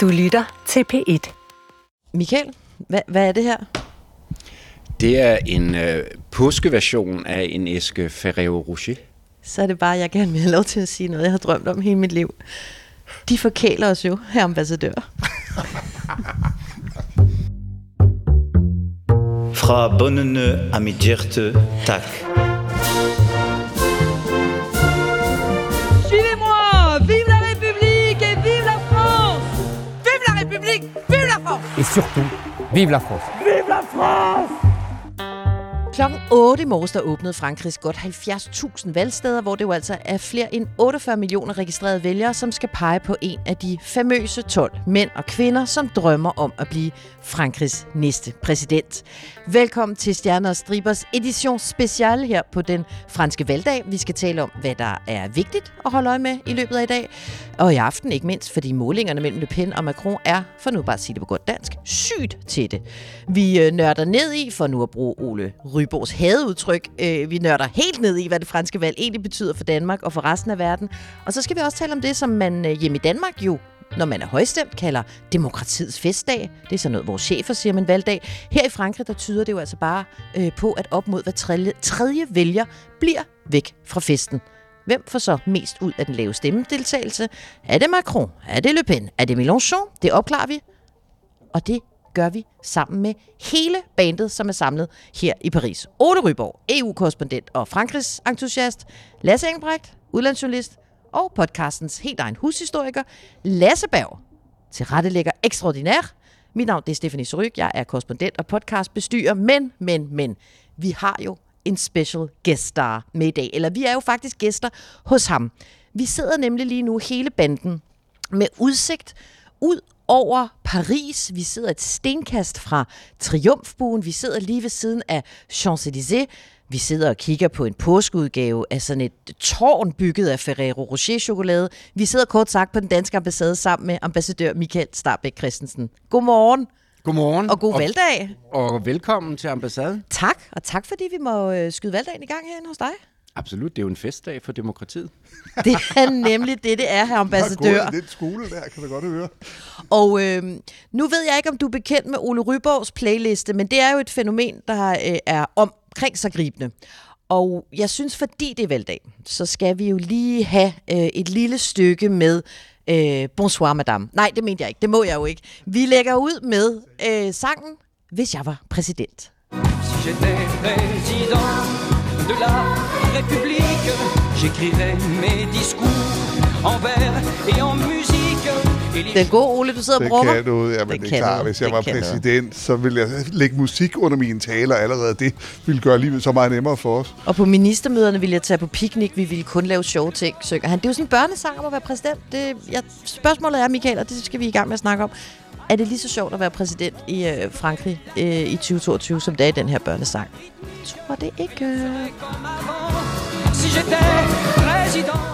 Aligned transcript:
Du 0.00 0.08
lytter 0.08 0.62
til 0.66 0.84
P1. 0.92 1.32
Michael, 2.14 2.46
hvad, 2.78 3.00
hvad 3.08 3.28
er 3.28 3.32
det 3.32 3.42
her? 3.42 3.56
Det 5.00 5.20
er 5.20 5.38
en 5.46 5.74
øh, 5.74 6.04
påskeversion 6.30 7.26
af 7.26 7.48
en 7.50 7.68
æske 7.68 8.08
Ferrero 8.08 8.60
Rocher. 8.68 8.94
Så 9.42 9.62
er 9.62 9.66
det 9.66 9.78
bare, 9.78 9.94
at 9.94 10.00
jeg 10.00 10.10
gerne 10.10 10.32
vil 10.32 10.40
have 10.40 10.52
lov 10.52 10.64
til 10.64 10.80
at 10.80 10.88
sige 10.88 11.08
noget, 11.08 11.24
jeg 11.24 11.30
har 11.30 11.38
drømt 11.38 11.68
om 11.68 11.80
hele 11.80 11.96
mit 11.96 12.12
liv. 12.12 12.34
De 13.28 13.38
forkæler 13.38 13.90
os 13.90 14.04
jo, 14.04 14.18
her 14.32 14.44
ambassadør. 14.44 14.92
Fra 19.54 19.98
bundene 19.98 20.70
af 20.74 20.80
mit 20.80 20.94
hjerte, 20.96 21.52
tak. 21.86 22.02
Et 31.80 31.82
surtout, 31.82 32.20
vive 32.74 32.90
la 32.90 33.00
France. 33.00 33.22
Klokken 36.00 36.20
8 36.30 36.62
i 36.62 36.66
morges, 36.66 36.92
der 36.92 37.00
åbnede 37.00 37.32
Frankrigs 37.32 37.78
godt 37.78 37.96
70.000 37.96 38.92
valgsteder, 38.92 39.42
hvor 39.42 39.54
det 39.54 39.64
jo 39.64 39.72
altså 39.72 39.96
er 40.04 40.18
flere 40.18 40.54
end 40.54 40.66
48 40.78 41.16
millioner 41.16 41.58
registrerede 41.58 42.04
vælgere, 42.04 42.34
som 42.34 42.52
skal 42.52 42.68
pege 42.74 43.00
på 43.00 43.16
en 43.20 43.38
af 43.46 43.56
de 43.56 43.78
famøse 43.82 44.42
12 44.42 44.72
mænd 44.86 45.10
og 45.14 45.26
kvinder, 45.26 45.64
som 45.64 45.88
drømmer 45.88 46.30
om 46.38 46.52
at 46.58 46.68
blive 46.68 46.90
Frankrigs 47.22 47.86
næste 47.94 48.32
præsident. 48.42 49.02
Velkommen 49.46 49.96
til 49.96 50.14
Stjerner 50.14 50.48
og 50.48 50.56
Stribers 50.56 51.04
edition 51.14 51.58
special 51.58 52.24
her 52.24 52.42
på 52.52 52.62
den 52.62 52.84
franske 53.08 53.48
valgdag. 53.48 53.82
Vi 53.86 53.96
skal 53.96 54.14
tale 54.14 54.42
om, 54.42 54.50
hvad 54.60 54.74
der 54.74 55.02
er 55.06 55.28
vigtigt 55.28 55.72
at 55.84 55.92
holde 55.92 56.08
øje 56.08 56.18
med 56.18 56.38
i 56.46 56.52
løbet 56.52 56.76
af 56.76 56.82
i 56.82 56.86
dag. 56.86 57.08
Og 57.58 57.74
i 57.74 57.76
aften 57.76 58.12
ikke 58.12 58.26
mindst, 58.26 58.52
fordi 58.52 58.72
målingerne 58.72 59.20
mellem 59.20 59.40
Le 59.40 59.46
Pen 59.46 59.72
og 59.72 59.84
Macron 59.84 60.16
er, 60.24 60.42
for 60.58 60.70
nu 60.70 60.82
bare 60.82 60.94
at 60.94 61.00
sige 61.00 61.14
det 61.14 61.20
på 61.20 61.26
godt 61.26 61.48
dansk, 61.48 61.72
sygt 61.84 62.38
tætte. 62.46 62.80
Vi 63.28 63.60
øh, 63.60 63.72
nørder 63.72 64.04
ned 64.04 64.32
i, 64.32 64.50
for 64.50 64.66
nu 64.66 64.82
at 64.82 64.90
bruge 64.90 65.14
Ole 65.18 65.52
Ryborgs 65.90 66.10
hadeudtryk, 66.10 66.88
øh, 66.98 67.30
vi 67.30 67.38
nørder 67.38 67.68
helt 67.74 68.00
ned 68.00 68.16
i, 68.16 68.28
hvad 68.28 68.40
det 68.40 68.48
franske 68.48 68.80
valg 68.80 68.94
egentlig 68.98 69.22
betyder 69.22 69.54
for 69.54 69.64
Danmark 69.64 70.02
og 70.02 70.12
for 70.12 70.24
resten 70.24 70.50
af 70.50 70.58
verden. 70.58 70.88
Og 71.26 71.32
så 71.32 71.42
skal 71.42 71.56
vi 71.56 71.60
også 71.60 71.78
tale 71.78 71.92
om 71.92 72.00
det, 72.00 72.16
som 72.16 72.28
man 72.28 72.66
øh, 72.66 72.72
hjemme 72.72 72.96
i 72.96 73.00
Danmark 73.04 73.42
jo 73.42 73.58
når 73.96 74.04
man 74.04 74.22
er 74.22 74.26
højstemt, 74.26 74.76
kalder 74.76 75.02
demokratiets 75.32 76.00
festdag. 76.00 76.50
Det 76.64 76.72
er 76.72 76.78
sådan 76.78 76.92
noget, 76.92 77.06
vores 77.06 77.22
chefer 77.22 77.54
siger 77.54 77.72
man 77.72 77.82
en 77.82 77.88
valgdag. 77.88 78.20
Her 78.50 78.66
i 78.66 78.68
Frankrig, 78.68 79.06
der 79.06 79.12
tyder 79.12 79.44
det 79.44 79.52
jo 79.52 79.58
altså 79.58 79.76
bare 79.76 80.04
øh, 80.36 80.52
på, 80.56 80.72
at 80.72 80.88
op 80.90 81.08
mod 81.08 81.22
hver 81.22 81.32
tredje, 81.32 81.72
tredje 81.82 82.26
vælger 82.30 82.64
bliver 83.00 83.22
væk 83.46 83.74
fra 83.84 84.00
festen. 84.00 84.40
Hvem 84.86 85.04
får 85.08 85.18
så 85.18 85.38
mest 85.46 85.76
ud 85.80 85.92
af 85.98 86.06
den 86.06 86.14
lave 86.14 86.34
stemmedeltagelse? 86.34 87.28
Er 87.64 87.78
det 87.78 87.90
Macron? 87.90 88.30
Er 88.48 88.60
det 88.60 88.74
Le 88.74 88.84
Pen? 88.84 89.10
Er 89.18 89.24
det 89.24 89.36
Mélenchon? 89.36 89.98
Det 90.02 90.12
opklarer 90.12 90.46
vi. 90.46 90.60
Og 91.54 91.66
det 91.66 91.78
gør 92.14 92.30
vi 92.30 92.46
sammen 92.62 93.02
med 93.02 93.14
hele 93.40 93.76
bandet, 93.96 94.30
som 94.30 94.48
er 94.48 94.52
samlet 94.52 94.88
her 95.14 95.32
i 95.40 95.50
Paris. 95.50 95.86
Ole 95.98 96.20
Ryborg, 96.20 96.60
EU-korrespondent 96.68 97.50
og 97.52 97.68
Frankrigs 97.68 98.20
entusiast. 98.28 98.86
Lasse 99.22 99.48
Engelbrecht, 99.48 99.96
udlandsjournalist 100.12 100.78
og 101.12 101.32
podcastens 101.34 101.98
helt 101.98 102.20
egen 102.20 102.36
hushistoriker, 102.36 103.02
Lasse 103.42 103.88
Berg, 103.88 104.18
tilrettelægger 104.70 105.32
ekstraordinær. 105.42 106.14
Mit 106.54 106.66
navn 106.66 106.82
det 106.86 106.92
er 106.92 106.96
Stephanie 106.96 107.26
Suryk, 107.26 107.58
jeg 107.58 107.70
er 107.74 107.84
korrespondent 107.84 108.38
og 108.38 108.46
podcastbestyrer, 108.46 109.34
men, 109.34 109.72
men, 109.78 110.08
men, 110.16 110.36
vi 110.76 110.90
har 110.90 111.16
jo 111.24 111.36
en 111.64 111.76
special 111.76 112.28
guest 112.44 112.66
star 112.66 113.06
med 113.14 113.26
i 113.26 113.30
dag, 113.30 113.50
eller 113.52 113.70
vi 113.70 113.84
er 113.84 113.92
jo 113.92 114.00
faktisk 114.00 114.38
gæster 114.38 114.68
hos 115.04 115.26
ham. 115.26 115.52
Vi 115.94 116.06
sidder 116.06 116.36
nemlig 116.36 116.66
lige 116.66 116.82
nu 116.82 116.98
hele 116.98 117.30
banden 117.30 117.82
med 118.30 118.46
udsigt 118.58 119.14
ud 119.60 119.80
over 120.10 120.48
Paris. 120.64 121.30
Vi 121.34 121.42
sidder 121.42 121.70
et 121.70 121.80
stenkast 121.80 122.58
fra 122.58 122.84
Triumfbuen. 123.18 124.04
Vi 124.04 124.12
sidder 124.12 124.40
lige 124.40 124.62
ved 124.62 124.70
siden 124.70 125.02
af 125.08 125.22
Champs-Élysées. 125.52 126.26
Vi 126.68 126.78
sidder 126.78 127.08
og 127.08 127.16
kigger 127.16 127.48
på 127.48 127.64
en 127.64 127.74
påskeudgave 127.74 128.64
af 128.70 128.82
sådan 128.82 129.00
et 129.00 129.12
tårn 129.40 129.92
bygget 129.92 130.28
af 130.28 130.40
Ferrero 130.40 130.82
Rocher-chokolade. 130.84 131.68
Vi 131.94 132.06
sidder 132.06 132.24
kort 132.24 132.50
sagt 132.50 132.72
på 132.72 132.80
den 132.80 132.88
danske 132.88 133.16
ambassade 133.16 133.56
sammen 133.56 133.86
med 133.86 133.98
ambassadør 134.02 134.54
Michael 134.54 134.88
Starbæk 134.92 135.38
Christensen. 135.38 135.90
Godmorgen 136.10 136.66
Godmorgen. 137.04 137.50
og 137.50 137.60
god 137.60 137.78
valgdag. 137.78 138.36
Og 138.52 138.86
velkommen 138.86 139.36
til 139.36 139.48
ambassaden. 139.48 140.04
Tak, 140.10 140.42
og 140.52 140.62
tak 140.62 140.86
fordi 140.86 141.04
vi 141.10 141.18
må 141.20 141.52
øh, 141.52 141.72
skyde 141.72 141.92
valgdagen 141.92 142.22
i 142.22 142.26
gang 142.26 142.46
herinde 142.46 142.68
hos 142.68 142.78
dig. 142.78 142.90
Absolut, 143.34 143.76
det 143.76 143.82
er 143.82 143.82
jo 143.82 143.88
en 143.88 143.96
festdag 143.96 144.42
for 144.42 144.52
demokratiet. 144.52 145.10
Det 145.64 145.72
er 145.96 146.10
nemlig 146.10 146.64
det, 146.64 146.78
det 146.78 146.90
er, 146.90 147.04
her 147.04 147.16
ambassadør. 147.16 147.78
Gået 147.82 147.92
i 147.92 147.96
lidt 147.96 148.10
skole 148.10 148.50
der, 148.50 148.60
kan 148.74 148.82
du 148.82 148.88
godt 148.88 149.04
høre. 149.04 149.28
Og 149.90 150.22
øh, 150.22 150.42
nu 150.92 151.08
ved 151.08 151.22
jeg 151.28 151.36
ikke, 151.36 151.50
om 151.50 151.58
du 151.58 151.66
er 151.66 151.70
bekendt 151.70 152.06
med 152.06 152.18
Ole 152.18 152.40
Ryborgs 152.40 152.92
playliste, 152.92 153.52
men 153.52 153.66
det 153.66 153.80
er 153.80 153.92
jo 153.92 153.98
et 153.98 154.10
fænomen, 154.10 154.54
der 154.68 154.90
øh, 154.90 155.18
er 155.26 155.44
omkring 155.56 156.18
sig 156.18 156.32
gribende. 156.32 156.70
Og 157.28 157.66
jeg 157.72 157.90
synes, 157.90 158.16
fordi 158.16 158.54
det 158.56 158.62
er 158.62 158.68
valgdag, 158.68 159.00
så 159.26 159.46
skal 159.46 159.78
vi 159.78 159.88
jo 159.88 159.96
lige 159.96 160.44
have 160.44 160.72
øh, 160.90 160.96
et 160.96 161.28
lille 161.28 161.58
stykke 161.58 162.08
med 162.08 162.42
øh, 162.90 163.28
Bonsoir 163.36 163.72
Madame. 163.72 164.08
Nej, 164.12 164.30
det 164.36 164.44
mente 164.44 164.62
jeg 164.62 164.68
ikke. 164.68 164.78
Det 164.82 164.90
må 164.90 165.04
jeg 165.04 165.14
jo 165.14 165.24
ikke. 165.24 165.42
Vi 165.66 165.86
lægger 165.86 166.14
ud 166.14 166.40
med 166.40 166.80
øh, 167.08 167.34
sangen 167.34 167.76
Hvis 168.12 168.34
jeg 168.34 168.46
var 168.46 168.62
præsident. 168.70 169.32
Si 169.82 170.08
j'étais 170.08 170.38
président 170.62 171.90
de 172.28 172.34
la 172.40 172.99
République, 173.18 173.86
j'écrirais 174.40 174.96
mes 175.22 175.46
discours 175.58 175.88
en 176.64 176.78
vers 176.84 177.22
et 177.48 177.58
en 177.58 177.74
musique. 177.76 178.50
Den 179.14 179.26
gode 179.26 179.46
Ole, 179.58 179.72
du 179.74 179.82
sidder 179.82 179.98
og 179.98 180.02
Det 180.02 180.08
brummer. 180.10 180.34
kan 180.34 180.44
noget, 180.44 180.76
jamen 180.76 180.92
Det 180.92 181.00
det, 181.00 181.08
kan 181.10 181.18
er 181.22 181.26
klart. 181.26 181.44
Hvis 181.44 181.60
jeg 181.60 181.66
Det 181.66 181.74
var 181.76 181.82
præsident, 181.82 182.56
så 182.56 182.76
ville 182.76 183.00
jeg 183.00 183.08
lægge 183.32 183.56
musik 183.56 183.92
under 183.98 184.16
mine 184.18 184.40
taler 184.40 184.74
allerede. 184.74 185.14
Det 185.14 185.34
ville 185.66 185.80
gøre 185.80 185.98
livet 185.98 186.22
så 186.22 186.32
meget 186.32 186.52
nemmere 186.52 186.76
for 186.76 187.00
os. 187.00 187.14
Og 187.26 187.36
på 187.36 187.44
ministermøderne 187.44 188.20
ville 188.20 188.32
jeg 188.34 188.42
tage 188.42 188.58
på 188.58 188.66
piknik. 188.66 189.12
Vi 189.16 189.24
ville 189.24 189.44
kun 189.44 189.66
lave 189.66 189.82
sjove 189.84 190.10
ting, 190.12 190.36
synger 190.40 190.68
han. 190.68 190.78
Det 190.78 190.84
er 190.84 190.88
jo 190.88 190.92
sådan 190.92 191.04
en 191.04 191.08
børnesang 191.08 191.58
om 191.58 191.64
at 191.66 191.72
være 191.72 191.80
præsident. 191.80 192.18
Det, 192.32 192.56
jeg, 192.72 192.82
spørgsmålet 193.04 193.60
er, 193.60 193.68
Michael, 193.68 193.98
og 193.98 194.08
det 194.08 194.24
skal 194.24 194.40
vi 194.40 194.46
i 194.46 194.50
gang 194.50 194.68
med 194.68 194.74
at 194.74 194.80
snakke 194.80 195.04
om. 195.04 195.10
Er 195.68 195.76
det 195.76 195.88
lige 195.88 195.98
så 195.98 196.08
sjovt 196.08 196.34
at 196.34 196.40
være 196.40 196.50
præsident 196.50 196.96
i 197.08 197.26
øh, 197.28 197.52
Frankrig 197.52 198.00
øh, 198.16 198.24
i 198.24 198.56
2022, 198.56 199.20
som 199.20 199.34
det 199.34 199.44
er 199.44 199.48
i 199.48 199.52
den 199.52 199.68
her 199.68 199.78
børnesang? 199.78 200.28
Jeg 200.62 200.68
tror 201.06 201.14
det 201.14 201.30
ikke. 201.38 201.90
Comme 203.74 203.92
avant. 203.92 204.28
Si 204.88 204.98
j'étais 204.98 205.12
président. 205.12 205.30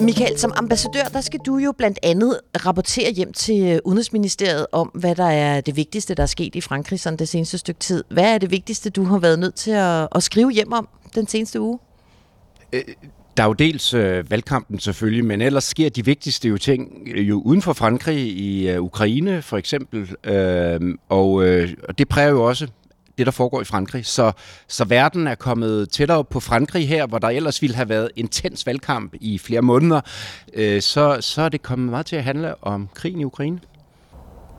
Michael, 0.00 0.38
som 0.38 0.52
ambassadør, 0.56 1.02
der 1.12 1.20
skal 1.20 1.40
du 1.46 1.56
jo 1.56 1.72
blandt 1.72 1.98
andet 2.02 2.40
rapportere 2.66 3.12
hjem 3.12 3.32
til 3.32 3.62
øh, 3.62 3.78
Udenrigsministeriet 3.84 4.66
om, 4.72 4.90
hvad 4.94 5.14
der 5.14 5.24
er 5.24 5.60
det 5.60 5.76
vigtigste, 5.76 6.14
der 6.14 6.22
er 6.22 6.26
sket 6.26 6.54
i 6.54 6.60
Frankrig 6.60 7.00
sådan 7.00 7.18
det 7.18 7.28
seneste 7.28 7.58
stykke 7.58 7.80
tid. 7.80 8.04
Hvad 8.10 8.34
er 8.34 8.38
det 8.38 8.50
vigtigste, 8.50 8.90
du 8.90 9.04
har 9.04 9.18
været 9.18 9.38
nødt 9.38 9.54
til 9.54 9.70
at, 9.70 10.08
at 10.14 10.22
skrive 10.22 10.50
hjem 10.50 10.72
om 10.72 10.88
den 11.14 11.28
seneste 11.28 11.60
uge? 11.60 11.78
Der 13.36 13.42
er 13.42 13.46
jo 13.46 13.52
dels 13.52 13.94
øh, 13.94 14.30
valgkampen 14.30 14.78
selvfølgelig, 14.78 15.24
men 15.24 15.40
ellers 15.40 15.64
sker 15.64 15.88
de 15.88 16.04
vigtigste 16.04 16.48
jo 16.48 16.58
ting 16.58 17.08
øh, 17.14 17.28
jo 17.28 17.40
uden 17.40 17.62
for 17.62 17.72
Frankrig, 17.72 18.18
i 18.18 18.68
øh, 18.68 18.82
Ukraine 18.82 19.42
for 19.42 19.56
eksempel, 19.56 20.10
øh, 20.24 20.80
og, 21.08 21.46
øh, 21.46 21.68
og 21.88 21.98
det 21.98 22.08
præger 22.08 22.30
jo 22.30 22.44
også 22.44 22.66
det, 23.18 23.26
der 23.26 23.32
foregår 23.32 23.60
i 23.60 23.64
Frankrig. 23.64 24.06
Så, 24.06 24.32
så 24.68 24.84
verden 24.84 25.26
er 25.26 25.34
kommet 25.34 25.90
tættere 25.90 26.24
på 26.24 26.40
Frankrig 26.40 26.88
her, 26.88 27.06
hvor 27.06 27.18
der 27.18 27.28
ellers 27.28 27.62
ville 27.62 27.76
have 27.76 27.88
været 27.88 28.10
intens 28.16 28.66
valgkamp 28.66 29.14
i 29.20 29.38
flere 29.38 29.62
måneder, 29.62 30.00
øh, 30.54 30.82
så, 30.82 31.16
så 31.20 31.42
er 31.42 31.48
det 31.48 31.62
kommet 31.62 31.90
meget 31.90 32.06
til 32.06 32.16
at 32.16 32.24
handle 32.24 32.64
om 32.64 32.88
krigen 32.94 33.20
i 33.20 33.24
Ukraine. 33.24 33.58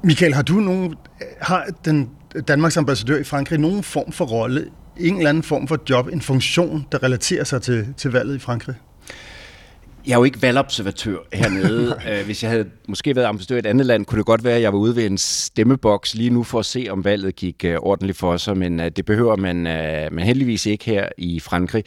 Michael, 0.03 0.33
har 0.33 0.41
du 0.41 0.53
nogen, 0.53 0.95
har 1.41 1.65
den 1.85 2.09
Danmarks 2.47 2.77
ambassadør 2.77 3.17
i 3.17 3.23
Frankrig 3.23 3.59
nogen 3.59 3.83
form 3.83 4.11
for 4.11 4.25
rolle, 4.25 4.65
en 4.99 5.17
eller 5.17 5.29
anden 5.29 5.43
form 5.43 5.67
for 5.67 5.79
job, 5.89 6.07
en 6.07 6.21
funktion, 6.21 6.85
der 6.91 7.03
relaterer 7.03 7.43
sig 7.43 7.61
til, 7.61 7.87
til 7.97 8.11
valget 8.11 8.35
i 8.35 8.39
Frankrig? 8.39 8.75
Jeg 10.07 10.13
er 10.13 10.17
jo 10.17 10.23
ikke 10.23 10.41
valgobservatør 10.41 11.17
hernede. 11.33 11.95
Øh, 12.09 12.25
Hvis 12.25 12.43
jeg 12.43 12.51
havde 12.51 12.65
måske 12.87 13.15
været 13.15 13.25
ambassadør 13.25 13.55
i 13.55 13.59
et 13.59 13.65
andet 13.65 13.85
land, 13.85 14.05
kunne 14.05 14.17
det 14.17 14.25
godt 14.25 14.43
være, 14.43 14.55
at 14.55 14.61
jeg 14.61 14.73
var 14.73 14.79
ude 14.79 14.95
ved 14.95 15.05
en 15.05 15.17
stemmeboks 15.17 16.15
lige 16.15 16.29
nu 16.29 16.43
for 16.43 16.59
at 16.59 16.65
se, 16.65 16.87
om 16.89 17.03
valget 17.03 17.35
gik 17.35 17.65
øh, 17.65 17.75
ordentligt 17.79 18.17
for 18.17 18.37
sig, 18.37 18.57
men 18.57 18.79
øh, 18.79 18.91
det 18.95 19.05
behøver 19.05 19.35
man, 19.35 19.55
man 20.13 20.19
heldigvis 20.19 20.65
ikke 20.65 20.85
her 20.85 21.09
i 21.17 21.39
Frankrig. 21.39 21.83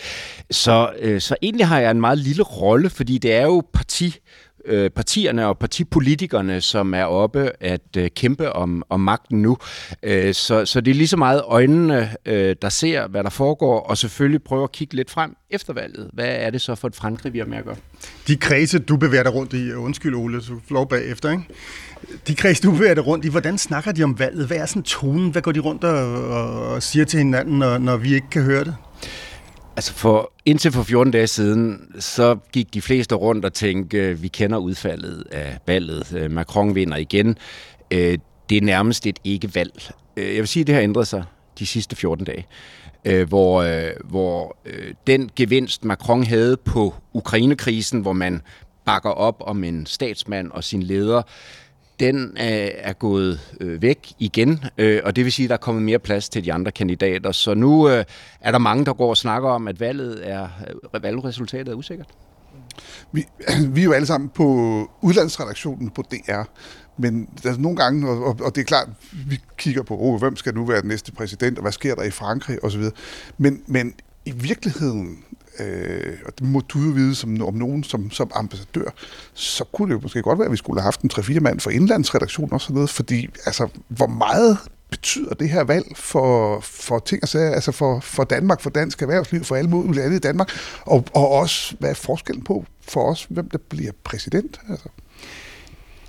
Så, 0.50 0.90
så 1.18 1.36
egentlig 1.42 1.66
har 1.66 1.80
jeg 1.80 1.90
en 1.90 2.00
meget 2.00 2.18
lille 2.18 2.42
rolle, 2.42 2.90
fordi 2.90 3.18
det 3.18 3.32
er 3.34 3.42
jo 3.42 3.62
parti 3.72 4.16
øh, 4.64 4.90
partierne 4.90 5.46
og 5.46 5.58
partipolitikerne, 5.58 6.60
som 6.60 6.94
er 6.94 7.04
oppe 7.04 7.50
at 7.60 7.96
øh, 7.96 8.10
kæmpe 8.10 8.52
om, 8.52 8.82
om 8.88 9.00
magten 9.00 9.42
nu. 9.42 9.56
Øh, 10.02 10.34
så, 10.34 10.64
så 10.64 10.80
det 10.80 10.90
er 10.90 10.94
lige 10.94 11.08
så 11.08 11.16
meget 11.16 11.42
øjnene, 11.46 12.10
øh, 12.26 12.56
der 12.62 12.68
ser, 12.68 13.08
hvad 13.08 13.24
der 13.24 13.30
foregår, 13.30 13.80
og 13.80 13.98
selvfølgelig 13.98 14.42
prøver 14.42 14.64
at 14.64 14.72
kigge 14.72 14.94
lidt 14.94 15.10
frem 15.10 15.36
efter 15.50 15.72
valget. 15.72 16.10
Hvad 16.12 16.28
er 16.28 16.50
det 16.50 16.60
så 16.60 16.74
for 16.74 16.88
et 16.88 16.96
Frankrig, 16.96 17.32
vi 17.32 17.38
har 17.38 17.46
med 17.46 17.58
at 17.58 17.64
gøre? 17.64 17.76
De 18.28 18.36
kredse, 18.36 18.78
du 18.78 18.96
bevæger 18.96 19.22
dig 19.22 19.34
rundt 19.34 19.52
i, 19.52 19.62
øh, 19.62 19.84
undskyld 19.84 20.14
Ole, 20.14 20.36
du 20.36 20.42
får 20.42 20.74
lov 20.74 20.88
bagefter, 20.88 21.30
ikke? 21.30 21.44
De 22.26 22.34
kreds, 22.34 22.60
du 22.60 22.70
bevæger 22.70 22.94
dig 22.94 23.06
rundt 23.06 23.24
i, 23.24 23.28
hvordan 23.28 23.58
snakker 23.58 23.92
de 23.92 24.02
om 24.02 24.18
valget? 24.18 24.46
Hvad 24.46 24.56
er 24.56 24.66
sådan 24.66 24.82
tonen? 24.82 25.30
Hvad 25.30 25.42
går 25.42 25.52
de 25.52 25.60
rundt 25.60 25.84
og, 25.84 26.24
og, 26.24 26.68
og 26.68 26.82
siger 26.82 27.04
til 27.04 27.18
hinanden, 27.18 27.58
når, 27.58 27.78
når 27.78 27.96
vi 27.96 28.14
ikke 28.14 28.30
kan 28.30 28.42
høre 28.42 28.64
det? 28.64 28.76
Altså 29.76 29.92
for, 29.92 30.32
indtil 30.44 30.72
for 30.72 30.82
14 30.82 31.12
dage 31.12 31.26
siden, 31.26 31.92
så 31.98 32.36
gik 32.52 32.74
de 32.74 32.82
fleste 32.82 33.14
rundt 33.14 33.44
og 33.44 33.52
tænkte, 33.52 33.96
øh, 33.96 34.22
vi 34.22 34.28
kender 34.28 34.58
udfaldet 34.58 35.24
af 35.32 35.58
valget. 35.66 36.14
Øh, 36.16 36.30
Macron 36.30 36.74
vinder 36.74 36.96
igen. 36.96 37.38
Øh, 37.90 38.18
det 38.50 38.56
er 38.56 38.62
nærmest 38.62 39.06
et 39.06 39.18
ikke-valg. 39.24 39.92
Jeg 40.16 40.36
vil 40.36 40.48
sige, 40.48 40.60
at 40.60 40.66
det 40.66 40.74
har 40.74 40.82
ændret 40.82 41.06
sig 41.06 41.24
de 41.58 41.66
sidste 41.66 41.96
14 41.96 42.24
dage. 42.24 42.46
Hvor, 43.24 43.64
hvor 44.04 44.56
den 45.06 45.30
gevinst, 45.36 45.84
Macron 45.84 46.24
havde 46.24 46.56
på 46.56 46.94
Ukrainekrisen, 47.12 48.00
hvor 48.00 48.12
man 48.12 48.42
bakker 48.84 49.10
op 49.10 49.42
om 49.46 49.64
en 49.64 49.86
statsmand 49.86 50.50
og 50.50 50.64
sin 50.64 50.82
leder, 50.82 51.22
den 52.00 52.16
øh, 52.16 52.70
er 52.74 52.92
gået 52.92 53.56
øh, 53.60 53.82
væk 53.82 54.12
igen, 54.18 54.64
øh, 54.78 55.00
og 55.04 55.16
det 55.16 55.24
vil 55.24 55.32
sige, 55.32 55.44
at 55.44 55.48
der 55.48 55.54
er 55.54 55.58
kommet 55.58 55.84
mere 55.84 55.98
plads 55.98 56.28
til 56.28 56.44
de 56.44 56.52
andre 56.52 56.72
kandidater. 56.72 57.32
Så 57.32 57.54
nu 57.54 57.88
øh, 57.88 58.04
er 58.40 58.50
der 58.50 58.58
mange, 58.58 58.84
der 58.84 58.92
går 58.92 59.10
og 59.10 59.16
snakker 59.16 59.48
om, 59.48 59.68
at 59.68 59.80
valget 59.80 60.30
er, 60.30 60.48
øh, 60.94 61.02
valgresultatet 61.02 61.68
er 61.68 61.74
usikkert. 61.76 62.08
Vi, 63.12 63.24
vi 63.74 63.80
er 63.80 63.84
jo 63.84 63.92
alle 63.92 64.06
sammen 64.06 64.28
på 64.28 64.44
udlandsredaktionen 65.00 65.90
på 65.90 66.02
DR, 66.10 66.42
men 66.98 67.28
der 67.42 67.52
er 67.52 67.56
nogle 67.58 67.76
gange, 67.76 68.08
og, 68.08 68.36
og 68.40 68.54
det 68.54 68.60
er 68.60 68.64
klart, 68.64 68.88
vi 69.26 69.40
kigger 69.58 69.82
på, 69.82 69.96
oh, 70.00 70.18
hvem 70.18 70.36
skal 70.36 70.54
nu 70.54 70.64
være 70.64 70.80
den 70.80 70.88
næste 70.88 71.12
præsident, 71.12 71.58
og 71.58 71.62
hvad 71.62 71.72
sker 71.72 71.94
der 71.94 72.02
i 72.02 72.10
Frankrig 72.10 72.64
osv. 72.64 72.82
Men, 73.38 73.62
men 73.66 73.94
i 74.24 74.30
virkeligheden 74.30 75.24
øh, 75.60 76.18
og 76.26 76.32
det 76.38 76.46
må 76.46 76.60
du 76.60 76.78
jo 76.78 76.90
vide 76.90 77.14
som, 77.14 77.42
om 77.42 77.54
nogen 77.54 77.84
som, 77.84 78.10
som 78.10 78.30
ambassadør, 78.34 78.90
så 79.34 79.64
kunne 79.64 79.88
det 79.88 79.94
jo 79.94 80.00
måske 80.02 80.22
godt 80.22 80.38
være, 80.38 80.46
at 80.46 80.52
vi 80.52 80.56
skulle 80.56 80.80
have 80.80 80.84
haft 80.84 81.00
en 81.00 81.10
3-4 81.14 81.40
mand 81.40 81.60
for 81.60 81.70
indlandsredaktion 81.70 82.52
og 82.52 82.60
sådan 82.60 82.74
noget, 82.74 82.90
fordi 82.90 83.28
altså, 83.46 83.68
hvor 83.88 84.06
meget 84.06 84.58
betyder 84.90 85.34
det 85.34 85.48
her 85.48 85.64
valg 85.64 85.86
for, 85.96 86.60
for 86.60 86.98
ting 86.98 87.22
og 87.22 87.28
sager, 87.28 87.50
altså 87.50 87.72
for, 87.72 88.00
for 88.00 88.24
Danmark, 88.24 88.60
for 88.60 88.70
dansk 88.70 89.02
erhvervsliv, 89.02 89.44
for 89.44 89.56
alle 89.56 89.70
mulige 89.70 89.94
lande 89.94 90.16
i 90.16 90.18
Danmark, 90.18 90.50
og, 90.80 91.04
og 91.14 91.28
også, 91.28 91.76
hvad 91.78 91.90
er 91.90 91.94
forskellen 91.94 92.44
på 92.44 92.64
for 92.88 93.10
os, 93.10 93.26
hvem 93.30 93.50
der 93.50 93.58
bliver 93.68 93.92
præsident? 94.04 94.60
Altså. 94.70 94.88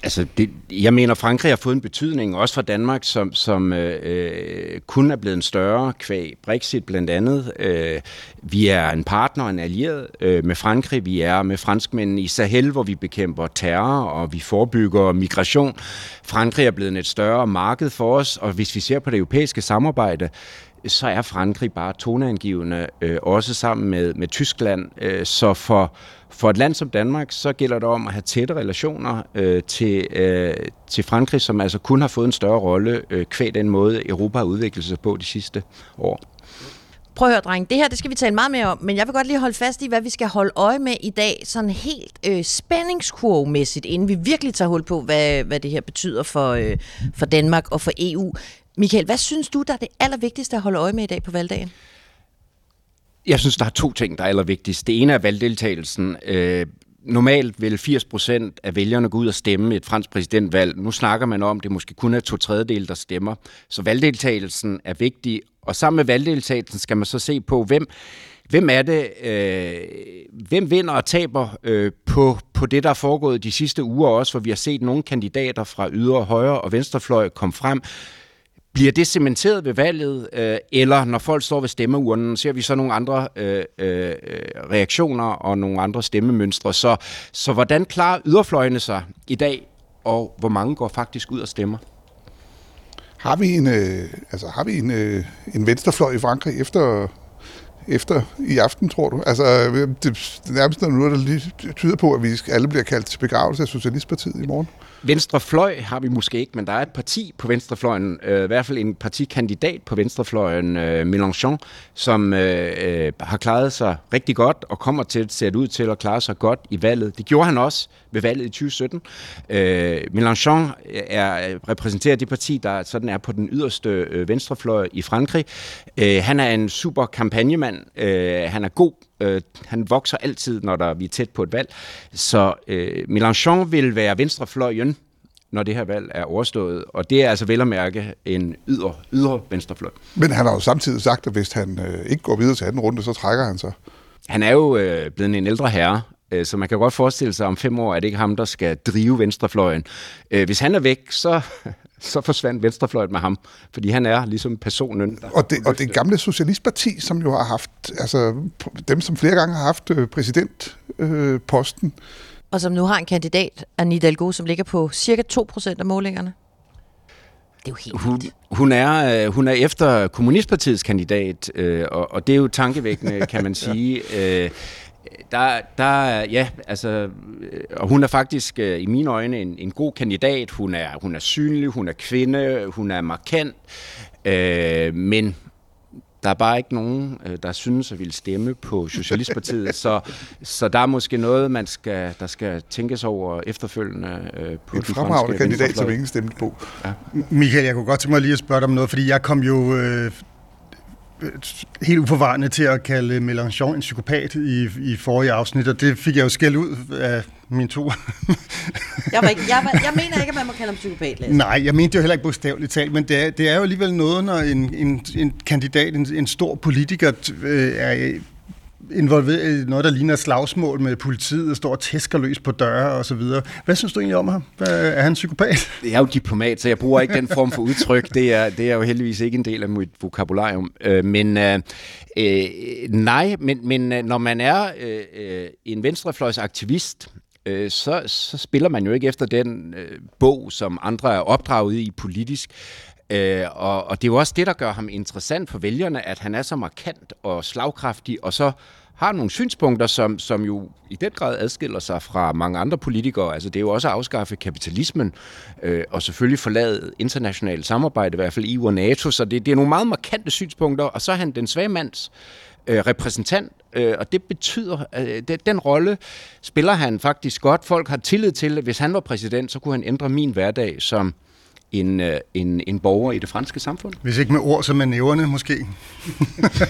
Altså, 0.03 0.25
det, 0.38 0.50
jeg 0.71 0.94
mener, 0.94 1.13
Frankrig 1.13 1.51
har 1.51 1.56
fået 1.56 1.75
en 1.75 1.81
betydning, 1.81 2.36
også 2.36 2.53
for 2.53 2.62
Danmark, 2.62 3.03
som, 3.03 3.33
som 3.33 3.74
øh, 3.74 4.00
øh, 4.03 4.80
kun 4.88 5.12
er 5.12 5.15
blevet 5.15 5.36
en 5.36 5.42
større 5.42 5.94
kvæg 6.00 6.38
Brexit 6.44 6.83
blandt 6.83 7.09
andet. 7.09 7.51
Øh, 7.59 8.01
vi 8.42 8.68
er 8.68 8.89
en 8.89 9.03
partner, 9.03 9.48
en 9.48 9.59
allieret 9.59 10.07
øh, 10.21 10.45
med 10.45 10.56
Frankrig. 10.56 11.06
Vi 11.06 11.21
er 11.21 11.42
med 11.42 11.57
franskmændene 11.57 12.21
i 12.21 12.27
Sahel, 12.27 12.71
hvor 12.71 12.83
vi 12.83 12.95
bekæmper 12.95 13.48
terror, 13.48 14.03
og 14.03 14.33
vi 14.33 14.39
forebygger 14.39 15.12
migration. 15.12 15.75
Frankrig 16.24 16.65
er 16.65 16.71
blevet 16.71 16.98
et 16.98 17.07
større 17.07 17.48
marked 17.48 17.89
for 17.89 18.18
os, 18.18 18.38
og 18.38 18.51
hvis 18.51 18.75
vi 18.75 18.80
ser 18.80 19.00
på 19.00 19.09
det 19.09 19.18
europæiske 19.18 19.62
samarbejde, 19.62 20.30
så 20.88 21.07
er 21.07 21.22
Frankrig 21.22 21.74
bare 21.74 21.94
toneangivende, 21.94 22.88
øh, 23.01 23.18
også 23.24 23.54
sammen 23.54 23.89
med, 23.89 24.13
med 24.13 24.28
Tyskland. 24.28 24.89
Øh, 24.98 25.25
så 25.25 25.54
for 25.54 25.94
for 26.33 26.50
et 26.50 26.57
land 26.57 26.74
som 26.74 26.89
Danmark, 26.89 27.31
så 27.31 27.54
gælder 27.54 27.80
det 27.80 27.89
om 27.89 28.07
at 28.07 28.13
have 28.13 28.22
tætte 28.22 28.54
relationer 28.54 29.24
øh, 29.36 29.63
til, 29.63 30.07
øh, 30.12 30.54
til 30.88 31.04
Frankrig, 31.04 31.42
som 31.42 31.62
altså 31.62 31.80
kun 31.80 32.01
har 32.01 32.07
fået 32.07 32.25
en 32.25 32.31
større 32.31 32.60
rolle 32.60 33.01
øh, 33.10 33.25
kvæg 33.25 33.54
den 33.54 33.69
måde, 33.69 34.10
Europa 34.10 34.38
har 34.38 34.45
udviklet 34.45 34.86
sig 34.86 35.00
på 35.00 35.18
de 35.18 35.25
sidste 35.25 35.63
år. 35.98 36.19
Prøv 37.16 37.27
at 37.27 37.34
høre, 37.34 37.42
dreng. 37.42 37.69
Det 37.69 37.77
her 37.77 37.88
det 37.88 37.98
skal 37.98 38.12
vi 38.12 38.16
tale 38.16 38.36
meget 38.36 38.51
mere 38.51 38.66
om, 38.66 38.77
men 38.81 38.98
jeg 38.98 39.07
vil 39.07 39.13
godt 39.13 39.27
lige 39.27 39.39
holde 39.39 39.54
fast 39.54 39.81
i, 39.81 39.88
hvad 39.88 40.01
vi 40.01 40.10
skal 40.10 40.27
holde 40.27 40.51
øje 40.56 40.80
med 40.80 40.94
i 41.01 41.10
dag, 41.10 41.42
sådan 41.45 41.69
helt 41.69 42.19
øh, 42.27 42.44
spændingskurvemæssigt, 42.44 43.86
inden 43.86 44.07
vi 44.07 44.16
virkelig 44.16 44.54
tager 44.54 44.69
hul 44.69 44.84
på, 44.84 45.01
hvad, 45.01 45.44
hvad 45.44 45.60
det 45.60 45.72
her 45.72 45.81
betyder 45.81 46.24
for, 46.24 46.50
øh, 46.50 46.77
for 47.13 47.25
Danmark 47.25 47.72
og 47.72 47.81
for 47.81 47.92
EU. 47.98 48.34
Michael, 48.81 49.06
hvad 49.06 49.18
synes 49.18 49.50
du, 49.50 49.63
der 49.68 49.74
er 49.74 49.78
det 49.78 49.88
allervigtigste 50.00 50.56
at 50.56 50.62
holde 50.62 50.80
øje 50.80 50.94
med 50.94 51.04
i 51.04 51.07
dag 51.07 51.24
på 51.24 51.31
valgdagen? 51.31 51.72
Jeg 53.28 53.39
synes, 53.39 53.57
der 53.57 53.66
er 53.66 53.69
to 53.69 53.92
ting, 53.92 54.18
der 54.18 54.24
er 54.24 54.28
allervigtigst. 54.28 54.88
Det 54.88 55.01
ene 55.01 55.13
er 55.13 55.18
valgdeltagelsen. 55.18 56.18
Øh, 56.25 56.66
normalt 57.04 57.62
vil 57.62 57.78
80 57.78 58.06
procent 58.06 58.60
af 58.63 58.75
vælgerne 58.75 59.10
gå 59.10 59.18
ud 59.18 59.28
og 59.28 59.33
stemme 59.33 59.75
et 59.75 59.86
fransk 59.86 60.10
præsidentvalg. 60.10 60.78
Nu 60.78 60.92
snakker 60.92 61.25
man 61.25 61.44
om, 61.44 61.57
at 61.57 61.63
det 61.63 61.72
måske 61.72 61.94
kun 61.94 62.13
er 62.13 62.19
to 62.19 62.38
tredjedel, 62.38 62.88
der 62.88 62.94
stemmer. 62.94 63.36
Så 63.69 63.81
valgdeltagelsen 63.81 64.80
er 64.84 64.94
vigtig. 64.94 65.42
Og 65.62 65.75
sammen 65.75 65.95
med 65.95 66.06
valgdeltagelsen 66.06 66.80
skal 66.80 66.98
man 66.98 67.06
så 67.06 67.19
se 67.19 67.42
på, 67.42 67.63
hvem, 67.63 67.88
hvem 68.50 68.69
er 68.69 68.81
det, 68.81 69.10
øh, 69.24 69.74
hvem 70.50 70.72
vinder 70.72 70.94
og 70.94 71.06
taber 71.06 71.57
øh, 71.63 71.92
på, 72.06 72.38
på 72.54 72.66
det, 72.66 72.84
der 72.84 72.89
er 72.89 72.94
foregået 72.94 73.44
de 73.44 73.51
sidste 73.51 73.84
uger 73.84 74.10
også, 74.10 74.34
hvor 74.34 74.39
vi 74.39 74.50
har 74.50 74.57
set 74.57 74.81
nogle 74.81 75.04
kandidater 75.04 75.63
fra 75.63 75.89
ydre, 75.94 76.24
højre 76.24 76.62
og 76.62 76.72
venstrefløj 76.72 77.30
komme 77.30 77.54
frem, 77.54 77.81
bliver 78.73 78.91
det 78.91 79.07
cementeret 79.07 79.65
ved 79.65 79.73
valget, 79.73 80.29
øh, 80.33 80.57
eller 80.71 81.06
når 81.06 81.19
folk 81.19 81.44
står 81.44 81.59
ved 81.59 81.69
stemmeurnen, 81.69 82.38
ser 82.38 82.53
vi 82.53 82.62
så 82.62 82.75
nogle 82.75 82.94
andre 82.94 83.27
øh, 83.35 83.63
øh, 83.77 84.13
reaktioner 84.71 85.23
og 85.23 85.57
nogle 85.57 85.81
andre 85.81 86.03
stemmemønstre. 86.03 86.73
Så, 86.73 86.95
så 87.31 87.53
hvordan 87.53 87.85
klarer 87.85 88.19
yderfløjene 88.25 88.79
sig 88.79 89.03
i 89.27 89.35
dag, 89.35 89.68
og 90.03 90.35
hvor 90.38 90.50
mange 90.50 90.75
går 90.75 90.88
faktisk 90.88 91.31
ud 91.31 91.39
og 91.39 91.47
stemmer? 91.47 91.77
Har 93.18 93.35
vi 93.35 93.47
en, 93.47 93.68
øh, 93.68 94.09
altså, 94.31 94.47
har 94.47 94.63
vi 94.63 94.77
en, 94.77 94.91
øh, 94.91 95.25
en 95.53 95.67
venstrefløj 95.67 96.12
i 96.12 96.19
Frankrig 96.19 96.62
efter, 96.62 97.07
efter 97.88 98.22
i 98.48 98.57
aften, 98.57 98.89
tror 98.89 99.10
du? 99.10 99.24
Altså, 99.25 99.44
øh, 99.44 99.88
det, 99.88 100.04
det 100.04 100.50
er 100.50 100.54
nærmest 100.54 100.81
noget, 100.81 101.12
der 101.12 101.18
lige 101.18 101.54
tyder 101.75 101.95
på, 101.95 102.13
at 102.13 102.24
vi 102.24 102.30
alle 102.48 102.68
bliver 102.68 102.83
kaldt 102.83 103.06
til 103.06 103.18
begravelse 103.18 103.63
af 103.63 103.68
Socialistpartiet 103.68 104.44
i 104.44 104.48
morgen. 104.48 104.68
Venstrefløj 105.04 105.80
har 105.80 106.00
vi 106.00 106.07
måske 106.07 106.39
ikke, 106.39 106.51
men 106.56 106.68
der 106.68 106.74
er 106.74 106.81
et 106.81 106.89
parti 106.89 107.33
på 107.38 107.48
venstrefløjen, 107.48 108.19
øh, 108.24 108.44
i 108.44 108.48
hvert 108.48 108.66
fald 108.66 108.78
en 108.78 108.95
partikandidat 108.95 109.81
på 109.86 109.95
venstrefløjen, 109.95 110.78
øh, 110.78 111.06
Mélenchon, 111.12 111.57
som 111.94 112.33
øh, 112.33 112.74
øh, 112.78 113.13
har 113.19 113.38
klaret 113.38 113.74
sig 113.74 113.95
rigtig 114.13 114.36
godt 114.36 114.66
og 114.69 114.80
kommer 114.80 115.04
til 115.04 115.19
at 115.19 115.34
se 115.34 115.57
ud 115.57 115.68
til 115.68 115.89
at 115.89 116.00
klare 116.00 116.22
sig 116.22 116.39
godt 116.39 116.60
i 116.69 116.81
valget. 116.81 117.18
Det 117.18 117.25
gjorde 117.25 117.45
han 117.45 117.57
også 117.57 117.88
ved 118.12 118.22
valget 118.22 118.45
i 118.45 118.50
2017. 118.50 119.01
Øh, 119.50 120.01
Mélenchon 120.13 120.72
er, 121.07 121.57
repræsenterer 121.69 122.16
det 122.16 122.30
parti, 122.30 122.60
der 122.63 122.84
sådan 122.84 123.10
er 123.10 123.18
på 123.18 123.31
den 123.31 123.50
yderste 123.51 123.89
øh, 123.89 124.30
venstrefløj 124.30 124.89
i 124.94 125.01
Frankrig. 125.01 125.45
Øh, 125.98 126.24
han 126.24 126.39
er 126.39 126.50
en 126.50 126.69
super 126.69 127.06
kampagnemand. 127.06 127.70
Øh, 127.97 128.44
han 128.51 128.63
er 128.63 128.69
god 128.69 128.94
Øh, 129.21 129.41
han 129.65 129.89
vokser 129.89 130.18
altid, 130.18 130.62
når 130.62 130.75
der, 130.75 130.94
vi 130.94 131.06
er 131.06 131.09
tæt 131.09 131.29
på 131.29 131.44
et 131.44 131.53
valg. 131.53 131.73
Så 132.13 132.53
øh, 132.68 133.06
Mélenchon 133.09 133.63
vil 133.63 133.95
være 133.95 134.18
venstrefløjen, 134.18 134.97
når 135.51 135.63
det 135.63 135.75
her 135.75 135.83
valg 135.83 136.12
er 136.13 136.23
overstået. 136.23 136.85
Og 136.88 137.09
det 137.09 137.23
er 137.23 137.29
altså 137.29 137.45
vel 137.45 137.62
at 137.62 137.68
mærke 137.68 138.13
en 138.25 138.56
yder, 138.68 139.01
yder 139.13 139.39
venstrefløj. 139.50 139.91
Men 140.15 140.31
han 140.31 140.45
har 140.45 140.53
jo 140.53 140.59
samtidig 140.59 141.01
sagt, 141.01 141.27
at 141.27 141.33
hvis 141.33 141.51
han 141.51 141.79
øh, 141.79 142.06
ikke 142.06 142.23
går 142.23 142.35
videre 142.35 142.56
til 142.56 142.65
anden 142.65 142.79
runde, 142.79 143.03
så 143.03 143.13
trækker 143.13 143.45
han 143.45 143.57
sig. 143.57 143.71
Han 144.29 144.44
er 144.44 144.51
jo 144.51 144.77
øh, 144.77 145.12
blevet 145.12 145.35
en 145.35 145.47
ældre 145.47 145.69
herre, 145.69 146.01
øh, 146.31 146.46
så 146.46 146.57
man 146.57 146.69
kan 146.69 146.77
godt 146.77 146.93
forestille 146.93 147.34
sig, 147.34 147.48
om 147.48 147.57
fem 147.57 147.79
år 147.79 147.96
er 147.96 148.00
det 148.00 148.07
ikke 148.07 148.17
ham, 148.17 148.36
der 148.36 148.46
skal 148.46 148.77
drive 148.77 149.19
venstrefløjen. 149.19 149.84
Øh, 150.31 150.46
hvis 150.46 150.60
han 150.60 150.75
er 150.75 150.79
væk, 150.79 151.12
så, 151.12 151.41
så 152.01 152.22
forsvandt 152.22 152.63
venstrefløjen 152.63 153.12
med 153.12 153.20
ham, 153.20 153.38
fordi 153.74 153.89
han 153.89 154.05
er 154.05 154.25
ligesom 154.25 154.58
personen. 154.58 155.17
Der 155.22 155.29
og, 155.34 155.50
det, 155.50 155.67
og 155.67 155.77
det 155.77 155.93
gamle 155.93 156.17
Socialistparti, 156.17 157.00
som 157.00 157.17
jo 157.22 157.31
har 157.31 157.43
haft, 157.43 157.72
altså 158.00 158.36
dem, 158.88 159.01
som 159.01 159.17
flere 159.17 159.36
gange 159.36 159.55
har 159.55 159.63
haft 159.63 159.91
øh, 159.91 160.08
præsidentposten. 160.08 161.93
Øh, 161.98 162.03
og 162.51 162.62
som 162.62 162.72
nu 162.72 162.86
har 162.86 162.98
en 162.98 163.05
kandidat, 163.05 163.65
Anne 163.77 163.93
Hidalgo, 163.96 164.31
som 164.31 164.46
ligger 164.46 164.63
på 164.63 164.89
cirka 164.89 165.22
2% 165.34 165.75
af 165.79 165.86
målingerne. 165.86 166.34
Det 167.65 167.67
er 167.67 167.72
jo 167.72 167.75
helt 167.75 168.01
hun, 168.01 168.22
hun, 168.51 168.72
er, 168.72 169.25
øh, 169.25 169.34
hun 169.34 169.48
er 169.48 169.51
efter 169.51 170.08
Kommunistpartiets 170.08 170.84
kandidat, 170.84 171.51
øh, 171.55 171.86
og, 171.91 172.12
og 172.12 172.27
det 172.27 172.34
er 172.34 172.38
jo 172.38 172.48
tankevækkende, 172.48 173.25
kan 173.25 173.43
man 173.43 173.55
sige. 173.65 174.01
Øh, 174.17 174.50
der, 175.32 175.62
der, 175.77 176.20
ja, 176.20 176.50
altså, 176.68 177.10
og 177.77 177.88
hun 177.88 178.03
er 178.03 178.08
faktisk 178.08 178.60
øh, 178.60 178.82
i 178.82 178.86
mine 178.86 179.10
øjne 179.10 179.41
en, 179.41 179.56
en 179.58 179.72
god 179.72 179.91
kandidat. 179.91 180.51
Hun 180.51 180.75
er, 180.75 180.89
hun 181.01 181.15
er 181.15 181.20
synlig, 181.20 181.70
hun 181.70 181.88
er 181.88 181.94
kvinde, 181.94 182.65
hun 182.68 182.91
er 182.91 183.01
markant, 183.01 183.56
øh, 184.25 184.96
men 184.96 185.36
der 186.24 186.30
er 186.30 186.34
bare 186.34 186.58
ikke 186.58 186.74
nogen, 186.75 187.18
øh, 187.25 187.38
der 187.44 187.51
synes 187.51 187.91
at 187.91 188.00
ville 188.00 188.13
stemme 188.13 188.53
på 188.53 188.88
Socialistpartiet, 188.88 189.75
så, 189.84 190.00
så 190.44 190.68
der 190.68 190.80
er 190.80 190.86
måske 190.86 191.18
noget, 191.18 191.51
man 191.51 191.68
skal, 191.68 192.13
der 192.20 192.27
skal 192.27 192.62
tænkes 192.70 193.03
over 193.03 193.41
efterfølgende 193.48 194.32
øh, 194.38 194.58
på 194.68 194.77
en 194.77 194.84
fremragende 194.84 195.38
kandidat, 195.38 195.77
som 195.77 195.89
ingen 195.89 196.08
stemte 196.08 196.36
på. 196.36 196.56
Ja. 196.86 196.94
Michael, 197.30 197.65
jeg 197.65 197.74
kunne 197.74 197.86
godt 197.86 198.00
tænke 198.00 198.12
mig 198.12 198.22
lige 198.22 198.34
at 198.34 198.39
spørge 198.39 198.62
dig 198.62 198.68
om 198.68 198.74
noget, 198.74 198.89
fordi 198.89 199.10
jeg 199.10 199.22
kom 199.22 199.39
jo 199.39 199.75
øh, 199.75 200.12
helt 201.82 202.00
uforvarende 202.00 202.48
til 202.48 202.63
at 202.63 202.84
kalde 202.84 203.18
Mélenchon 203.18 203.74
en 203.75 203.80
psykopat 203.80 204.36
i, 204.36 204.68
i 204.80 204.96
forrige 204.96 205.32
afsnit, 205.32 205.68
og 205.68 205.82
det 205.82 205.98
fik 205.98 206.16
jeg 206.16 206.24
jo 206.24 206.30
skæld 206.30 206.56
ud 206.56 206.75
af 206.94 207.24
mine 207.50 207.70
to. 207.70 207.92
jeg, 209.12 209.20
var 209.22 209.30
ikke, 209.30 209.42
jeg, 209.50 209.62
var, 209.63 209.80
jeg 209.84 209.92
mener 209.96 210.22
ikke, 210.22 210.30
at 210.30 210.36
man 210.36 210.46
må 210.46 210.54
kalde 210.54 210.72
ham 210.72 210.75
psykopat, 210.75 211.20
Lasse. 211.20 211.38
Nej, 211.38 211.62
jeg 211.63 211.75
mente 211.75 211.96
jo 211.96 212.01
heller 212.01 212.13
ikke 212.13 212.24
bogstaveligt 212.24 212.72
talt, 212.72 212.92
men 212.92 213.04
det 213.04 213.25
er, 213.25 213.30
det 213.30 213.50
er 213.50 213.56
jo 213.56 213.62
alligevel 213.62 213.94
noget, 213.94 214.24
når 214.24 214.38
en, 214.38 214.74
en, 214.74 215.06
en 215.16 215.34
kandidat, 215.46 215.96
en, 215.96 216.16
en 216.16 216.28
stor 216.28 216.56
politiker, 216.56 217.12
øh, 217.44 217.74
er 217.75 218.20
involveret 218.93 219.62
i 219.62 219.69
noget, 219.69 219.86
der 219.86 219.91
ligner 219.91 220.15
slagsmål 220.15 220.81
med 220.81 220.95
politiet, 220.95 221.50
og 221.50 221.55
står 221.55 221.71
og 221.71 221.79
tæsker 221.79 222.17
løs 222.17 222.39
på 222.39 222.51
døre 222.51 222.91
og 222.91 223.05
så 223.05 223.15
videre. 223.15 223.41
Hvad 223.65 223.75
synes 223.75 223.93
du 223.93 224.00
egentlig 224.00 224.17
om 224.17 224.27
ham? 224.27 224.43
Hvad, 224.57 224.93
er 224.93 225.01
han 225.01 225.13
psykopat? 225.13 225.71
Jeg 225.83 225.93
er 225.93 226.00
jo 226.00 226.05
diplomat, 226.05 226.62
så 226.62 226.67
jeg 226.67 226.79
bruger 226.79 227.01
ikke 227.01 227.13
den 227.13 227.27
form 227.27 227.51
for 227.51 227.62
udtryk. 227.62 228.13
Det 228.13 228.33
er, 228.33 228.50
det 228.50 228.71
er 228.71 228.75
jo 228.75 228.81
heldigvis 228.81 229.19
ikke 229.19 229.36
en 229.36 229.45
del 229.45 229.63
af 229.63 229.69
mit 229.69 229.89
vokabularium. 230.01 230.71
Øh, 230.81 231.05
men 231.05 231.38
øh, 231.38 231.60
øh, 232.17 232.45
nej, 232.89 233.36
men, 233.39 233.67
men 233.67 233.91
øh, 233.91 234.03
når 234.03 234.17
man 234.17 234.41
er 234.41 234.71
øh, 234.79 235.03
øh, 235.15 235.48
en 235.65 235.83
venstrefløjsaktivist, 235.83 237.07
øh, 237.45 237.71
så, 237.71 238.03
så 238.05 238.38
spiller 238.38 238.69
man 238.69 238.86
jo 238.86 238.91
ikke 238.91 239.07
efter 239.07 239.25
den 239.25 239.74
øh, 239.77 240.00
bog, 240.19 240.51
som 240.51 240.79
andre 240.81 241.15
er 241.15 241.19
opdraget 241.19 241.75
i 241.75 241.91
politisk. 241.91 242.51
Øh, 243.10 243.45
og, 243.51 243.83
og 243.88 244.01
det 244.01 244.07
er 244.07 244.12
jo 244.12 244.15
også 244.15 244.33
det, 244.36 244.48
der 244.48 244.53
gør 244.53 244.71
ham 244.71 244.89
interessant 244.89 245.50
for 245.50 245.60
vælgerne, 245.60 246.07
at 246.07 246.19
han 246.19 246.36
er 246.36 246.41
så 246.41 246.55
markant 246.55 247.13
og 247.24 247.45
slagkraftig, 247.45 248.17
og 248.24 248.33
så 248.33 248.51
har 249.01 249.12
nogle 249.12 249.31
synspunkter, 249.31 249.88
som, 249.88 250.20
som 250.20 250.43
jo 250.43 250.70
i 250.89 250.96
den 250.96 251.12
grad 251.12 251.38
adskiller 251.39 251.79
sig 251.79 252.01
fra 252.01 252.34
mange 252.34 252.60
andre 252.60 252.77
politikere. 252.77 253.34
Altså 253.34 253.50
det 253.50 253.55
er 253.55 253.62
jo 253.62 253.70
også 253.70 253.88
at 253.88 253.93
afskaffe 253.93 254.36
kapitalismen, 254.36 255.13
øh, 255.63 255.84
og 255.91 256.01
selvfølgelig 256.01 256.39
forlade 256.39 256.91
internationalt 257.00 257.65
samarbejde, 257.65 258.15
i 258.15 258.17
hvert 258.17 258.34
fald 258.34 258.46
EU 258.50 258.65
og 258.65 258.74
NATO, 258.74 259.12
så 259.12 259.25
det, 259.25 259.46
det 259.46 259.51
er 259.51 259.55
nogle 259.55 259.70
meget 259.70 259.88
markante 259.88 260.31
synspunkter, 260.31 260.86
og 260.86 261.01
så 261.01 261.12
er 261.12 261.15
han 261.15 261.31
den 261.31 261.48
svage 261.48 261.70
mands 261.70 262.12
øh, 262.67 262.79
repræsentant, 262.79 263.51
øh, 263.74 263.96
og 264.00 264.12
det 264.12 264.24
betyder, 264.24 264.86
øh, 264.98 265.22
det, 265.27 265.46
den 265.46 265.60
rolle 265.60 265.98
spiller 266.41 266.74
han 266.74 267.00
faktisk 267.00 267.41
godt. 267.41 267.65
Folk 267.65 267.88
har 267.88 267.98
tillid 267.98 268.31
til, 268.31 268.58
at 268.58 268.63
hvis 268.63 268.77
han 268.77 268.93
var 268.93 269.00
præsident, 269.00 269.51
så 269.51 269.60
kunne 269.60 269.74
han 269.74 269.84
ændre 269.84 270.10
min 270.10 270.31
hverdag 270.31 270.81
som 270.81 271.08
øh, 271.08 271.13
en, 272.34 272.62
en 272.68 272.80
borger 272.80 273.12
i 273.12 273.20
det 273.20 273.30
franske 273.30 273.60
samfund. 273.60 273.94
Hvis 274.01 274.18
ikke 274.18 274.32
med 274.32 274.40
ord, 274.44 274.63
så 274.63 274.74
med 274.74 274.86
næverne 274.86 275.28
måske. 275.28 275.54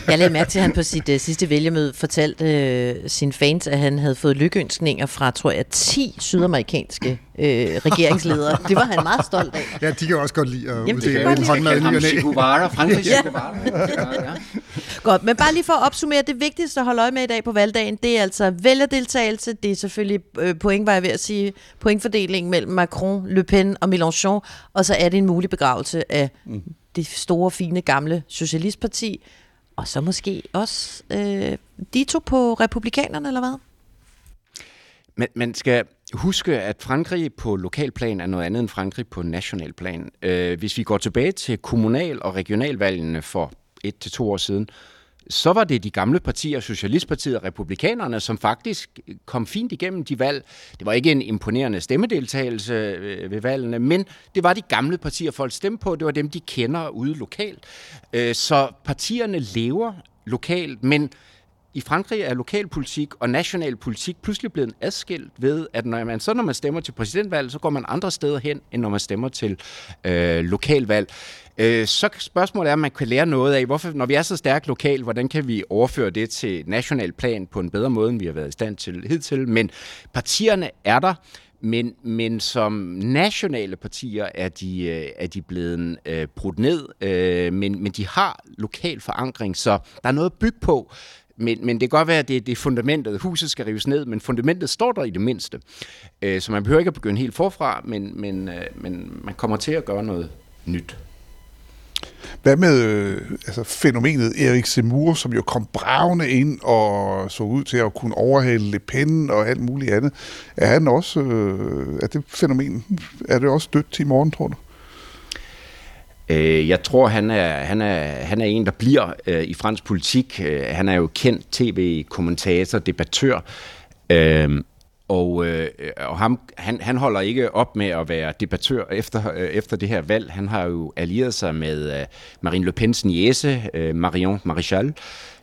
Jeg 0.07 0.17
lagde 0.17 0.33
mærke 0.33 0.49
til, 0.49 0.59
at 0.59 0.63
han 0.63 0.71
på 0.71 0.83
sit 0.83 1.09
uh, 1.09 1.17
sidste 1.17 1.49
vælgermøde 1.49 1.93
fortalte 1.93 2.95
uh, 3.03 3.09
sine 3.09 3.33
fans, 3.33 3.67
at 3.67 3.79
han 3.79 3.99
havde 3.99 4.15
fået 4.15 4.37
lykkeønskninger 4.37 5.05
fra, 5.05 5.31
tror 5.31 5.51
jeg, 5.51 5.65
10 5.67 6.15
sydamerikanske 6.19 7.19
uh, 7.37 7.43
regeringsledere. 7.43 8.57
Det 8.67 8.75
var 8.75 8.83
han 8.83 9.03
meget 9.03 9.25
stolt 9.25 9.55
af. 9.55 9.77
Ja, 9.81 9.91
de 9.91 10.07
kan 10.07 10.17
også 10.17 10.33
godt 10.33 10.49
lide 10.49 10.71
at 10.71 10.87
Jamen, 10.87 11.01
de 11.01 11.07
uddele 11.07 11.31
en 11.31 11.43
håndmad 11.43 12.01
i. 12.01 12.01
Che 12.01 12.21
Guevara, 12.21 12.67
Frankrig. 12.67 13.05
Ja, 13.05 13.21
ja. 13.65 14.33
Godt, 15.03 15.23
men 15.23 15.35
bare 15.35 15.53
lige 15.53 15.63
for 15.63 15.73
at 15.73 15.85
opsummere, 15.85 16.21
det 16.27 16.39
vigtigste 16.39 16.79
at 16.79 16.85
holde 16.85 17.01
øje 17.01 17.11
med 17.11 17.23
i 17.23 17.27
dag 17.27 17.43
på 17.43 17.51
valgdagen, 17.51 17.95
det 17.95 18.17
er 18.17 18.21
altså 18.21 18.53
vælgerdeltagelse, 18.61 19.53
det 19.53 19.71
er 19.71 19.75
selvfølgelig 19.75 20.19
øh, 20.39 20.55
point, 20.55 20.85
var 20.85 20.93
jeg 20.93 21.03
ved 21.03 21.09
at 21.09 21.19
sige, 21.19 21.53
pointfordelingen 21.79 22.51
mellem 22.51 22.71
Macron, 22.71 23.29
Le 23.29 23.43
Pen 23.43 23.77
og 23.81 23.89
Mélenchon, 23.89 24.39
og 24.73 24.85
så 24.85 24.95
er 24.99 25.09
det 25.09 25.17
en 25.17 25.25
mulig 25.25 25.49
begravelse 25.49 26.11
af 26.11 26.29
mm. 26.45 26.63
det 26.95 27.07
store, 27.07 27.51
fine, 27.51 27.81
gamle 27.81 28.23
socialistparti, 28.27 29.25
og 29.75 29.87
så 29.87 30.01
måske 30.01 30.43
også 30.53 31.03
øh, 31.11 31.57
de 31.93 32.03
to 32.03 32.19
på 32.25 32.53
republikanerne, 32.53 33.27
eller 33.27 33.41
hvad? 33.41 33.59
Men 35.21 35.27
man 35.35 35.53
skal 35.53 35.83
huske, 36.13 36.61
at 36.61 36.75
Frankrig 36.79 37.33
på 37.33 37.55
lokalplan 37.55 38.21
er 38.21 38.25
noget 38.25 38.45
andet 38.45 38.59
end 38.59 38.69
Frankrig 38.69 39.07
på 39.07 39.21
nationalplan. 39.21 40.09
Øh, 40.21 40.59
hvis 40.59 40.77
vi 40.77 40.83
går 40.83 40.97
tilbage 40.97 41.31
til 41.31 41.57
kommunal- 41.57 42.23
og 42.23 42.35
regionalvalgene 42.35 43.21
for 43.21 43.51
et 43.83 43.97
til 43.97 44.11
to 44.11 44.31
år 44.31 44.37
siden, 44.37 44.69
så 45.29 45.53
var 45.53 45.63
det 45.63 45.83
de 45.83 45.91
gamle 45.91 46.19
partier, 46.19 46.59
Socialistpartiet 46.59 47.37
og 47.37 47.43
Republikanerne, 47.43 48.19
som 48.19 48.37
faktisk 48.37 48.99
kom 49.25 49.47
fint 49.47 49.71
igennem 49.71 50.03
de 50.03 50.19
valg. 50.19 50.45
Det 50.79 50.85
var 50.85 50.93
ikke 50.93 51.11
en 51.11 51.21
imponerende 51.21 51.81
stemmedeltagelse 51.81 52.73
øh, 52.73 53.31
ved 53.31 53.41
valgene, 53.41 53.79
men 53.79 54.05
det 54.35 54.43
var 54.43 54.53
de 54.53 54.61
gamle 54.61 54.97
partier, 54.97 55.31
folk 55.31 55.51
stemte 55.51 55.83
på. 55.83 55.95
Det 55.95 56.05
var 56.05 56.11
dem, 56.11 56.29
de 56.29 56.39
kender 56.39 56.87
ude 56.87 57.13
lokalt. 57.13 57.63
Øh, 58.13 58.35
så 58.35 58.71
partierne 58.83 59.39
lever 59.39 59.93
lokalt, 60.25 60.83
men 60.83 61.09
i 61.73 61.81
Frankrig 61.81 62.21
er 62.21 62.33
lokalpolitik 62.33 63.09
og 63.19 63.29
nationalpolitik 63.29 64.21
pludselig 64.21 64.53
blevet 64.53 64.73
adskilt 64.81 65.31
ved, 65.37 65.67
at 65.73 65.85
når 65.85 66.03
man 66.03 66.19
så 66.19 66.33
når 66.33 66.43
man 66.43 66.55
stemmer 66.55 66.81
til 66.81 66.91
præsidentvalg, 66.91 67.51
så 67.51 67.59
går 67.59 67.69
man 67.69 67.85
andre 67.87 68.11
steder 68.11 68.39
hen, 68.39 68.61
end 68.71 68.81
når 68.81 68.89
man 68.89 68.99
stemmer 68.99 69.29
til 69.29 69.57
øh, 70.03 70.43
lokalvalg. 70.43 71.09
Øh, 71.57 71.87
så 71.87 72.09
spørgsmålet 72.17 72.69
er, 72.69 72.73
om 72.73 72.79
man 72.79 72.91
kan 72.91 73.07
lære 73.07 73.25
noget 73.25 73.53
af, 73.53 73.65
hvorfor, 73.65 73.91
når 73.91 74.05
vi 74.05 74.13
er 74.13 74.21
så 74.21 74.37
stærkt 74.37 74.67
lokalt, 74.67 75.03
hvordan 75.03 75.29
kan 75.29 75.47
vi 75.47 75.63
overføre 75.69 76.09
det 76.09 76.29
til 76.29 76.63
national 76.67 77.11
plan 77.11 77.47
på 77.47 77.59
en 77.59 77.69
bedre 77.69 77.89
måde, 77.89 78.09
end 78.09 78.19
vi 78.19 78.25
har 78.25 78.33
været 78.33 78.47
i 78.47 78.51
stand 78.51 78.77
til 78.77 79.07
hidtil. 79.07 79.47
Men 79.49 79.69
partierne 80.13 80.69
er 80.83 80.99
der, 80.99 81.13
men, 81.63 81.93
men 82.03 82.39
som 82.39 82.73
nationale 83.01 83.75
partier 83.75 84.29
er 84.35 84.49
de, 84.49 84.83
øh, 84.83 85.09
er 85.15 85.27
de 85.27 85.41
blevet 85.41 85.97
øh, 86.05 86.27
brudt 86.27 86.59
ned, 86.59 86.87
øh, 87.01 87.53
men, 87.53 87.83
men 87.83 87.91
de 87.91 88.07
har 88.07 88.43
lokal 88.57 88.99
forankring, 88.99 89.57
så 89.57 89.79
der 90.03 90.09
er 90.09 90.11
noget 90.11 90.29
at 90.29 90.33
bygge 90.33 90.59
på. 90.61 90.91
Men, 91.37 91.65
men 91.65 91.81
det 91.81 91.89
kan 91.89 91.97
godt 91.97 92.07
være, 92.07 92.19
at 92.19 92.27
det, 92.27 92.45
det 92.45 92.51
er 92.51 92.55
fundamentet. 92.55 93.19
Huset 93.21 93.51
skal 93.51 93.65
rives 93.65 93.87
ned, 93.87 94.05
men 94.05 94.21
fundamentet 94.21 94.69
står 94.69 94.91
der 94.91 95.03
i 95.03 95.09
det 95.09 95.21
mindste. 95.21 95.59
Øh, 96.21 96.41
så 96.41 96.51
man 96.51 96.63
behøver 96.63 96.79
ikke 96.79 96.89
at 96.89 96.93
begynde 96.93 97.17
helt 97.17 97.35
forfra, 97.35 97.81
men, 97.85 98.21
men, 98.21 98.49
øh, 98.49 98.65
men 98.75 99.21
man 99.23 99.33
kommer 99.33 99.57
til 99.57 99.71
at 99.71 99.85
gøre 99.85 100.03
noget 100.03 100.29
nyt. 100.65 100.97
Hvad 102.43 102.55
med 102.57 102.83
øh, 102.83 103.21
altså, 103.31 103.63
fænomenet 103.63 104.47
Erik 104.47 104.65
Zemmour, 104.65 105.13
som 105.13 105.33
jo 105.33 105.41
kom 105.41 105.67
bravende 105.73 106.29
ind 106.29 106.59
og 106.61 107.31
så 107.31 107.43
ud 107.43 107.63
til 107.63 107.77
at 107.77 107.93
kunne 107.93 108.15
overhale 108.15 108.71
Le 108.71 108.79
Pen 108.79 109.29
og 109.29 109.49
alt 109.49 109.61
muligt 109.61 109.93
andet. 109.93 110.13
Er 110.57 110.67
han 110.67 110.87
også, 110.87 111.21
øh, 111.21 111.99
er 112.01 112.07
det 112.07 112.23
fænomen, 112.27 112.85
er 113.29 113.39
det 113.39 113.49
også 113.49 113.69
dødt 113.73 113.91
til 113.91 114.05
i 114.05 114.07
morgen, 114.07 114.31
tror 114.31 114.47
du? 114.47 114.55
Øh, 116.29 116.69
jeg 116.69 116.83
tror, 116.83 117.07
han 117.07 117.31
er, 117.31 117.53
han 117.53 117.81
er, 117.81 118.03
han 118.03 118.41
er 118.41 118.45
en, 118.45 118.65
der 118.65 118.71
bliver 118.71 119.13
øh, 119.27 119.43
i 119.43 119.53
fransk 119.53 119.83
politik. 119.83 120.41
Øh, 120.45 120.63
han 120.69 120.89
er 120.89 120.95
jo 120.95 121.09
kendt 121.15 121.51
tv-kommentator, 121.51 122.79
debattør. 122.79 123.43
Øh, 124.09 124.61
og, 125.11 125.45
øh, 125.45 125.69
og 125.97 126.17
ham, 126.17 126.39
han, 126.57 126.81
han 126.81 126.97
holder 126.97 127.19
ikke 127.19 127.55
op 127.55 127.75
med 127.75 127.87
at 127.87 128.09
være 128.09 128.33
debattør 128.39 128.83
efter, 128.91 129.31
øh, 129.35 129.49
efter 129.49 129.77
det 129.77 129.89
her 129.89 130.01
valg. 130.01 130.31
Han 130.31 130.47
har 130.47 130.63
jo 130.63 130.93
allieret 130.95 131.33
sig 131.33 131.55
med 131.55 131.99
øh, 131.99 132.05
Marine 132.41 132.65
Le 132.65 132.71
Pens 132.71 133.05
niece, 133.05 133.69
øh, 133.73 133.95
Marion 133.95 134.41
Maréchal, 134.47 134.91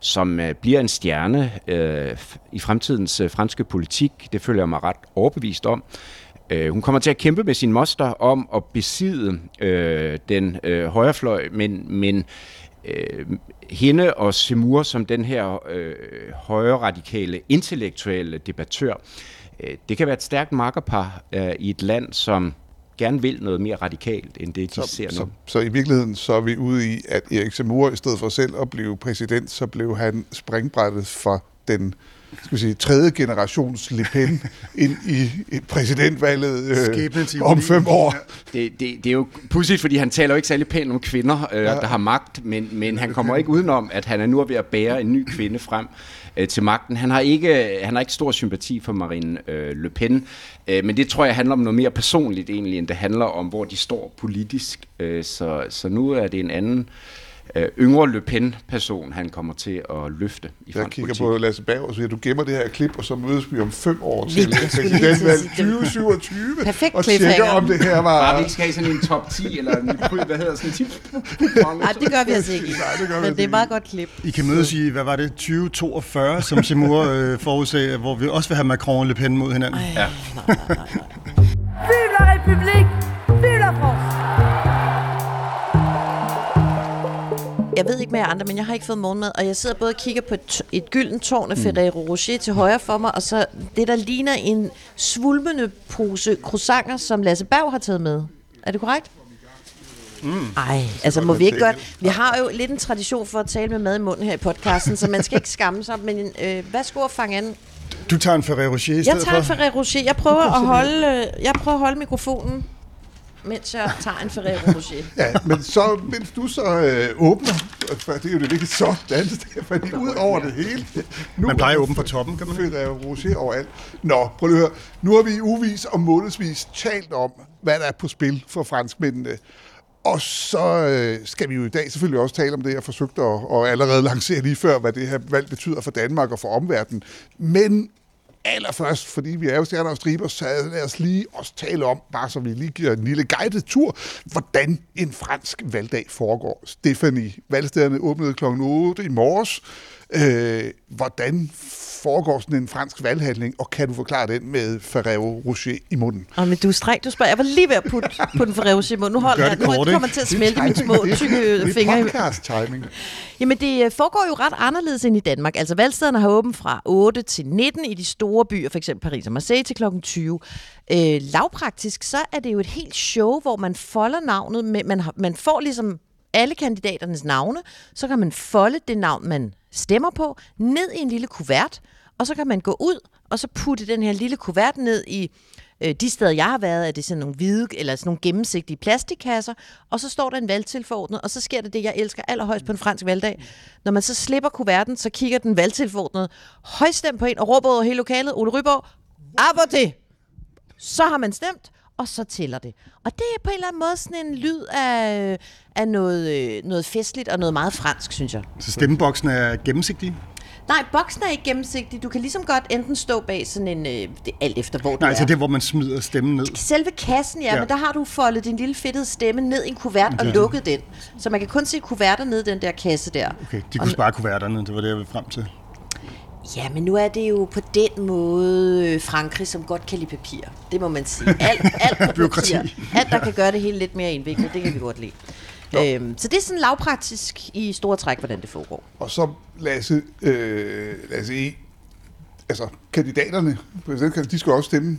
som 0.00 0.40
øh, 0.40 0.54
bliver 0.54 0.80
en 0.80 0.88
stjerne 0.88 1.52
øh, 1.66 2.16
i 2.52 2.58
fremtidens 2.58 3.20
øh, 3.20 3.30
franske 3.30 3.64
politik. 3.64 4.12
Det 4.32 4.40
føler 4.40 4.60
jeg 4.60 4.68
mig 4.68 4.82
ret 4.82 4.96
overbevist 5.14 5.66
om. 5.66 5.84
Øh, 6.50 6.70
hun 6.72 6.82
kommer 6.82 6.98
til 6.98 7.10
at 7.10 7.18
kæmpe 7.18 7.44
med 7.44 7.54
sin 7.54 7.72
moster 7.72 8.04
om 8.04 8.48
at 8.54 8.64
besidde 8.64 9.40
øh, 9.60 10.18
den 10.28 10.58
øh, 10.64 10.86
højrefløj, 10.86 11.48
men, 11.52 11.84
men 11.88 12.24
øh, 12.84 13.26
hende 13.70 14.14
og 14.14 14.34
Semur 14.34 14.82
som 14.82 15.06
den 15.06 15.24
her 15.24 15.68
øh, 15.70 15.94
højre 16.34 16.78
radikale 16.78 17.40
intellektuelle 17.48 18.38
debattør, 18.38 18.94
øh, 19.60 19.76
det 19.88 19.96
kan 19.96 20.06
være 20.06 20.16
et 20.16 20.22
stærkt 20.22 20.52
makkerpar 20.52 21.22
øh, 21.32 21.52
i 21.58 21.70
et 21.70 21.82
land, 21.82 22.12
som 22.12 22.54
gerne 22.98 23.22
vil 23.22 23.42
noget 23.42 23.60
mere 23.60 23.76
radikalt, 23.76 24.36
end 24.40 24.54
det 24.54 24.70
de 24.70 24.74
Så, 24.74 24.86
ser 24.86 25.10
så, 25.10 25.24
nu. 25.24 25.30
så 25.46 25.60
i 25.60 25.68
virkeligheden 25.68 26.14
så 26.14 26.32
er 26.32 26.40
vi 26.40 26.56
ude 26.56 26.94
i, 26.94 27.00
at 27.08 27.22
Erik 27.32 27.52
Zemmour, 27.52 27.90
i 27.90 27.96
stedet 27.96 28.18
for 28.18 28.28
selv 28.28 28.54
at 28.60 28.70
blive 28.70 28.96
præsident, 28.96 29.50
så 29.50 29.66
blev 29.66 29.96
han 29.96 30.26
springbrættet 30.32 31.06
for 31.06 31.44
den 31.68 31.94
skal 32.36 32.56
vi 32.56 32.60
sige, 32.60 32.74
tredje 32.74 33.10
generations 33.10 33.90
Le 33.90 34.04
Pen 34.12 34.42
ind 34.74 34.96
i 35.08 35.30
præsidentvalget 35.68 36.64
øh, 36.64 37.42
om 37.42 37.62
fem 37.62 37.86
år. 37.86 38.14
Det, 38.52 38.80
det, 38.80 39.04
det 39.04 39.06
er 39.06 39.12
jo 39.12 39.26
pudsigt, 39.50 39.80
fordi 39.80 39.96
han 39.96 40.10
taler 40.10 40.34
jo 40.34 40.36
ikke 40.36 40.48
særlig 40.48 40.68
pænt 40.68 40.92
om 40.92 41.00
kvinder, 41.00 41.48
øh, 41.52 41.64
ja. 41.64 41.74
der 41.74 41.86
har 41.86 41.96
magt, 41.96 42.44
men, 42.44 42.68
men 42.72 42.98
han 42.98 43.14
kommer 43.14 43.36
ikke 43.36 43.50
udenom, 43.50 43.90
at 43.92 44.04
han 44.04 44.20
er 44.20 44.26
nu 44.26 44.44
ved 44.44 44.56
at 44.56 44.66
bære 44.66 45.00
en 45.00 45.12
ny 45.12 45.24
kvinde 45.30 45.58
frem 45.58 45.86
øh, 46.36 46.48
til 46.48 46.62
magten. 46.62 46.96
Han 46.96 47.10
har 47.10 47.20
ikke, 47.20 47.78
han 47.82 47.94
har 47.94 48.00
ikke 48.00 48.12
stor 48.12 48.32
sympati 48.32 48.80
for 48.80 48.92
Marine 48.92 49.38
øh, 49.50 49.76
Le 49.76 49.90
Pen, 49.90 50.26
øh, 50.68 50.84
men 50.84 50.96
det 50.96 51.08
tror 51.08 51.24
jeg 51.24 51.34
handler 51.34 51.52
om 51.52 51.58
noget 51.58 51.74
mere 51.74 51.90
personligt 51.90 52.50
egentlig, 52.50 52.78
end 52.78 52.88
det 52.88 52.96
handler 52.96 53.24
om, 53.24 53.46
hvor 53.46 53.64
de 53.64 53.76
står 53.76 54.14
politisk. 54.16 54.80
Øh, 54.98 55.24
så, 55.24 55.64
så 55.68 55.88
nu 55.88 56.10
er 56.10 56.26
det 56.26 56.40
en 56.40 56.50
anden 56.50 56.78
øh, 56.78 56.84
yngre 57.80 58.12
Le 58.12 58.20
Pen-person, 58.20 59.12
han 59.12 59.28
kommer 59.28 59.54
til 59.54 59.82
at 59.90 59.96
løfte 60.18 60.48
i 60.66 60.72
Jeg 60.74 60.86
kigger 60.90 61.06
politik. 61.06 61.20
på 61.22 61.36
Lasse 61.38 61.62
Berg 61.62 61.80
og 61.80 61.94
siger, 61.94 62.08
du 62.08 62.18
gemmer 62.22 62.44
det 62.44 62.54
her 62.56 62.68
klip, 62.68 62.98
og 62.98 63.04
så 63.04 63.14
mødes 63.16 63.52
vi 63.52 63.60
om 63.60 63.72
fem 63.72 64.02
år 64.02 64.28
til 64.28 64.50
præsidentvalg 64.60 65.38
sige 65.38 65.50
det. 65.56 65.66
2027, 65.66 66.56
Perfekt 66.64 66.94
og 66.94 67.04
tjekker, 67.04 67.50
om 67.50 67.66
det 67.66 67.84
her 67.84 68.02
Bare 68.02 68.02
vi 68.02 68.34
var... 68.34 68.38
ikke 68.38 68.52
skal 68.52 68.62
have 68.64 68.72
sådan 68.72 68.90
en 68.90 69.00
top 69.00 69.30
10, 69.30 69.58
eller 69.58 69.76
en, 69.76 69.86
hvad 70.26 70.36
hedder 70.36 70.54
sådan 70.56 70.70
en 70.70 70.74
tips. 70.76 71.00
Nej, 71.80 71.92
det 72.00 72.10
gør 72.12 72.24
vi 72.26 72.32
altså 72.32 72.52
ikke. 72.52 72.66
Nej, 72.66 72.72
det 73.00 73.08
gør 73.08 73.14
Men 73.16 73.24
altså 73.24 73.36
det 73.36 73.44
er 73.44 73.48
meget 73.48 73.68
godt 73.68 73.84
klip. 73.84 74.08
I 74.24 74.30
kan 74.30 74.46
mødes 74.46 74.72
i, 74.72 74.88
hvad 74.88 75.04
var 75.04 75.16
det, 75.16 75.30
2042, 75.30 76.42
som 76.42 76.62
Zemmour 76.62 77.04
øh, 77.04 77.38
forudsagde, 77.38 77.96
hvor 77.98 78.14
vi 78.14 78.28
også 78.28 78.48
vil 78.48 78.56
have 78.56 78.64
Macron 78.66 79.00
og 79.00 79.06
Le 79.06 79.14
Pen 79.14 79.36
mod 79.36 79.52
hinanden. 79.52 79.80
Ja. 79.94 80.06
Vive 81.88 82.08
la 82.18 82.34
République 82.34 82.86
Vive 82.86 83.02
la 83.08 83.17
Jeg 87.78 87.86
ved 87.86 87.98
ikke 87.98 88.12
med 88.12 88.20
jer 88.20 88.26
andre, 88.26 88.46
men 88.46 88.56
jeg 88.56 88.66
har 88.66 88.74
ikke 88.74 88.86
fået 88.86 88.98
morgenmad, 88.98 89.30
og 89.38 89.46
jeg 89.46 89.56
sidder 89.56 89.74
både 89.74 89.90
og 89.90 89.96
kigger 89.96 90.22
på 90.22 90.34
et, 90.34 90.62
et 90.72 90.90
gyldent 90.90 91.22
tårn 91.22 91.50
af 91.50 91.58
Ferrero 91.58 92.06
Rocher 92.08 92.38
til 92.38 92.52
højre 92.52 92.78
for 92.78 92.98
mig, 92.98 93.14
og 93.14 93.22
så 93.22 93.46
det, 93.76 93.88
der 93.88 93.96
ligner 93.96 94.32
en 94.32 94.70
svulmende 94.96 95.70
pose 95.90 96.36
croissanter, 96.42 96.96
som 96.96 97.22
Lasse 97.22 97.44
Berg 97.44 97.70
har 97.70 97.78
taget 97.78 98.00
med. 98.00 98.22
Er 98.62 98.72
det 98.72 98.80
korrekt? 98.80 99.10
Ej, 100.56 100.82
altså 101.04 101.20
må 101.20 101.32
vi 101.34 101.46
ikke 101.46 101.58
godt... 101.58 101.96
Vi 102.00 102.08
har 102.08 102.36
jo 102.38 102.50
lidt 102.52 102.70
en 102.70 102.78
tradition 102.78 103.26
for 103.26 103.38
at 103.40 103.46
tale 103.46 103.68
med 103.68 103.78
mad 103.78 103.96
i 103.96 103.98
munden 103.98 104.24
her 104.24 104.32
i 104.32 104.36
podcasten, 104.36 104.96
så 104.96 105.10
man 105.10 105.22
skal 105.22 105.36
ikke 105.36 105.50
skamme 105.50 105.84
sig. 105.84 105.94
Men 106.02 106.32
øh, 106.42 106.72
værsgo 106.72 107.04
at 107.04 107.10
fange 107.10 107.36
an. 107.38 107.54
Du 108.10 108.18
tager 108.18 108.34
en 108.34 108.42
Ferrero 108.42 108.72
Rocher 108.72 108.94
i 108.94 108.96
Jeg 108.96 109.04
stedet 109.04 109.24
tager 109.24 109.38
en? 109.38 109.44
Ferrero 109.44 109.78
Rocher. 109.78 110.02
Jeg 110.02 110.16
prøver 110.16 110.42
at 110.42 110.66
holde, 110.66 111.06
øh, 111.06 111.44
jeg 111.44 111.52
prøver 111.54 111.74
at 111.74 111.80
holde 111.80 111.98
mikrofonen, 111.98 112.64
mens 113.48 113.74
jeg 113.74 113.92
tager 114.00 114.18
en 114.18 114.30
Ferrero 114.30 114.72
Rocher. 114.76 115.04
Ja, 115.16 115.34
men 115.44 115.62
så, 115.62 116.00
mens 116.10 116.30
du 116.30 116.48
så 116.48 116.80
øh, 116.80 117.22
åbner, 117.22 117.52
for 117.98 118.12
det 118.12 118.24
er 118.24 118.32
jo 118.32 118.38
det 118.38 118.50
vigtige 118.50 118.68
sådan, 118.68 119.26
fordi 119.62 119.94
ud 119.94 120.14
over 120.16 120.40
det 120.40 120.52
hele. 120.52 120.86
Nu 121.36 121.46
Man 121.46 121.56
plejer 121.56 121.74
er 121.74 121.78
at 121.78 121.82
åbne 121.82 121.94
på 121.94 122.02
toppen, 122.02 122.36
kan 122.36 122.46
man? 122.46 122.56
Ferrero 122.56 122.92
Rocher 122.92 123.36
overalt. 123.36 123.68
Nå, 124.02 124.28
prøv 124.38 124.48
lige 124.48 124.56
at 124.56 124.60
høre. 124.60 124.78
Nu 125.02 125.16
har 125.16 125.22
vi 125.22 125.40
uvis 125.40 125.84
og 125.84 126.00
månedsvis 126.00 126.68
talt 126.74 127.12
om, 127.12 127.32
hvad 127.62 127.78
der 127.78 127.84
er 127.84 127.92
på 127.92 128.08
spil 128.08 128.44
for 128.48 128.62
franskmændene. 128.62 129.38
Og 130.04 130.20
så 130.20 130.58
øh, 130.58 131.26
skal 131.26 131.48
vi 131.48 131.54
jo 131.54 131.64
i 131.64 131.68
dag 131.68 131.92
selvfølgelig 131.92 132.20
også 132.20 132.34
tale 132.34 132.54
om 132.54 132.62
det, 132.62 132.74
jeg 132.74 132.82
forsøgte 132.84 133.22
at, 133.22 133.26
og 133.26 133.68
allerede 133.68 134.02
lancere 134.02 134.40
lige 134.40 134.56
før, 134.56 134.78
hvad 134.78 134.92
det 134.92 135.08
her 135.08 135.18
valg 135.30 135.48
betyder 135.48 135.80
for 135.80 135.90
Danmark 135.90 136.32
og 136.32 136.38
for 136.38 136.48
omverdenen. 136.48 137.02
Men 137.38 137.90
allerførst, 138.44 139.06
fordi 139.06 139.30
vi 139.30 139.48
er 139.48 139.56
jo 139.56 139.64
stjerner 139.64 139.90
og 139.90 139.96
striber, 139.96 140.28
så 140.28 140.44
lad 140.72 140.84
os 140.84 140.98
lige 140.98 141.26
også 141.32 141.52
tale 141.56 141.84
om, 141.84 142.00
bare 142.12 142.30
så 142.30 142.40
vi 142.40 142.54
lige 142.54 142.70
giver 142.70 142.92
en 142.92 143.04
lille 143.04 143.24
guided 143.24 143.62
tur, 143.62 143.96
hvordan 144.24 144.78
en 144.94 145.12
fransk 145.12 145.62
valgdag 145.64 146.06
foregår. 146.08 146.62
Stephanie, 146.66 147.32
valgstederne 147.48 148.00
åbnede 148.00 148.34
kl. 148.34 148.44
8 148.44 149.04
i 149.04 149.08
morges. 149.08 149.62
Øh, 150.10 150.70
hvordan 150.88 151.50
foregår 152.02 152.38
sådan 152.40 152.56
en 152.62 152.68
fransk 152.68 153.02
valghandling, 153.02 153.54
og 153.58 153.70
kan 153.70 153.88
du 153.88 153.94
forklare 153.94 154.26
den 154.26 154.52
med 154.52 154.80
Ferrero 154.80 155.42
Rocher 155.46 155.74
i 155.90 155.96
munden? 155.96 156.26
Og 156.36 156.48
men 156.48 156.56
du 156.58 156.68
er 156.68 156.72
streng, 156.72 157.04
du 157.04 157.10
spørger. 157.10 157.30
Jeg 157.30 157.38
var 157.38 157.44
lige 157.44 157.68
ved 157.68 157.76
at 157.76 157.84
putte 157.84 158.08
på 158.38 158.44
den 158.44 158.54
Ferrero 158.54 158.76
Rocher 158.76 158.96
i 158.96 158.98
munden. 158.98 159.12
Nu 159.12 159.20
holder 159.20 159.42
jeg, 159.46 159.50
det 159.58 159.60
nu 159.60 159.66
kort, 159.74 159.86
kommer 159.88 160.08
ikke? 160.08 160.14
til 160.14 160.20
at 160.20 160.28
smelte 160.28 160.62
mine 160.62 160.76
små 160.76 160.94
Det 160.94 161.12
er- 161.12 161.16
tykke 161.16 161.60
det 161.60 161.68
er 161.68 161.72
fingre. 161.74 162.00
i- 162.00 162.02
podcast 162.02 162.42
timing. 162.42 162.84
Jamen, 163.40 163.58
det 163.58 163.84
øh, 163.84 163.90
foregår 163.90 164.24
jo 164.28 164.34
ret 164.34 164.52
anderledes 164.58 165.04
end 165.04 165.16
i 165.16 165.20
Danmark. 165.20 165.56
Altså, 165.56 165.74
valgstederne 165.74 166.20
har 166.20 166.28
åbent 166.28 166.56
fra 166.56 166.82
8 166.84 167.22
til 167.22 167.46
19 167.46 167.84
i 167.84 167.94
de 167.94 168.04
store 168.04 168.44
byer, 168.44 168.68
f.eks. 168.68 168.90
Paris 169.02 169.26
og 169.26 169.32
Marseille, 169.32 169.62
til 169.64 169.76
kl. 169.76 169.84
20. 170.02 170.38
Øh, 170.92 171.20
lavpraktisk, 171.22 172.02
så 172.02 172.16
er 172.32 172.38
det 172.40 172.52
jo 172.52 172.58
et 172.58 172.66
helt 172.66 172.94
show, 172.96 173.40
hvor 173.40 173.56
man 173.56 173.74
folder 173.74 174.20
navnet. 174.20 174.64
Med, 174.64 174.84
man, 174.84 175.00
har, 175.00 175.12
man 175.16 175.34
får 175.34 175.60
ligesom 175.60 175.98
alle 176.32 176.54
kandidaternes 176.54 177.24
navne, 177.24 177.60
så 177.94 178.08
kan 178.08 178.18
man 178.18 178.32
folde 178.32 178.80
det 178.88 178.98
navn, 178.98 179.28
man 179.28 179.54
stemmer 179.70 180.10
på, 180.10 180.36
ned 180.56 180.92
i 180.92 180.98
en 180.98 181.08
lille 181.08 181.26
kuvert, 181.26 181.80
og 182.18 182.26
så 182.26 182.34
kan 182.34 182.48
man 182.48 182.60
gå 182.60 182.76
ud 182.80 183.08
og 183.30 183.38
så 183.38 183.48
putte 183.54 183.86
den 183.86 184.02
her 184.02 184.12
lille 184.12 184.36
kuvert 184.36 184.76
ned 184.76 185.04
i 185.06 185.30
øh, 185.80 185.94
de 185.94 186.10
steder, 186.10 186.30
jeg 186.30 186.44
har 186.44 186.58
været, 186.58 186.88
er 186.88 186.92
det 186.92 187.04
sådan 187.04 187.18
nogle 187.18 187.34
hvide, 187.34 187.66
eller 187.78 187.96
sådan 187.96 188.08
nogle 188.08 188.18
gennemsigtige 188.22 188.76
plastikkasser, 188.76 189.54
og 189.90 190.00
så 190.00 190.08
står 190.08 190.30
der 190.30 190.36
en 190.36 190.48
valgtilforordnet, 190.48 191.20
og 191.20 191.30
så 191.30 191.40
sker 191.40 191.60
det 191.60 191.72
det, 191.72 191.82
jeg 191.82 191.92
elsker 191.96 192.22
allerhøjst 192.28 192.64
på 192.64 192.72
en 192.72 192.78
fransk 192.78 193.04
valgdag. 193.04 193.44
Når 193.84 193.92
man 193.92 194.02
så 194.02 194.14
slipper 194.14 194.48
kuverten, 194.48 194.96
så 194.96 195.10
kigger 195.10 195.38
den 195.38 195.56
valgtilforordnede 195.56 196.28
højstemt 196.64 197.18
på 197.18 197.24
en 197.24 197.38
og 197.38 197.48
råber 197.48 197.68
over 197.68 197.82
hele 197.82 197.96
lokalet, 197.96 198.32
Ole 198.34 198.50
Ryborg, 198.50 198.86
aborte! 199.38 199.92
Så 200.78 201.02
har 201.02 201.18
man 201.18 201.32
stemt, 201.32 201.70
og 201.98 202.08
så 202.08 202.24
tæller 202.24 202.58
det. 202.58 202.74
Og 203.04 203.12
det 203.12 203.24
er 203.36 203.40
på 203.44 203.50
en 203.50 203.54
eller 203.54 203.68
anden 203.68 203.78
måde 203.80 203.96
sådan 203.96 204.26
en 204.26 204.34
lyd 204.34 204.64
af, 204.72 205.38
af 205.76 205.88
noget, 205.88 206.30
øh, 206.30 206.64
noget 206.64 206.84
festligt 206.86 207.28
og 207.28 207.38
noget 207.38 207.52
meget 207.52 207.72
fransk, 207.72 208.12
synes 208.12 208.34
jeg. 208.34 208.42
Så 208.60 208.72
stemmeboksen 208.72 209.28
er 209.28 209.56
gennemsigtig? 209.64 210.14
Nej, 210.68 210.84
boksen 210.92 211.22
er 211.22 211.28
ikke 211.30 211.44
gennemsigtig. 211.44 212.02
Du 212.02 212.08
kan 212.08 212.20
ligesom 212.20 212.42
godt 212.44 212.64
enten 212.70 212.96
stå 212.96 213.20
bag 213.20 213.46
sådan 213.46 213.68
en... 213.68 213.86
Øh, 213.86 213.92
det 213.92 214.08
er 214.26 214.30
alt 214.40 214.58
efter, 214.58 214.78
hvor 214.78 214.90
du 214.90 214.96
Nej, 215.00 215.06
er. 215.06 215.10
altså 215.10 215.24
det, 215.24 215.36
hvor 215.36 215.46
man 215.46 215.60
smider 215.60 216.00
stemmen 216.00 216.36
ned. 216.36 216.46
Selve 216.54 216.90
kassen, 216.90 217.42
ja, 217.42 217.54
ja, 217.54 217.60
men 217.60 217.68
der 217.68 217.76
har 217.76 217.92
du 217.92 218.04
foldet 218.04 218.44
din 218.44 218.56
lille 218.56 218.74
fedtede 218.74 219.04
stemme 219.04 219.40
ned 219.40 219.64
i 219.64 219.68
en 219.68 219.74
kuvert 219.74 220.14
og 220.20 220.26
lukket 220.26 220.66
den. 220.66 220.80
Så 221.18 221.30
man 221.30 221.40
kan 221.40 221.48
kun 221.48 221.66
se 221.66 221.78
kuverter 221.78 222.24
ned 222.24 222.46
i 222.46 222.50
den 222.50 222.62
der 222.62 222.72
kasse 222.72 223.10
der. 223.10 223.28
Okay, 223.42 223.62
de 223.72 223.78
kunne 223.78 223.90
spare 223.90 224.12
kuverterne, 224.12 224.58
det 224.66 224.74
var 224.74 224.80
det, 224.80 224.88
jeg 224.88 224.96
ville 224.96 225.10
frem 225.12 225.24
til. 225.24 225.46
Ja, 226.56 226.68
men 226.68 226.82
nu 226.84 226.94
er 226.96 227.08
det 227.08 227.28
jo 227.30 227.44
på 227.52 227.60
den 227.74 228.06
måde 228.06 228.88
øh, 228.94 229.00
Frankrig, 229.00 229.48
som 229.48 229.62
godt 229.64 229.86
kan 229.86 229.98
lide 229.98 230.10
papir. 230.16 230.40
Det 230.72 230.80
må 230.80 230.88
man 230.88 231.06
sige. 231.06 231.28
Alt, 231.40 231.60
alt 231.80 231.98
på 231.98 232.04
Bureaukrati. 232.14 232.52
papir. 232.54 232.70
Alt, 232.94 233.10
der 233.10 233.18
kan 233.18 233.32
gøre 233.32 233.52
det 233.52 233.60
hele 233.60 233.78
lidt 233.78 233.94
mere 233.94 234.12
indviklet, 234.12 234.50
det 234.54 234.62
kan 234.62 234.74
vi 234.74 234.78
godt 234.78 234.98
lide. 235.00 235.12
Øhm, 235.94 236.18
så 236.18 236.28
det 236.28 236.36
er 236.36 236.42
sådan 236.42 236.60
lavpraktisk 236.60 237.40
i 237.54 237.72
store 237.72 237.96
træk, 237.96 238.18
hvordan 238.18 238.40
det 238.40 238.48
foregår. 238.48 238.82
Og 238.98 239.10
så 239.10 239.28
Lasse, 239.58 240.02
øh, 240.22 240.94
Lasse 241.10 241.48
E. 241.48 241.52
Altså, 242.48 242.68
kandidaterne, 242.92 243.58
præsidentkandidaterne, 243.86 244.30
de 244.30 244.38
skal 244.38 244.52
også 244.52 244.68
stemme. 244.68 244.98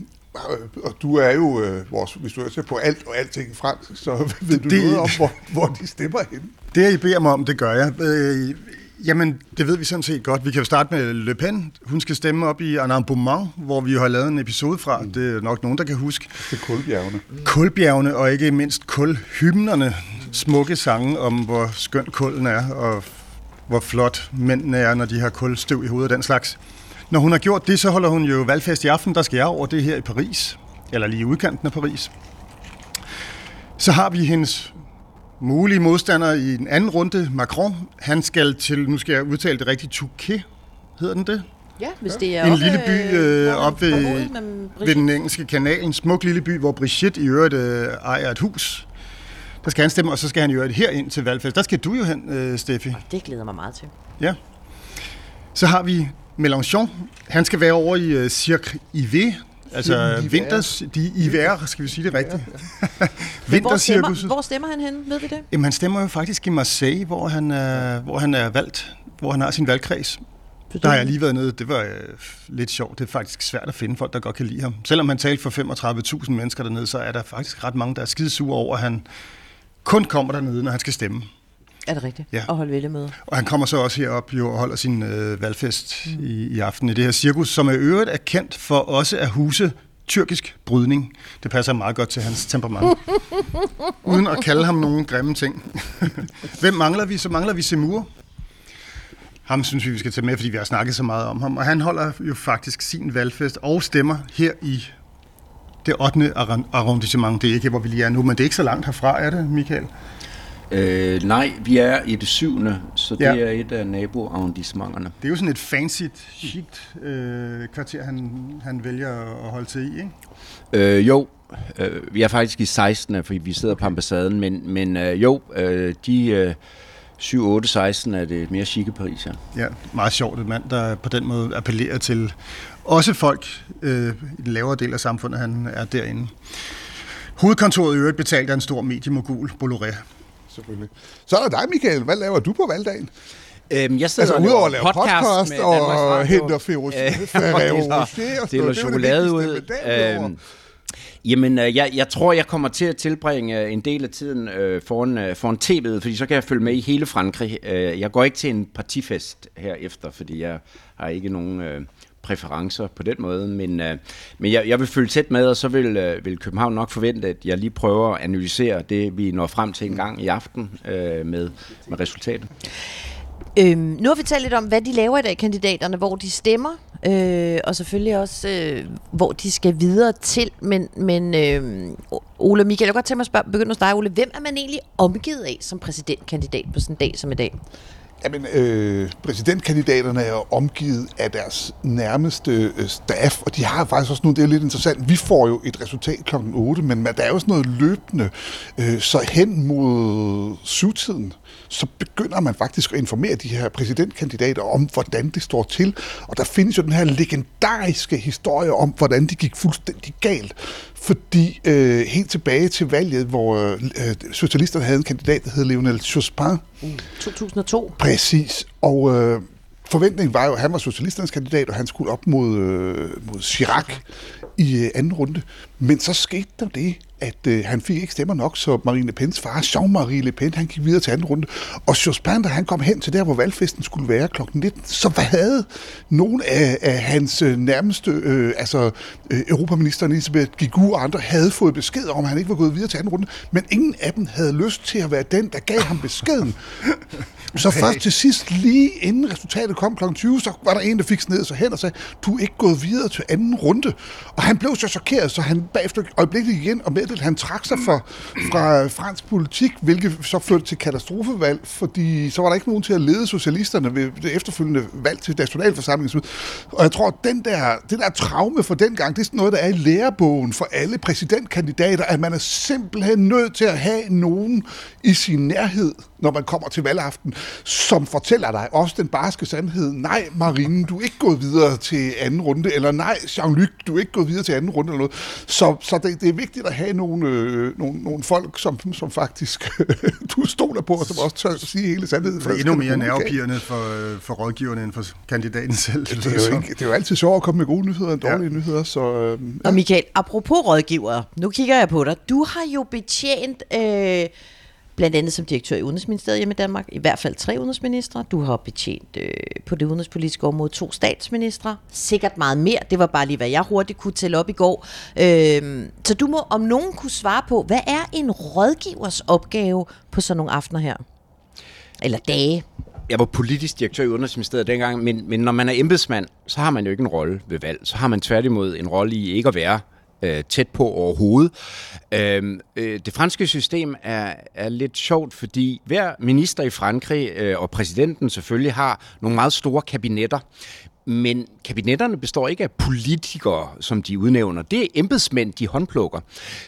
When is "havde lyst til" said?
244.31-244.99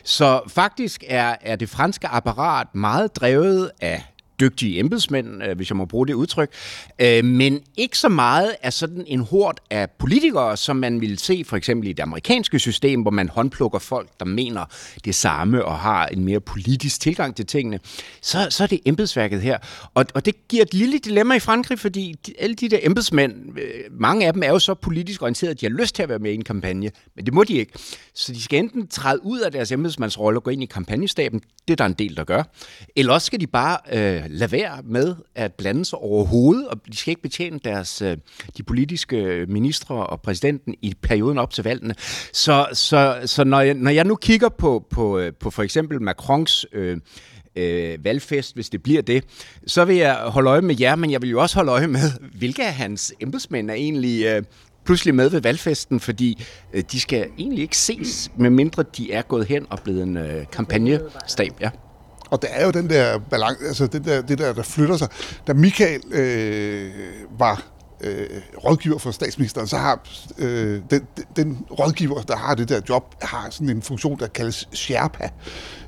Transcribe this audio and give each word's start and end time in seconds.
Så 0.04 0.42
faktisk 0.48 1.04
er, 1.08 1.36
er 1.42 1.56
det 1.56 1.70
franske 1.70 2.08
apparat 2.08 2.76
meget 2.76 3.16
drevet 3.16 3.72
af 3.82 4.04
dygtige 4.42 4.80
embedsmænd, 4.80 5.44
øh, 5.44 5.56
hvis 5.56 5.70
jeg 5.70 5.78
må 5.78 5.86
bruge 5.86 6.08
det 6.08 6.14
udtryk, 6.14 6.50
øh, 7.02 7.26
men 7.26 7.60
ikke 7.78 7.98
så 7.98 8.10
meget 8.10 8.56
af 8.62 8.74
sådan 8.74 9.04
en 9.08 9.20
hord 9.20 9.58
af 9.70 9.90
politikere, 9.90 10.58
som 10.58 10.76
man 10.76 11.02
ville 11.02 11.20
se 11.20 11.44
for 11.46 11.58
eksempel 11.58 11.90
i 11.90 11.94
det 11.94 12.04
amerikanske 12.04 12.60
system, 12.60 13.02
hvor 13.02 13.12
man 13.12 13.30
håndplukker 13.30 13.80
folk, 13.80 14.10
der 14.20 14.26
mener 14.26 14.66
det 15.06 15.16
samme 15.16 15.66
og 15.66 15.80
har 15.80 16.08
en 16.08 16.26
mere 16.26 16.40
politisk 16.40 17.02
tilgang 17.02 17.36
til 17.36 17.46
tingene. 17.46 17.80
Så, 18.22 18.48
så 18.50 18.64
er 18.64 18.68
det 18.68 18.80
embedsværket 18.86 19.42
her. 19.42 19.58
Og, 19.94 20.06
og 20.14 20.26
det 20.26 20.48
giver 20.48 20.64
et 20.64 20.74
lille 20.74 21.00
dilemma 21.00 21.36
i 21.36 21.40
Frankrig, 21.40 21.80
fordi 21.80 22.16
de, 22.28 22.34
alle 22.40 22.56
de 22.56 22.70
der 22.70 22.80
embedsmænd, 22.82 23.60
øh, 23.60 24.00
mange 24.00 24.28
af 24.28 24.34
dem 24.34 24.44
er 24.44 24.50
jo 24.50 24.60
så 24.60 24.74
politisk 24.74 25.22
orienteret, 25.22 25.52
at 25.52 25.62
de 25.62 25.66
har 25.66 25.74
lyst 25.74 25.96
til 25.96 26.04
at 26.04 26.10
være 26.10 26.20
med 26.20 26.32
i 26.32 26.36
en 26.36 26.44
kampagne, 26.44 26.92
men 27.16 27.26
det 27.26 27.34
må 27.34 27.44
de 27.44 27.54
ikke. 27.54 27.72
Så 28.14 28.34
de 28.34 28.42
skal 28.42 28.60
enten 28.60 28.88
træde 28.88 29.24
ud 29.24 29.40
af 29.40 29.52
deres 29.52 29.72
embedsmandsrolle 29.72 30.40
og 30.40 30.44
gå 30.44 30.50
ind 30.50 30.64
i 30.64 30.66
kampagnestaben, 30.66 31.42
det 31.68 31.74
er 31.74 31.76
der 31.76 31.86
en 31.86 31.94
del, 31.94 32.18
der 32.18 32.24
gør, 32.24 32.44
eller 32.96 33.14
også 33.14 33.26
skal 33.26 33.42
de 33.42 33.48
bare 33.48 33.78
øh, 33.92 34.24
lade 34.32 34.52
være 34.52 34.78
med 34.84 35.16
at 35.36 35.54
blande 35.54 35.86
sig 35.86 36.00
overhovedet, 36.00 36.68
og 36.68 36.82
de 36.92 36.98
skal 36.98 37.12
ikke 37.12 37.22
betjene 37.22 37.60
deres, 37.64 38.02
øh, 38.02 38.18
de 38.58 38.64
politiske 38.64 39.46
ministre 39.50 39.96
og 39.96 40.22
præsidenten 40.22 40.76
i 40.82 40.94
perioden 41.02 41.38
op 41.38 41.52
til 41.52 41.64
valgene. 41.64 41.96
Så, 42.34 42.68
så, 42.74 43.20
så 43.26 43.44
når, 43.44 43.62
jeg, 43.62 43.74
når 43.74 43.92
jeg 43.92 44.04
nu 44.04 44.16
kigger 44.16 44.50
på, 44.50 44.86
på, 44.90 45.20
øh, 45.20 45.34
på 45.40 45.50
for 45.50 45.64
eksempel 45.64 46.02
Macrons 46.02 46.66
øh, 46.74 46.98
øh, 47.56 48.06
valgfest, 48.06 48.54
hvis 48.56 48.70
det 48.70 48.84
bliver 48.84 49.02
det, 49.02 49.24
så 49.68 49.86
vil 49.86 49.96
jeg 49.96 50.16
holde 50.16 50.50
øje 50.50 50.62
med 50.62 50.76
jer, 50.80 50.96
men 50.96 51.12
jeg 51.12 51.22
vil 51.22 51.30
jo 51.30 51.42
også 51.42 51.56
holde 51.56 51.72
øje 51.72 51.88
med, 51.88 52.12
hvilke 52.38 52.66
af 52.66 52.74
hans 52.74 53.14
embedsmænd 53.20 53.70
er 53.70 53.76
egentlig 53.76 54.26
øh, 54.26 54.44
pludselig 54.86 55.16
med 55.16 55.30
ved 55.30 55.42
valgfesten, 55.42 56.00
fordi 56.00 56.44
øh, 56.74 56.84
de 56.92 57.00
skal 57.00 57.28
egentlig 57.38 57.62
ikke 57.62 57.78
ses, 57.78 58.32
medmindre 58.38 58.84
de 58.98 59.12
er 59.12 59.22
gået 59.22 59.46
hen 59.46 59.66
og 59.70 59.80
blevet 59.84 60.04
en 60.04 60.18
øh, 60.18 60.46
kampagnestab. 60.52 61.52
Ja. 61.62 61.70
Og 62.32 62.42
der 62.42 62.48
er 62.48 62.66
jo 62.66 62.72
den 62.72 62.90
der 62.90 63.18
balance, 63.18 63.66
altså 63.66 63.88
det 63.88 64.06
der, 64.06 64.22
det 64.22 64.38
der, 64.38 64.54
der 64.54 64.64
flytter 64.64 64.98
sig. 64.98 65.08
Da 65.48 65.54
Michael 65.54 66.02
øh, 66.12 66.92
var 67.40 67.64
øh, 68.04 68.28
rådgiver 68.64 68.98
for 68.98 69.12
statsministeren, 69.12 69.68
så 69.68 69.78
har 69.78 70.00
øh, 70.38 70.82
den, 70.90 71.02
den 71.36 71.66
rådgiver, 71.72 72.22
der 72.22 72.36
har 72.36 72.56
det 72.56 72.70
der 72.70 72.82
job, 72.90 73.16
har 73.22 73.48
sådan 73.50 73.70
en 73.70 73.82
funktion, 73.82 74.20
der 74.20 74.28
kaldes 74.28 74.70
Sherpa. 74.74 75.30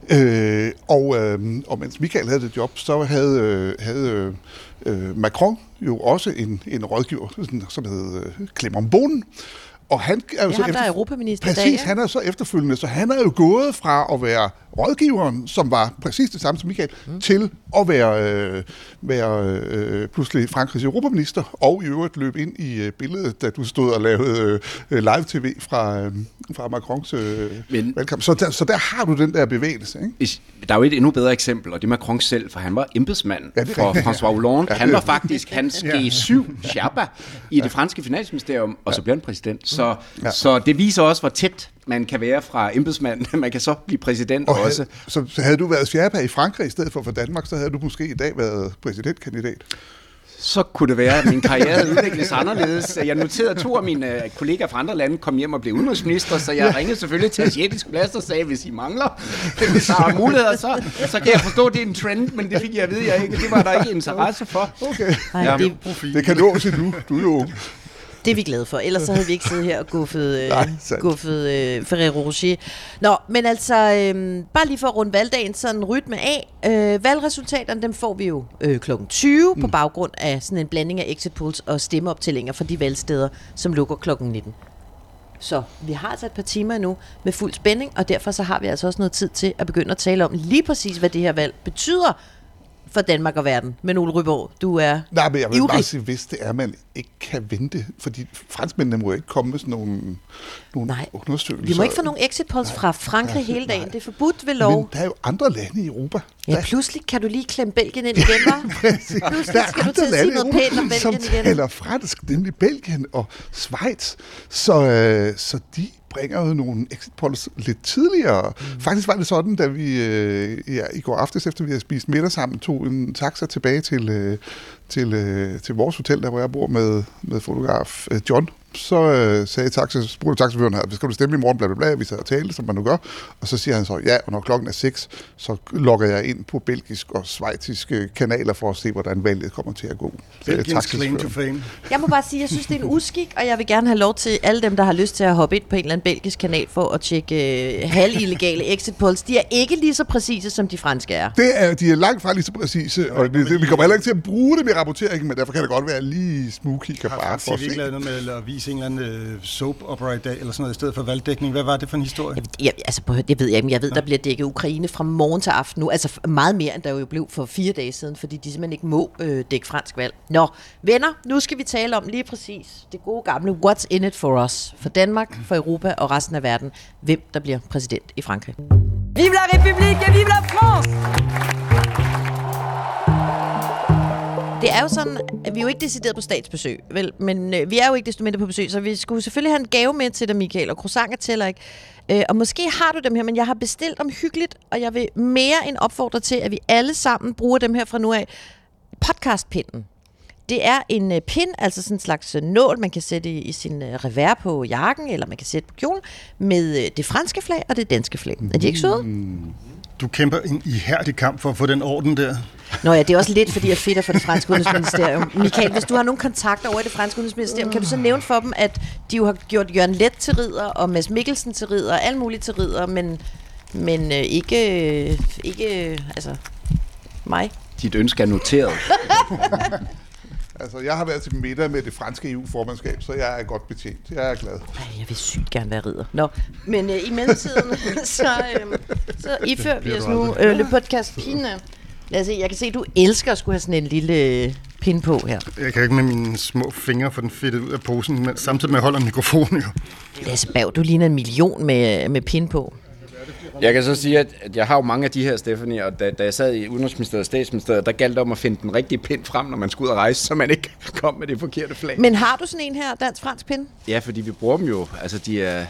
Øh, 0.09 0.71
og, 0.87 1.17
øh, 1.17 1.61
og 1.67 1.79
mens 1.79 1.99
Michael 1.99 2.27
havde 2.27 2.41
det 2.41 2.57
job, 2.57 2.71
så 2.77 3.03
havde, 3.03 3.39
øh, 3.39 3.75
havde 3.79 4.35
øh, 4.85 5.17
Macron 5.17 5.57
jo 5.81 5.97
også 5.97 6.29
en, 6.29 6.63
en 6.67 6.85
rådgiver, 6.85 7.27
som 7.69 7.85
hed 7.85 8.23
øh, 8.25 8.47
Clement 8.59 8.91
Bonen. 8.91 9.23
Og 9.93 9.99
han 9.99 10.21
er 10.37 10.43
jo 10.43 10.49
ja, 10.49 10.55
så 10.55 10.61
ham, 10.61 10.69
efter... 10.69 10.81
der 10.81 10.87
er 10.87 10.91
europaminister 10.91 11.47
Præcis, 11.47 11.63
i 11.65 11.69
dag, 11.69 11.77
ja. 11.77 11.87
han 11.87 11.99
er 11.99 12.07
så 12.07 12.19
efterfølgende, 12.19 12.75
så 12.75 12.87
han 12.87 13.11
er 13.11 13.15
jo 13.23 13.33
gået 13.35 13.75
fra 13.75 14.13
at 14.13 14.21
være 14.21 14.49
rådgiveren, 14.77 15.47
som 15.47 15.71
var 15.71 15.93
præcis 16.01 16.29
det 16.29 16.41
samme 16.41 16.59
som 16.59 16.67
Michael, 16.67 16.89
mm. 17.07 17.21
til 17.21 17.49
at 17.77 17.87
være, 17.87 18.33
øh, 18.33 18.63
være 19.01 19.59
øh, 19.71 20.07
pludselig 20.07 20.49
Frankrigs 20.49 20.83
europaminister, 20.83 21.57
og 21.61 21.83
i 21.83 21.87
øvrigt 21.87 22.17
løb 22.17 22.35
ind 22.35 22.59
i 22.59 22.81
øh, 22.81 22.91
billedet, 22.91 23.41
da 23.41 23.49
du 23.49 23.63
stod 23.63 23.91
og 23.91 24.01
lavede 24.01 24.59
øh, 24.91 24.99
live-tv 24.99 25.53
fra, 25.59 25.99
øh, 25.99 26.11
fra 26.55 26.67
Macrons 26.67 27.13
øh, 27.13 27.51
Men- 27.69 27.93
valgkamp. 27.95 28.21
Så 28.21 28.33
der, 28.33 28.49
så 28.49 28.65
der 28.65 28.77
har 28.77 29.05
du 29.05 29.13
den 29.13 29.33
der 29.33 29.45
bevægelse, 29.45 29.99
ikke? 30.19 30.41
Der 30.67 30.73
er 30.73 30.77
jo 30.77 30.83
et 30.83 30.93
endnu 30.93 31.11
bedre 31.11 31.31
eksempel, 31.31 31.73
og 31.73 31.81
det 31.81 31.87
er 31.87 31.89
Macron 31.89 32.21
selv, 32.21 32.49
for 32.49 32.59
han 32.59 32.75
var 32.75 32.87
embedsmand 32.95 33.43
Ja, 33.43 33.61
ja, 33.61 33.65
det 33.65 33.75
for. 33.75 33.93
François 33.93 34.25
Hollande. 34.25 34.73
Ja, 34.73 34.77
Han 34.77 34.87
det 34.87 34.93
var 34.93 35.01
faktisk 35.01 35.49
hans 35.49 35.83
G7 35.83 36.67
Sherpa 36.67 37.05
i 37.51 37.59
det 37.61 37.71
franske 37.71 38.03
finansministerium, 38.03 38.77
og 38.85 38.93
så 38.93 39.01
blev 39.01 39.15
han 39.15 39.21
præsident. 39.21 39.69
Så, 39.69 39.82
Ja. 40.23 40.31
så 40.31 40.59
det 40.59 40.77
viser 40.77 41.01
også, 41.01 41.21
hvor 41.21 41.29
tæt 41.29 41.69
man 41.87 42.05
kan 42.05 42.21
være 42.21 42.41
fra 42.41 42.71
embedsmand. 42.73 43.25
Man 43.37 43.51
kan 43.51 43.61
så 43.61 43.73
blive 43.87 43.97
præsident 43.97 44.49
Og 44.49 44.59
også. 44.61 44.85
havde, 45.13 45.27
så 45.29 45.41
havde 45.41 45.57
du 45.57 45.67
været 45.67 45.87
Sherpa 45.87 46.19
i 46.19 46.27
Frankrig 46.27 46.67
i 46.67 46.69
stedet 46.69 46.93
for 46.93 47.03
for 47.03 47.11
Danmark, 47.11 47.45
så 47.47 47.55
havde 47.55 47.69
du 47.69 47.79
måske 47.81 48.07
i 48.07 48.13
dag 48.13 48.37
været 48.37 48.73
præsidentkandidat. 48.83 49.57
Så 50.39 50.63
kunne 50.63 50.89
det 50.89 50.97
være, 50.97 51.17
at 51.19 51.25
min 51.25 51.41
karriere 51.41 52.25
sig 52.25 52.37
anderledes. 52.37 52.97
Jeg 53.05 53.15
noterede, 53.15 53.51
at 53.51 53.57
to 53.57 53.75
af 53.77 53.83
mine 53.83 54.23
øh, 54.23 54.29
kollegaer 54.29 54.67
fra 54.67 54.79
andre 54.79 54.95
lande 54.97 55.17
kom 55.17 55.35
hjem 55.37 55.53
og 55.53 55.61
blev 55.61 55.73
udenrigsminister, 55.73 56.37
så 56.37 56.51
jeg 56.51 56.75
ringede 56.75 56.99
selvfølgelig 56.99 57.31
til 57.31 57.41
Asiatisk 57.41 57.89
Plads 57.89 58.15
og 58.15 58.23
sagde, 58.23 58.43
hvis 58.43 58.65
I 58.65 58.71
mangler, 58.71 59.21
hvis 59.71 59.85
der 59.87 59.93
er 59.93 60.13
muligheder, 60.15 60.55
så, 60.57 60.83
så 61.07 61.19
kan 61.19 61.31
jeg 61.33 61.41
forstå, 61.41 61.65
at 61.67 61.73
det 61.73 61.81
er 61.81 61.85
en 61.85 61.93
trend, 61.93 62.29
men 62.29 62.49
det 62.51 62.61
fik 62.61 62.75
jeg 62.75 62.83
at 62.83 62.89
vide, 62.91 63.05
jeg 63.13 63.23
ikke. 63.23 63.35
Det 63.37 63.51
var 63.51 63.63
der 63.63 63.73
ikke 63.83 63.91
interesse 63.95 64.45
for. 64.45 64.69
Okay. 64.81 65.13
Nej, 65.33 65.43
Ja. 65.43 65.57
det, 65.57 65.73
Det 66.13 66.25
kan 66.25 66.37
nås 66.37 66.65
endnu. 66.65 66.93
Du 67.09 67.17
er 67.17 67.21
jo. 67.21 67.47
Det 68.25 68.31
er 68.31 68.35
vi 68.35 68.43
glade 68.43 68.65
for. 68.65 68.79
Ellers 68.79 69.03
så 69.03 69.13
havde 69.13 69.27
vi 69.27 69.33
ikke 69.33 69.49
siddet 69.49 69.65
her 69.65 69.79
og 69.79 69.87
guffet, 69.87 70.41
øh, 70.43 70.49
Nej, 70.49 70.69
sandt. 70.79 71.01
guffet 71.01 71.49
øh, 71.49 71.85
Ferrero 71.85 72.19
Rocher. 72.19 72.55
Nå, 73.01 73.15
men 73.27 73.45
altså, 73.45 73.75
øh, 73.75 74.43
bare 74.53 74.67
lige 74.67 74.77
for 74.77 74.87
at 74.87 74.95
runde 74.95 75.13
valgdagen 75.13 75.53
sådan 75.53 75.85
rytme 75.85 76.17
af. 76.19 76.53
Øh, 76.65 77.03
valgresultaterne, 77.03 77.81
dem 77.81 77.93
får 77.93 78.13
vi 78.13 78.25
jo 78.25 78.43
øh, 78.61 78.79
kl. 78.79 78.91
20 79.09 79.53
mm. 79.55 79.61
på 79.61 79.67
baggrund 79.67 80.11
af 80.17 80.43
sådan 80.43 80.57
en 80.57 80.67
blanding 80.67 80.99
af 80.99 81.05
exit 81.07 81.33
polls 81.33 81.59
og 81.59 81.81
stemmeoptællinger 81.81 82.53
for 82.53 82.63
de 82.63 82.79
valgsteder, 82.79 83.29
som 83.55 83.73
lukker 83.73 83.95
kl. 83.95 84.09
19. 84.19 84.53
Så 85.39 85.63
vi 85.81 85.93
har 85.93 86.07
altså 86.07 86.25
et 86.25 86.31
par 86.31 86.41
timer 86.41 86.77
nu 86.77 86.97
med 87.23 87.33
fuld 87.33 87.53
spænding, 87.53 87.91
og 87.95 88.09
derfor 88.09 88.31
så 88.31 88.43
har 88.43 88.59
vi 88.59 88.67
altså 88.67 88.87
også 88.87 88.99
noget 88.99 89.11
tid 89.11 89.29
til 89.29 89.53
at 89.57 89.67
begynde 89.67 89.91
at 89.91 89.97
tale 89.97 90.25
om 90.25 90.31
lige 90.33 90.63
præcis, 90.63 90.97
hvad 90.97 91.09
det 91.09 91.21
her 91.21 91.31
valg 91.33 91.53
betyder 91.63 92.19
for 92.93 93.01
Danmark 93.01 93.35
og 93.37 93.45
verden. 93.45 93.75
Men 93.81 93.97
Ole 93.97 94.11
Ryborg, 94.11 94.51
du 94.61 94.75
er 94.75 95.01
Nej, 95.11 95.29
men 95.29 95.41
jeg 95.41 95.49
vil 95.49 95.57
ivrig. 95.57 95.69
bare 95.69 95.83
sige, 95.83 96.01
hvis 96.01 96.25
det 96.25 96.39
er, 96.41 96.53
man 96.53 96.73
ikke 96.95 97.09
kan 97.19 97.45
vente, 97.51 97.85
fordi 97.99 98.27
franskmændene 98.49 99.03
må 99.03 99.11
ikke 99.13 99.27
komme 99.27 99.51
med 99.51 99.59
sådan 99.59 99.71
nogle, 99.71 100.01
nogle 100.75 100.87
Nej. 100.87 101.09
undersøgelser. 101.13 101.67
Vi 101.73 101.77
må 101.77 101.83
ikke 101.83 101.95
få 101.95 102.01
nogen 102.01 102.23
exit 102.25 102.47
polls 102.47 102.71
fra 102.71 102.91
Frankrig 102.91 103.35
Nej, 103.35 103.43
hele 103.43 103.67
dagen. 103.67 103.81
nej. 103.81 103.89
Det 103.89 103.95
er 103.95 104.01
forbudt 104.03 104.45
ved 104.47 104.53
lov. 104.53 104.77
Men 104.77 104.87
der 104.93 104.99
er 104.99 105.05
jo 105.05 105.13
andre 105.23 105.49
lande 105.49 105.81
i 105.81 105.87
Europa. 105.87 106.19
Ja, 106.47 106.61
pludselig 106.63 107.05
kan 107.05 107.21
du 107.21 107.27
lige 107.27 107.43
klemme 107.45 107.73
Belgien 107.73 108.05
ind 108.05 108.17
igen, 108.17 108.27
hva'? 108.29 108.79
Pludselig 108.79 109.21
Der 109.21 109.61
er 109.63 109.67
skal 109.69 109.83
du 109.85 109.91
til 109.91 110.01
at 110.01 110.19
sige 110.19 110.31
noget 110.33 110.51
pænt 110.53 110.79
om 110.79 110.89
som 110.91 111.13
Belgien 111.13 111.33
igen. 111.33 111.45
taler 111.45 111.67
fransk, 111.67 112.29
nemlig 112.29 112.55
Belgien 112.55 113.05
og 113.13 113.25
Schweiz. 113.51 114.15
Så, 114.49 114.81
øh, 114.81 115.37
så 115.37 115.59
de 115.75 115.87
bringer 116.13 116.47
jo 116.47 116.53
nogle 116.53 116.85
exit 116.91 117.13
polls 117.13 117.49
lidt 117.57 117.83
tidligere. 117.83 118.53
Mm. 118.59 118.79
Faktisk 118.79 119.07
var 119.07 119.15
det 119.15 119.27
sådan, 119.27 119.55
da 119.55 119.67
vi 119.67 120.05
øh, 120.05 120.57
ja, 120.67 120.83
i 120.93 121.01
går 121.01 121.15
aftes, 121.15 121.47
efter 121.47 121.63
vi 121.63 121.69
havde 121.69 121.79
spist 121.79 122.09
middag 122.09 122.31
sammen, 122.31 122.59
tog 122.59 122.87
en 122.87 123.13
taxa 123.13 123.45
tilbage 123.45 123.81
til, 123.81 124.09
øh, 124.09 124.37
til, 124.89 125.13
øh, 125.13 125.61
til 125.61 125.75
vores 125.75 125.97
hotel, 125.97 126.21
der 126.21 126.29
hvor 126.29 126.39
jeg 126.39 126.51
bor 126.51 126.67
med, 126.67 127.03
med 127.21 127.39
fotograf 127.39 128.07
øh, 128.11 128.21
John. 128.29 128.49
Så 128.75 128.95
øh, 128.95 129.47
sagde 129.47 129.69
taxa, 129.69 130.01
spurgte 130.01 130.43
taxaføren 130.43 130.73
her, 130.73 130.81
skal 130.91 131.09
du 131.09 131.13
stemme 131.13 131.35
i 131.35 131.39
morgen, 131.39 131.57
bla 131.57 131.67
bla 131.67 131.75
bla, 131.75 131.93
vi 131.93 132.05
sad 132.05 132.17
og 132.17 132.25
talte, 132.25 132.53
som 132.53 132.65
man 132.65 132.75
nu 132.75 132.83
gør. 132.83 132.97
Og 133.41 133.47
så 133.47 133.57
siger 133.57 133.75
han 133.75 133.85
så, 133.85 134.01
ja, 134.05 134.17
og 134.25 134.31
når 134.31 134.41
klokken 134.41 134.67
er 134.67 134.71
6, 134.71 135.09
så 135.37 135.55
logger 135.71 136.07
jeg 136.07 136.25
ind 136.25 136.43
på 136.43 136.59
belgisk 136.59 137.11
og 137.11 137.27
svejtiske 137.27 138.09
kanaler 138.15 138.53
for 138.53 138.69
at 138.69 138.75
se, 138.77 138.91
hvordan 138.91 139.23
valget 139.23 139.53
kommer 139.53 139.73
til 139.73 139.87
at 139.87 139.97
gå. 139.97 140.13
Belgians 140.45 140.85
claim 140.89 141.17
to 141.17 141.29
fame. 141.29 141.63
Jeg 141.91 141.99
må 141.99 142.07
bare 142.07 142.23
sige, 142.29 142.41
jeg 142.41 142.49
synes, 142.49 142.65
det 142.65 142.75
er 142.75 142.79
en 142.79 142.89
uskik, 142.89 143.33
og 143.37 143.47
jeg 143.47 143.57
vil 143.57 143.67
gerne 143.67 143.87
have 143.87 143.97
lov 143.99 144.15
til 144.15 144.39
alle 144.43 144.61
dem, 144.61 144.75
der 144.75 144.83
har 144.83 144.93
lyst 144.93 145.15
til 145.15 145.23
at 145.23 145.35
hoppe 145.35 145.55
ind 145.55 145.63
på 145.69 145.75
en 145.75 145.79
eller 145.79 145.93
anden 145.93 146.03
belgisk 146.03 146.39
kanal 146.39 146.67
for 146.69 146.89
at 146.89 147.01
tjekke 147.01 147.35
øh, 147.83 147.89
halvillegale 147.89 148.73
exit 148.73 148.95
polls. 148.95 149.21
De 149.21 149.37
er 149.37 149.43
ikke 149.51 149.75
lige 149.75 149.93
så 149.93 150.03
præcise, 150.03 150.49
som 150.49 150.67
de 150.67 150.77
franske 150.77 151.13
er. 151.13 151.29
Det 151.29 151.51
er, 151.55 151.73
de 151.73 151.91
er 151.91 151.95
langt 151.95 152.21
fra 152.21 152.33
lige 152.33 152.43
så 152.43 152.51
præcise, 152.51 153.13
og 153.13 153.33
det, 153.33 153.47
det, 153.47 153.61
vi 153.61 153.65
kommer 153.65 153.83
heller 153.83 153.95
ikke 153.95 154.03
til 154.03 154.11
at 154.11 154.23
bruge 154.23 154.57
dem 154.57 154.67
i 154.67 154.71
rapporteringen, 154.71 155.27
men 155.27 155.37
derfor 155.37 155.53
kan 155.53 155.61
det 155.61 155.69
godt 155.69 155.87
være 155.87 156.01
lige 156.01 156.53
Har 157.01 157.09
Frans 157.09 157.43
for 157.43 157.53
at 157.53 157.59
TV 157.59 157.63
ikke 157.63 157.77
lavet 157.77 157.91
noget 157.91 158.25
med 158.25 158.33
at 158.33 158.47
vise 158.47 158.62
en 158.71 158.83
eller 158.83 158.85
anden 158.85 158.99
øh, 158.99 159.43
soap 159.43 159.75
opera 159.85 160.11
i 160.11 160.17
dag, 160.17 160.39
eller 160.39 160.51
sådan 160.51 160.63
noget, 160.63 160.73
i 160.73 160.75
stedet 160.75 160.95
for 160.95 161.03
valgdækning? 161.03 161.51
Hvad 161.51 161.63
var 161.63 161.77
det 161.77 161.89
for 161.89 161.97
en 161.97 162.03
historie? 162.03 162.43
Jeg, 162.59 162.73
altså, 162.85 163.01
det 163.27 163.39
ved 163.39 163.47
jeg 163.47 163.57
ikke, 163.57 163.71
jeg 163.71 163.81
ved, 163.81 163.91
der 163.91 164.01
bliver 164.01 164.17
dækket 164.17 164.43
Ukraine 164.43 164.87
fra 164.87 165.03
morgen 165.03 165.41
til 165.41 165.49
aften 165.49 165.79
nu. 165.79 165.89
Altså 165.89 166.19
meget 166.27 166.55
mere, 166.55 166.75
end 166.75 166.83
der 166.83 166.89
jo 166.89 167.05
blev 167.05 167.27
for 167.29 167.45
fire 167.45 167.73
dage 167.73 167.91
siden, 167.91 168.15
fordi 168.15 168.37
de 168.37 168.51
simpelthen 168.51 168.71
ikke 168.73 168.87
må 168.87 169.11
øh, 169.19 169.45
dække 169.51 169.67
fransk 169.67 169.97
valg. 169.97 170.13
Nå, 170.29 170.47
venner, 170.81 171.07
nu 171.25 171.39
skal 171.39 171.57
vi 171.57 171.63
tale 171.63 171.97
om 171.97 172.03
lige 172.07 172.23
præcis 172.23 172.87
det 172.91 173.03
gode 173.03 173.23
gamle 173.23 173.57
What's 173.65 173.85
in 173.89 174.03
it 174.03 174.15
for 174.15 174.43
us? 174.43 174.75
For 174.77 174.89
Danmark, 174.89 175.39
for 175.45 175.55
Europa 175.55 175.93
og 175.97 176.11
resten 176.11 176.35
af 176.35 176.43
verden. 176.43 176.71
Hvem 177.01 177.21
der 177.33 177.39
bliver 177.39 177.59
præsident 177.69 178.11
i 178.15 178.21
Frankrig. 178.21 178.55
Vive 179.15 179.33
la 179.33 179.45
République 179.53 180.09
et 180.09 180.13
vive 180.13 180.27
la 180.27 180.41
France 180.53 180.89
det 184.63 184.71
er 184.71 184.81
jo 184.81 184.87
sådan, 184.87 185.17
at 185.45 185.55
vi 185.55 185.59
er 185.59 185.61
jo 185.61 185.67
ikke 185.67 185.81
decideret 185.81 186.15
på 186.15 186.21
statsbesøg, 186.21 186.79
vel? 186.91 187.11
men 187.19 187.53
øh, 187.53 187.71
vi 187.71 187.79
er 187.79 187.87
jo 187.87 187.93
ikke 187.93 188.05
desto 188.05 188.23
mindre 188.23 188.39
på 188.39 188.45
besøg, 188.45 188.71
så 188.71 188.79
vi 188.79 188.95
skulle 188.95 189.21
selvfølgelig 189.21 189.51
have 189.51 189.59
en 189.59 189.67
gave 189.67 189.93
med 189.93 190.09
til 190.09 190.27
dig, 190.27 190.35
Michael, 190.35 190.69
og 190.69 190.75
croissanter 190.75 191.17
tæller 191.17 191.45
ikke. 191.45 191.59
Øh, 192.11 192.21
og 192.29 192.35
måske 192.35 192.69
har 192.69 192.91
du 192.91 192.99
dem 193.03 193.15
her, 193.15 193.23
men 193.23 193.35
jeg 193.35 193.45
har 193.45 193.53
bestilt 193.53 193.97
dem 193.97 194.09
hyggeligt, 194.21 194.55
og 194.71 194.81
jeg 194.81 194.93
vil 194.93 195.07
mere 195.15 195.67
end 195.67 195.77
opfordre 195.77 196.19
til, 196.19 196.35
at 196.35 196.51
vi 196.51 196.59
alle 196.67 196.93
sammen 196.93 197.33
bruger 197.33 197.57
dem 197.57 197.73
her 197.73 197.85
fra 197.85 197.97
nu 197.97 198.13
af. 198.13 198.27
Podcastpinden. 198.99 199.85
Det 200.49 200.65
er 200.65 200.79
en 200.89 201.11
øh, 201.11 201.21
pin, 201.21 201.47
altså 201.57 201.81
sådan 201.81 201.95
en 201.95 201.99
slags 201.99 202.35
øh, 202.35 202.41
nål, 202.41 202.79
man 202.79 202.89
kan 202.89 203.01
sætte 203.01 203.29
i, 203.29 203.41
i 203.41 203.51
sin 203.51 203.81
øh, 203.81 203.95
revers 203.95 204.37
på 204.41 204.63
jakken, 204.63 205.09
eller 205.09 205.27
man 205.27 205.37
kan 205.37 205.47
sætte 205.47 205.67
på 205.67 205.73
kjolen, 205.73 206.01
med 206.37 206.83
øh, 206.83 206.91
det 206.97 207.05
franske 207.05 207.41
flag 207.41 207.63
og 207.69 207.75
det 207.75 207.89
danske 207.89 208.17
flag. 208.17 208.37
Er 208.53 208.57
de 208.57 208.67
ikke 208.67 208.79
søde? 208.79 209.03
Mm. 209.03 209.53
Du 210.03 210.07
kæmper 210.07 210.39
en 210.39 210.61
ihærdig 210.65 211.15
kamp 211.15 211.39
for 211.39 211.49
at 211.49 211.57
få 211.57 211.65
den 211.65 211.81
orden 211.81 212.17
der. 212.17 212.35
Nå 212.83 212.93
ja, 212.93 213.03
det 213.03 213.09
er 213.09 213.17
også 213.17 213.33
lidt, 213.33 213.51
fordi 213.51 213.69
jeg 213.69 213.77
fedter 213.77 214.01
for 214.01 214.13
det 214.13 214.21
franske 214.21 214.51
udenrigsministerium. 214.51 215.31
Michael, 215.43 215.71
hvis 215.71 215.83
du 215.83 215.95
har 215.95 216.03
nogle 216.03 216.17
kontakter 216.17 216.69
over 216.69 216.79
i 216.79 216.83
det 216.83 216.91
franske 216.91 217.19
udenrigsministerium, 217.19 217.71
kan 217.71 217.81
du 217.81 217.87
så 217.87 217.95
nævne 217.95 218.21
for 218.21 218.39
dem, 218.39 218.53
at 218.55 218.81
de 219.11 219.17
jo 219.17 219.25
har 219.25 219.33
gjort 219.33 219.75
Jørgen 219.75 219.95
Let 219.95 220.13
til 220.19 220.35
ridder, 220.35 220.63
og 220.63 220.89
Mads 220.89 221.09
Mikkelsen 221.09 221.53
til 221.53 221.67
ridder, 221.67 221.93
og 221.93 222.03
alt 222.03 222.17
muligt 222.17 222.43
til 222.43 222.53
ridder, 222.53 222.85
men, 222.85 223.21
men 223.73 224.11
øh, 224.11 224.17
ikke, 224.17 224.55
øh, 225.11 225.19
ikke 225.43 225.91
øh, 225.91 225.97
altså, 226.09 226.35
mig. 227.25 227.51
Dit 227.81 227.95
ønske 227.95 228.23
er 228.23 228.27
noteret. 228.27 228.73
Altså, 230.63 230.79
jeg 230.79 230.97
har 230.97 231.05
været 231.05 231.21
til 231.21 231.35
middag 231.35 231.71
med 231.71 231.81
det 231.81 231.93
franske 231.93 232.31
EU-formandskab, 232.31 233.03
så 233.03 233.13
jeg 233.13 233.39
er 233.39 233.43
godt 233.43 233.67
betjent. 233.67 233.97
Jeg 234.11 234.31
er 234.31 234.35
glad. 234.35 234.51
Ej, 234.53 234.85
jeg 234.99 235.05
vil 235.07 235.17
sygt 235.17 235.49
gerne 235.49 235.71
være 235.71 235.79
ridder. 235.79 236.05
Nå, 236.13 236.27
men 236.67 236.89
øh, 236.89 237.07
i 237.07 237.09
mellemtiden, 237.09 237.77
så, 238.05 238.23
øh, 238.55 238.77
så 239.19 239.37
ifører 239.45 239.79
vi 239.79 239.91
os 239.91 240.07
nu 240.07 240.35
øh, 240.39 240.57
Le 240.57 240.67
Podcast 240.71 241.15
Pine. 241.15 241.59
Lad 242.09 242.21
os 242.21 242.27
se, 242.27 242.37
jeg 242.39 242.49
kan 242.49 242.57
se, 242.57 242.65
at 242.65 242.73
du 242.73 242.85
elsker 242.95 243.31
at 243.31 243.37
skulle 243.37 243.53
have 243.53 243.59
sådan 243.59 243.73
en 243.73 243.87
lille 243.87 244.13
øh, 244.13 244.55
pin 244.81 245.01
på 245.01 245.19
her. 245.27 245.39
Jeg 245.59 245.73
kan 245.73 245.83
ikke 245.83 245.95
med 245.95 246.03
mine 246.03 246.37
små 246.37 246.71
fingre 246.71 247.11
få 247.11 247.21
den 247.21 247.29
fedtet 247.29 247.59
ud 247.59 247.69
af 247.71 247.81
posen, 247.81 248.25
men 248.25 248.37
samtidig 248.37 248.71
med 248.71 248.79
at 248.79 248.81
jeg 248.81 248.83
holder 248.83 248.99
mikrofonen 248.99 249.61
jo. 249.61 249.67
Lasse 250.25 250.47
Bav, 250.47 250.71
du 250.75 250.81
ligner 250.81 251.05
en 251.05 251.15
million 251.15 251.65
med, 251.65 252.09
med 252.09 252.21
pin 252.21 252.47
på. 252.47 252.73
Jeg 253.61 253.73
kan 253.73 253.83
så 253.83 253.95
sige, 253.95 254.19
at 254.19 254.27
at 254.41 254.55
jeg 254.55 254.67
har 254.67 254.75
jo 254.75 254.81
mange 254.81 255.05
af 255.05 255.11
de 255.11 255.23
her, 255.23 255.37
Stephanie, 255.37 255.85
og 255.85 255.99
da, 255.99 256.11
da 256.11 256.23
jeg 256.23 256.33
sad 256.33 256.53
i 256.53 256.67
Udenrigsministeriet 256.67 257.19
og 257.19 257.25
Statsministeriet, 257.25 257.85
der 257.85 257.91
galt 257.91 258.11
det 258.11 258.21
om 258.21 258.31
at 258.31 258.37
finde 258.37 258.57
den 258.61 258.75
rigtige 258.75 258.97
pind 258.99 259.25
frem, 259.25 259.45
når 259.45 259.57
man 259.57 259.69
skulle 259.69 259.87
ud 259.87 259.91
og 259.91 259.97
rejse, 259.97 260.25
så 260.25 260.35
man 260.35 260.49
ikke 260.49 260.71
kom 261.01 261.15
med 261.15 261.27
det 261.27 261.39
forkerte 261.39 261.75
flag. 261.75 261.99
Men 261.99 262.15
har 262.15 262.37
du 262.41 262.45
sådan 262.45 262.65
en 262.65 262.75
her, 262.75 262.95
dansk-fransk 262.95 263.45
pin? 263.45 263.67
Ja, 263.87 263.99
fordi 263.99 264.21
vi 264.21 264.31
bruger 264.31 264.57
dem 264.57 264.67
jo. 264.67 264.87
Altså, 265.01 265.17
de 265.17 265.43
er... 265.43 265.65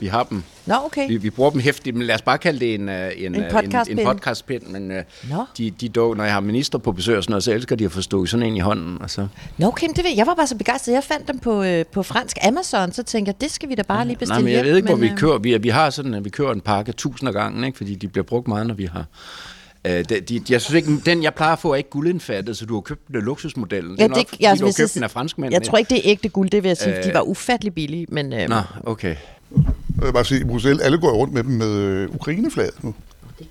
Vi 0.00 0.06
har 0.06 0.22
dem. 0.24 0.42
Nå, 0.66 0.74
okay. 0.84 1.08
Vi, 1.08 1.16
vi 1.16 1.30
bruger 1.30 1.50
dem 1.50 1.60
hæftigt, 1.60 1.96
men 1.96 2.06
lad 2.06 2.14
os 2.14 2.22
bare 2.22 2.38
kalde 2.38 2.60
det 2.60 2.74
en, 2.74 2.88
øh, 2.88 3.12
en, 3.16 3.34
En 3.34 3.40
øh, 3.44 3.50
podcastpind. 3.50 3.98
en, 4.00 4.06
en 4.06 4.12
podcastpind. 4.12 4.62
Men 4.62 4.90
øh, 4.90 5.02
Nå. 5.30 5.44
de, 5.58 5.70
de 5.70 5.88
dog, 5.88 6.16
når 6.16 6.24
jeg 6.24 6.32
har 6.32 6.40
minister 6.40 6.78
på 6.78 6.92
besøg 6.92 7.16
og 7.16 7.22
sådan 7.24 7.32
noget, 7.32 7.44
så 7.44 7.52
elsker 7.52 7.76
de 7.76 7.84
at 7.84 7.92
få 7.92 8.02
stået 8.02 8.28
sådan 8.28 8.46
en 8.46 8.56
i 8.56 8.60
hånden. 8.60 9.02
Og 9.02 9.10
så. 9.10 9.26
Nå, 9.58 9.66
okay, 9.66 9.86
men 9.86 9.94
det 9.96 10.04
ved 10.04 10.10
jeg. 10.10 10.18
Jeg 10.18 10.26
var 10.26 10.34
bare 10.34 10.46
så 10.46 10.56
begejstret. 10.56 10.92
Jeg 10.94 11.04
fandt 11.04 11.28
dem 11.28 11.38
på, 11.38 11.62
øh, 11.62 11.84
på 11.92 12.02
fransk 12.02 12.36
Amazon, 12.42 12.92
så 12.92 13.02
tænkte 13.02 13.28
jeg, 13.30 13.40
det 13.40 13.50
skal 13.50 13.68
vi 13.68 13.74
da 13.74 13.82
bare 13.82 14.06
lige 14.06 14.16
bestille 14.16 14.34
Nej, 14.34 14.42
men 14.42 14.52
jeg 14.52 14.62
hjem. 14.62 14.70
ved 14.70 14.76
ikke, 14.76 14.88
hvor 14.88 14.96
vi 14.96 15.08
øh, 15.08 15.16
kører. 15.16 15.38
Vi, 15.38 15.58
vi 15.58 15.68
har 15.68 15.90
sådan, 15.90 16.14
at 16.14 16.24
vi 16.24 16.30
kører 16.30 16.52
en 16.52 16.60
pakke 16.60 16.92
tusind 16.92 17.28
af 17.28 17.32
gangen, 17.34 17.64
ikke? 17.64 17.76
fordi 17.76 17.94
de 17.94 18.08
bliver 18.08 18.24
brugt 18.24 18.48
meget, 18.48 18.66
når 18.66 18.74
vi 18.74 18.84
har... 18.84 19.04
Øh, 19.86 20.04
de, 20.08 20.20
de, 20.20 20.40
jeg 20.50 20.60
synes 20.62 20.72
ikke, 20.74 21.00
den 21.06 21.22
jeg 21.22 21.34
plejer 21.34 21.52
at 21.52 21.58
få 21.58 21.70
er 21.72 21.76
ikke 21.76 21.90
guldindfattet, 21.90 22.56
så 22.56 22.66
du 22.66 22.74
har 22.74 22.80
købt 22.80 23.08
den 23.08 23.20
luksusmodellen. 23.22 23.96
Ja, 23.98 24.04
er 24.04 24.08
nok, 24.08 24.18
det, 24.18 24.28
fordi 24.28 24.42
jeg, 24.44 24.58
du 24.60 24.64
har 24.64 24.72
købt 24.78 24.90
sige- 24.90 24.98
den 25.00 25.02
af 25.04 25.10
franskmænd. 25.10 25.52
Jeg 25.52 25.62
tror 25.62 25.78
ikke, 25.78 25.88
det 25.90 25.98
er 25.98 26.02
ægte 26.04 26.28
guld, 26.28 26.50
det 26.50 26.62
vil 26.62 26.68
jeg 26.68 26.76
sige. 26.76 26.98
Øh. 26.98 27.04
De 27.04 27.14
var 27.14 27.20
ufattelig 27.20 27.74
billige, 27.74 28.06
men... 28.08 28.32
Øh, 28.32 28.48
Nå, 28.48 28.60
okay. 28.84 29.16
Jeg 29.96 30.06
vil 30.06 30.12
bare 30.12 30.24
sige, 30.24 30.40
i 30.40 30.44
Bruxelles, 30.44 30.82
alle 30.82 30.98
går 30.98 31.12
rundt 31.12 31.34
med 31.34 31.42
dem 31.44 31.52
med 31.52 31.76
øh, 31.76 32.14
Ukraineflaget 32.14 32.84
nu. 32.84 32.94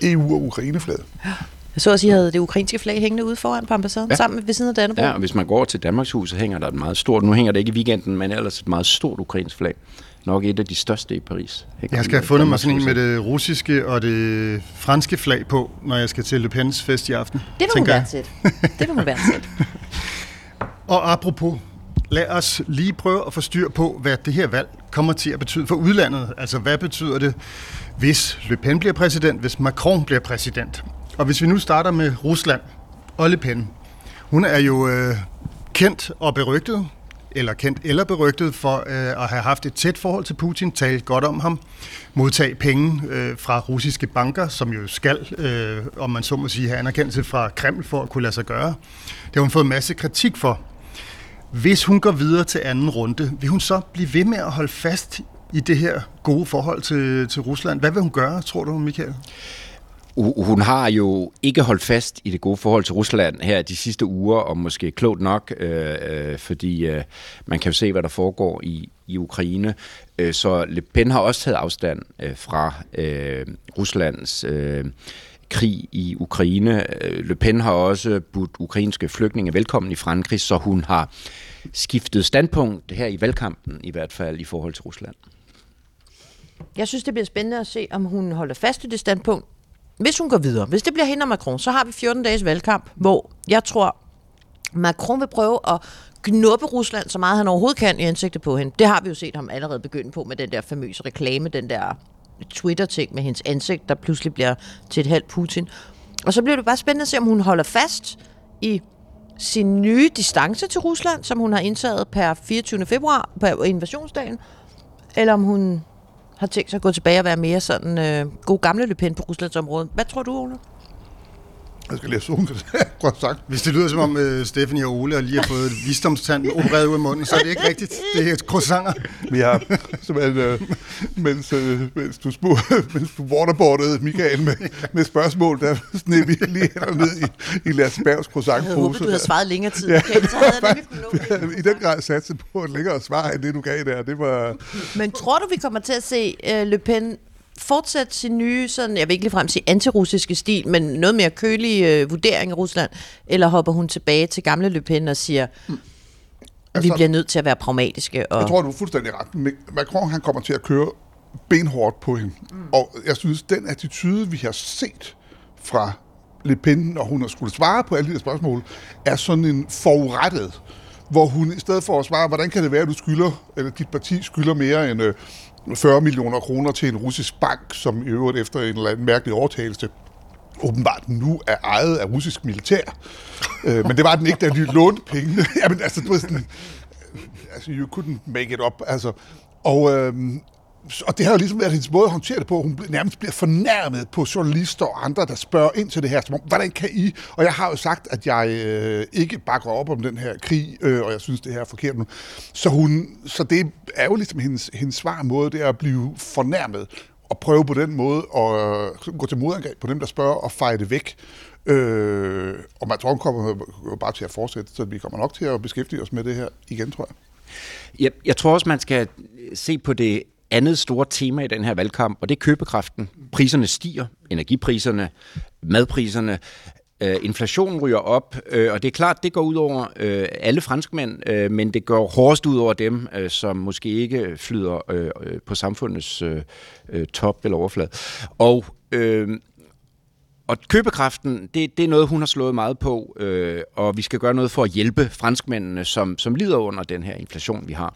EU 0.01 0.33
og 0.35 0.41
Ukraineflaget. 0.43 1.03
jeg 1.25 1.33
så 1.77 1.91
også, 1.91 2.07
I 2.07 2.09
havde 2.09 2.31
det 2.31 2.39
ukrainske 2.39 2.79
flag 2.79 2.99
hængende 2.99 3.25
ude 3.25 3.35
foran 3.35 3.65
på 3.65 3.73
ambassaden, 3.73 4.09
ja. 4.09 4.13
Ja. 4.13 4.15
sammen 4.17 4.35
med 4.35 4.43
ved 4.43 4.53
siden 4.53 4.69
af 4.69 4.75
Dannebrog. 4.75 5.05
Ja, 5.05 5.11
og 5.11 5.19
hvis 5.19 5.35
man 5.35 5.45
går 5.45 5.55
over 5.55 5.65
til 5.65 5.79
Danmarkshuset, 5.79 6.39
hænger 6.39 6.59
der 6.59 6.67
et 6.67 6.73
meget 6.73 6.97
stort, 6.97 7.23
nu 7.23 7.33
hænger 7.33 7.51
det 7.51 7.59
ikke 7.59 7.71
i 7.71 7.75
weekenden, 7.75 8.17
men 8.17 8.31
ellers 8.31 8.59
et 8.59 8.67
meget 8.67 8.85
stort 8.85 9.19
ukrainsk 9.19 9.57
flag 9.57 9.73
nok 10.25 10.45
et 10.45 10.59
af 10.59 10.65
de 10.65 10.75
største 10.75 11.15
i 11.15 11.19
Paris. 11.19 11.67
Jeg 11.91 12.03
skal 12.03 12.17
have 12.17 12.25
fundet 12.25 12.47
mig 12.47 12.59
sådan 12.59 12.77
en 12.77 12.85
med 12.85 12.95
det 12.95 13.25
russiske 13.25 13.87
og 13.87 14.01
det 14.01 14.61
franske 14.75 15.17
flag 15.17 15.47
på, 15.47 15.71
når 15.85 15.95
jeg 15.95 16.09
skal 16.09 16.23
til 16.23 16.41
Le 16.41 16.49
Pens 16.49 16.83
fest 16.83 17.09
i 17.09 17.11
aften. 17.11 17.39
Det 17.59 17.67
vil 17.75 17.79
hun 17.79 17.87
jeg. 17.87 17.95
værdsætte. 17.95 18.29
Det 18.79 18.87
vil 18.87 18.95
hun 18.95 19.05
værdsætte. 19.05 19.49
Og 20.87 21.11
apropos, 21.11 21.59
lad 22.11 22.27
os 22.27 22.61
lige 22.67 22.93
prøve 22.93 23.23
at 23.27 23.33
få 23.33 23.41
styr 23.41 23.69
på, 23.69 23.99
hvad 24.01 24.17
det 24.25 24.33
her 24.33 24.47
valg 24.47 24.67
kommer 24.93 25.13
til 25.13 25.29
at 25.29 25.39
betyde 25.39 25.67
for 25.67 25.75
udlandet. 25.75 26.33
Altså, 26.37 26.59
hvad 26.59 26.77
betyder 26.77 27.19
det, 27.19 27.33
hvis 27.97 28.39
Le 28.49 28.57
Pen 28.57 28.79
bliver 28.79 28.93
præsident, 28.93 29.41
hvis 29.41 29.59
Macron 29.59 30.05
bliver 30.05 30.19
præsident? 30.19 30.83
Og 31.17 31.25
hvis 31.25 31.41
vi 31.41 31.47
nu 31.47 31.57
starter 31.57 31.91
med 31.91 32.13
Rusland 32.23 32.61
og 33.17 33.29
Le 33.29 33.37
Pen. 33.37 33.69
Hun 34.21 34.45
er 34.45 34.57
jo 34.57 34.87
øh, 34.87 35.15
kendt 35.73 36.11
og 36.19 36.35
berygtet, 36.35 36.87
eller 37.31 37.53
kendt 37.53 37.79
eller 37.83 38.03
berygtet 38.03 38.55
for 38.55 38.77
øh, 38.87 39.23
at 39.23 39.29
have 39.29 39.41
haft 39.41 39.65
et 39.65 39.73
tæt 39.73 39.97
forhold 39.97 40.23
til 40.23 40.33
Putin, 40.33 40.71
tale 40.71 40.99
godt 40.99 41.23
om 41.23 41.39
ham, 41.39 41.59
modtage 42.13 42.55
penge 42.55 43.01
øh, 43.09 43.37
fra 43.37 43.59
russiske 43.59 44.07
banker, 44.07 44.47
som 44.47 44.73
jo 44.73 44.87
skal, 44.87 45.33
øh, 45.37 45.85
om 45.97 46.09
man 46.09 46.23
så 46.23 46.35
må 46.35 46.47
sige, 46.47 46.67
have 46.67 46.79
anerkendelse 46.79 47.23
fra 47.23 47.49
Kreml 47.49 47.83
for 47.83 48.01
at 48.01 48.09
kunne 48.09 48.21
lade 48.21 48.33
sig 48.33 48.45
gøre. 48.45 48.73
Det 49.25 49.35
har 49.35 49.41
hun 49.41 49.49
fået 49.49 49.65
masse 49.65 49.93
kritik 49.93 50.37
for. 50.37 50.59
Hvis 51.61 51.83
hun 51.83 51.99
går 51.99 52.11
videre 52.11 52.43
til 52.43 52.61
anden 52.63 52.89
runde, 52.89 53.31
vil 53.39 53.49
hun 53.49 53.59
så 53.59 53.81
blive 53.93 54.13
ved 54.13 54.25
med 54.25 54.37
at 54.37 54.51
holde 54.51 54.71
fast 54.71 55.21
i 55.53 55.59
det 55.59 55.77
her 55.77 56.01
gode 56.23 56.45
forhold 56.45 56.81
til, 56.81 57.27
til 57.27 57.41
Rusland? 57.41 57.79
Hvad 57.79 57.91
vil 57.91 58.01
hun 58.01 58.11
gøre, 58.11 58.41
tror 58.41 58.63
du, 58.63 58.77
Michael? 58.77 59.13
Hun 60.37 60.61
har 60.61 60.89
jo 60.89 61.31
ikke 61.41 61.61
holdt 61.61 61.81
fast 61.81 62.21
i 62.23 62.31
det 62.31 62.41
gode 62.41 62.57
forhold 62.57 62.83
til 62.83 62.93
Rusland 62.93 63.41
her 63.41 63.61
de 63.61 63.75
sidste 63.75 64.05
uger, 64.05 64.37
og 64.37 64.57
måske 64.57 64.91
klogt 64.91 65.21
nok, 65.21 65.53
øh, 65.57 65.95
øh, 66.09 66.37
fordi 66.37 66.85
øh, 66.85 67.03
man 67.45 67.59
kan 67.59 67.69
jo 67.69 67.73
se, 67.73 67.91
hvad 67.91 68.03
der 68.03 68.09
foregår 68.09 68.61
i, 68.63 68.89
i 69.07 69.17
Ukraine. 69.17 69.75
Øh, 70.19 70.33
så 70.33 70.65
Le 70.69 70.81
Pen 70.81 71.11
har 71.11 71.19
også 71.19 71.41
taget 71.41 71.55
afstand 71.57 71.99
øh, 72.19 72.37
fra 72.37 72.73
øh, 72.93 73.45
Ruslands 73.77 74.43
øh, 74.43 74.85
krig 75.53 75.89
i 75.91 76.15
Ukraine. 76.19 77.03
Øh, 77.03 77.25
Le 77.25 77.35
Pen 77.35 77.61
har 77.61 77.71
også 77.71 78.21
budt 78.33 78.51
ukrainske 78.59 79.09
flygtninge 79.09 79.53
velkommen 79.53 79.91
i 79.91 79.95
Frankrig, 79.95 80.41
så 80.41 80.57
hun 80.57 80.83
har 80.83 81.11
skiftet 81.73 82.25
standpunkt 82.25 82.91
her 82.91 83.07
i 83.07 83.21
valgkampen, 83.21 83.79
i 83.83 83.91
hvert 83.91 84.13
fald 84.13 84.39
i 84.39 84.43
forhold 84.43 84.73
til 84.73 84.81
Rusland. 84.81 85.15
Jeg 86.77 86.87
synes, 86.87 87.03
det 87.03 87.13
bliver 87.13 87.25
spændende 87.25 87.59
at 87.59 87.67
se, 87.67 87.87
om 87.91 88.05
hun 88.05 88.31
holder 88.31 88.53
fast 88.53 88.83
i 88.83 88.87
det 88.87 88.99
standpunkt. 88.99 89.45
Hvis 89.97 90.17
hun 90.17 90.29
går 90.29 90.37
videre, 90.37 90.65
hvis 90.65 90.81
det 90.81 90.93
bliver 90.93 91.05
hende 91.05 91.23
og 91.23 91.27
Macron, 91.27 91.59
så 91.59 91.71
har 91.71 91.85
vi 91.85 91.91
14 91.91 92.23
dages 92.23 92.45
valgkamp, 92.45 92.89
hvor 92.95 93.31
jeg 93.47 93.63
tror, 93.63 93.97
Macron 94.73 95.19
vil 95.19 95.27
prøve 95.27 95.59
at 95.67 95.81
knuppe 96.21 96.65
Rusland 96.65 97.09
så 97.09 97.19
meget 97.19 97.37
han 97.37 97.47
overhovedet 97.47 97.77
kan 97.77 97.99
i 97.99 98.03
ansigtet 98.03 98.41
på 98.41 98.57
hende. 98.57 98.73
Det 98.79 98.87
har 98.87 99.01
vi 99.01 99.09
jo 99.09 99.15
set 99.15 99.35
ham 99.35 99.49
allerede 99.49 99.79
begynde 99.79 100.11
på 100.11 100.23
med 100.23 100.35
den 100.35 100.51
der 100.51 100.61
famøse 100.61 101.03
reklame, 101.05 101.49
den 101.49 101.69
der 101.69 101.97
Twitter-ting 102.49 103.13
med 103.13 103.23
hendes 103.23 103.41
ansigt, 103.45 103.89
der 103.89 103.95
pludselig 103.95 104.33
bliver 104.33 104.55
til 104.89 105.01
et 105.01 105.07
halvt 105.07 105.27
Putin. 105.27 105.69
Og 106.25 106.33
så 106.33 106.41
bliver 106.41 106.55
det 106.55 106.65
bare 106.65 106.77
spændende 106.77 107.01
at 107.01 107.07
se, 107.07 107.17
om 107.17 107.23
hun 107.23 107.41
holder 107.41 107.63
fast 107.63 108.19
i 108.61 108.81
sin 109.37 109.81
nye 109.81 110.09
distance 110.15 110.67
til 110.67 110.81
Rusland, 110.81 111.23
som 111.23 111.39
hun 111.39 111.53
har 111.53 111.59
indtaget 111.59 112.07
per 112.07 112.33
24. 112.33 112.85
februar, 112.85 113.29
på 113.39 113.63
invasionsdagen, 113.63 114.39
eller 115.15 115.33
om 115.33 115.43
hun 115.43 115.83
har 116.37 116.47
tænkt 116.47 116.69
sig 116.69 116.77
at 116.77 116.81
gå 116.81 116.91
tilbage 116.91 117.19
og 117.19 117.25
være 117.25 117.37
mere 117.37 117.61
sådan 117.61 117.97
øh, 117.97 118.33
god 118.41 118.59
gamle 118.59 118.85
Le 118.85 118.95
Pen 118.95 119.15
på 119.15 119.23
Ruslands 119.23 119.55
område. 119.55 119.89
Hvad 119.93 120.05
tror 120.05 120.23
du, 120.23 120.37
Ole? 120.37 120.55
Jeg 121.91 121.97
skal 121.97 122.09
læse 122.09 122.31
hun 122.31 122.49
godt 123.01 123.21
sagt. 123.21 123.39
Hvis 123.47 123.61
det 123.61 123.73
lyder 123.73 123.87
som 123.87 123.99
om 123.99 124.15
uh, 124.15 124.43
Stephanie 124.43 124.85
og 124.85 124.93
Ole 124.93 125.21
lige 125.21 125.39
har 125.39 125.47
fået 125.47 125.65
et 125.65 125.71
visdomstand 125.87 126.47
opereret 126.47 126.85
ud 126.85 126.93
af 126.93 126.99
munden, 126.99 127.25
så 127.25 127.35
er 127.35 127.39
det 127.39 127.49
ikke 127.49 127.67
rigtigt. 127.67 127.93
Det 128.15 128.31
er 128.31 128.35
croissanter. 128.35 128.93
Vi 129.31 129.39
har 129.39 129.61
simpelthen, 130.01 130.37
øh, 130.37 130.61
mens, 131.15 131.53
øh, 131.53 131.81
mens, 131.95 132.17
du 132.17 132.31
spurgte, 132.31 132.83
mens 132.93 133.09
du 133.17 133.23
waterboardede 133.23 133.99
Michael 133.99 134.41
med, 134.41 134.55
med 134.93 135.03
spørgsmål, 135.03 135.59
der 135.59 135.75
sned 135.95 136.25
vi 136.25 136.33
lige 136.33 136.69
ned 136.95 137.21
i, 137.21 137.69
i 137.69 137.71
Lars 137.71 137.99
Bergs 138.03 138.47
Jeg 138.47 138.53
havde 138.53 138.75
håbet, 138.75 138.99
du 138.99 139.05
havde 139.05 139.19
svaret 139.19 139.47
længere 139.47 139.71
tid. 139.71 139.89
Ja. 139.89 139.97
Okay, 139.97 140.21
så 140.21 140.37
havde 140.37 140.53
jeg 140.61 140.83
nemlig. 141.41 141.57
I 141.59 141.61
den 141.61 141.75
grad 141.81 142.01
satse 142.01 142.35
på 142.53 142.63
et 142.63 142.69
længere 142.69 143.01
svar, 143.01 143.29
end 143.29 143.41
det 143.41 143.53
du 143.53 143.61
gav 143.61 143.83
der. 143.83 144.01
Det 144.01 144.19
var, 144.19 144.55
Men 144.95 145.11
tror 145.11 145.39
du, 145.39 145.47
vi 145.49 145.55
kommer 145.55 145.79
til 145.79 145.93
at 145.93 146.03
se 146.03 146.35
uh, 146.43 146.67
Le 146.67 146.77
Pen 146.77 147.17
fortsætte 147.59 148.15
sin 148.15 148.37
nye, 148.37 148.67
sådan, 148.67 148.97
jeg 148.97 149.07
vil 149.07 149.13
ikke 149.13 149.23
ligefrem 149.23 149.47
sige 149.47 149.63
antirussiske 149.67 150.35
stil, 150.35 150.67
men 150.67 150.81
noget 150.83 151.15
mere 151.15 151.29
kølig 151.29 152.03
uh, 152.03 152.11
vurdering 152.11 152.51
af 152.51 152.57
Rusland, 152.57 152.89
eller 153.27 153.47
hopper 153.47 153.71
hun 153.71 153.87
tilbage 153.87 154.27
til 154.27 154.43
gamle 154.43 154.69
Le 154.69 154.81
Pen 154.81 155.07
og 155.07 155.17
siger, 155.17 155.47
vi 155.67 155.75
Altså- 156.75 156.93
bliver 156.93 157.07
nødt 157.09 157.27
til 157.27 157.39
at 157.39 157.45
være 157.45 157.55
pragmatiske? 157.55 158.31
Og... 158.31 158.39
Jeg 158.39 158.47
tror, 158.47 158.61
du 158.61 158.67
er 158.69 158.73
fuldstændig 158.73 159.13
ret. 159.13 159.27
Ma- 159.35 159.73
Macron 159.75 160.09
han 160.09 160.21
kommer 160.21 160.41
til 160.41 160.53
at 160.53 160.61
køre 160.63 160.87
benhårdt 161.49 161.99
på 161.99 162.15
hende. 162.15 162.33
Mm. 162.51 162.57
Og 162.73 162.95
jeg 163.05 163.15
synes, 163.17 163.43
den 163.43 163.67
attitude, 163.69 164.31
vi 164.31 164.37
har 164.37 164.51
set 164.51 165.15
fra 165.63 165.91
Le 166.45 166.55
Pen, 166.55 166.77
når 166.77 167.03
hun 167.03 167.21
har 167.21 167.27
skulle 167.27 167.53
svare 167.53 167.83
på 167.83 167.95
alle 167.95 168.07
de 168.07 168.11
her 168.11 168.19
spørgsmål, 168.19 168.63
er 169.05 169.15
sådan 169.15 169.45
en 169.45 169.65
forurettet, 169.69 170.61
hvor 171.09 171.25
hun 171.25 171.53
i 171.53 171.59
stedet 171.59 171.83
for 171.83 171.99
at 171.99 172.05
svare, 172.05 172.27
hvordan 172.27 172.49
kan 172.49 172.63
det 172.63 172.71
være, 172.71 172.81
at 172.81 172.87
du 172.87 172.93
skylder, 172.93 173.51
eller 173.57 173.71
dit 173.71 173.87
parti 173.89 174.21
skylder 174.21 174.53
mere 174.53 174.91
end 174.91 175.01
øh, 175.01 175.13
40 175.75 176.01
millioner 176.01 176.39
kroner 176.39 176.71
til 176.71 176.89
en 176.89 176.97
russisk 176.97 177.39
bank, 177.39 177.59
som 177.71 178.07
i 178.07 178.09
øvrigt 178.09 178.37
efter 178.37 178.59
en 178.59 178.65
eller 178.65 178.89
anden 178.89 179.05
mærkelig 179.05 179.33
overtagelse 179.33 179.89
åbenbart 180.63 181.09
nu 181.09 181.41
er 181.47 181.55
ejet 181.63 181.97
af 181.97 182.05
russisk 182.05 182.45
militær. 182.45 182.81
øh, 183.63 183.87
men 183.87 183.97
det 183.97 184.03
var 184.03 184.15
den 184.15 184.25
ikke, 184.25 184.39
da 184.39 184.49
de 184.49 184.65
lånte 184.65 185.01
pengene. 185.05 185.45
Jamen 185.63 185.81
altså, 185.81 186.01
du 186.01 186.11
ved 186.11 186.19
sådan, 186.19 186.37
øh, 187.13 187.21
altså, 187.53 187.71
you 187.71 187.87
couldn't 187.95 188.19
make 188.25 188.53
it 188.53 188.59
up. 188.59 188.81
Altså, 188.87 189.11
og, 189.63 189.91
øh, 189.91 190.13
og 191.07 191.17
det 191.17 191.25
har 191.25 191.33
jo 191.33 191.37
ligesom 191.37 191.59
været 191.59 191.71
hendes 191.71 191.91
måde 191.91 192.05
at 192.05 192.11
håndtere 192.11 192.39
det 192.39 192.47
på. 192.47 192.61
Hun 192.61 192.79
nærmest 192.89 193.19
bliver 193.19 193.31
fornærmet 193.31 194.09
på 194.09 194.25
journalister 194.35 194.85
og 194.85 195.05
andre, 195.05 195.25
der 195.25 195.35
spørger 195.35 195.69
ind 195.75 195.89
til 195.89 196.01
det 196.01 196.09
her. 196.09 196.21
Som 196.25 196.35
om, 196.35 196.41
hvordan 196.45 196.71
kan 196.71 196.89
I? 196.93 197.13
Og 197.35 197.43
jeg 197.43 197.53
har 197.53 197.69
jo 197.69 197.75
sagt, 197.75 198.07
at 198.11 198.27
jeg 198.27 198.49
øh, 198.49 199.05
ikke 199.13 199.39
bakker 199.39 199.69
op 199.69 199.89
om 199.89 199.99
den 200.01 200.17
her 200.17 200.37
krig, 200.41 200.77
øh, 200.81 201.01
og 201.01 201.11
jeg 201.11 201.21
synes, 201.21 201.41
det 201.41 201.53
her 201.53 201.61
er 201.61 201.65
forkert 201.65 201.97
nu. 201.97 202.05
Så, 202.53 202.69
hun, 202.69 203.07
så 203.25 203.43
det 203.43 203.71
er 203.95 204.05
jo 204.05 204.15
ligesom 204.15 204.39
hendes, 204.39 204.69
hendes 204.73 204.95
svar 204.95 205.23
måde, 205.23 205.49
det 205.49 205.61
er 205.61 205.69
at 205.69 205.77
blive 205.77 206.13
fornærmet 206.17 206.87
og 207.29 207.39
prøve 207.39 207.65
på 207.65 207.73
den 207.73 207.95
måde 207.95 208.23
at 208.35 208.51
øh, 209.07 209.17
gå 209.17 209.25
til 209.25 209.37
modangreb 209.37 209.79
på 209.79 209.87
dem, 209.87 209.99
der 209.99 210.05
spørger, 210.05 210.35
og 210.35 210.51
feje 210.51 210.77
det 210.77 210.89
væk. 210.89 211.15
Øh, 211.65 212.55
og 212.81 212.87
Macron 212.87 213.19
kommer 213.19 213.55
bare 213.99 214.11
til 214.11 214.25
at 214.25 214.31
fortsætte, 214.31 214.71
så 214.75 214.85
vi 214.85 214.97
kommer 214.97 215.17
nok 215.17 215.33
til 215.33 215.45
at 215.45 215.61
beskæftige 215.61 216.01
os 216.01 216.11
med 216.11 216.23
det 216.23 216.35
her 216.35 216.47
igen, 216.69 216.91
tror 216.91 217.07
jeg. 217.09 217.15
Jeg, 217.99 218.11
jeg 218.25 218.37
tror 218.37 218.53
også, 218.53 218.69
man 218.69 218.79
skal 218.79 219.07
se 219.53 219.77
på 219.77 219.93
det 219.93 220.23
andet 220.53 220.79
store 220.79 221.05
tema 221.09 221.43
i 221.43 221.47
den 221.47 221.63
her 221.63 221.73
valgkamp, 221.73 222.17
og 222.21 222.29
det 222.29 222.35
er 222.35 222.39
købekraften. 222.39 223.09
Priserne 223.31 223.67
stiger, 223.67 224.05
energipriserne, 224.29 225.09
madpriserne, 225.63 226.39
øh, 227.03 227.15
inflationen 227.21 227.79
ryger 227.79 227.97
op, 227.97 228.35
øh, 228.49 228.73
og 228.73 228.81
det 228.81 228.87
er 228.87 228.91
klart, 228.91 229.23
det 229.23 229.33
går 229.33 229.41
ud 229.41 229.55
over 229.55 229.85
øh, 229.99 230.27
alle 230.39 230.61
franskmænd, 230.61 231.29
øh, 231.29 231.51
men 231.51 231.71
det 231.71 231.85
går 231.85 232.07
hårdest 232.07 232.45
ud 232.45 232.57
over 232.57 232.73
dem, 232.73 233.07
øh, 233.15 233.29
som 233.29 233.57
måske 233.57 233.89
ikke 233.89 234.37
flyder 234.37 234.91
øh, 234.91 235.09
øh 235.23 235.39
på 235.45 235.55
samfundets 235.55 236.21
øh, 236.21 236.41
øh, 236.89 237.05
top 237.05 237.45
eller 237.45 237.57
overflade. 237.57 237.89
Og 238.37 238.65
øh, 238.91 239.27
og 240.47 240.57
købekraften, 240.67 241.49
det, 241.53 241.77
det 241.77 241.85
er 241.85 241.87
noget, 241.87 242.07
hun 242.07 242.21
har 242.21 242.25
slået 242.25 242.55
meget 242.55 242.79
på, 242.79 243.15
øh, 243.19 243.61
og 243.75 243.97
vi 243.97 244.01
skal 244.01 244.19
gøre 244.19 244.33
noget 244.33 244.51
for 244.51 244.63
at 244.63 244.69
hjælpe 244.69 245.09
franskmændene, 245.09 245.85
som, 245.85 246.17
som 246.17 246.35
lider 246.35 246.57
under 246.57 246.83
den 246.83 247.03
her 247.03 247.13
inflation, 247.15 247.67
vi 247.67 247.73
har. 247.73 247.95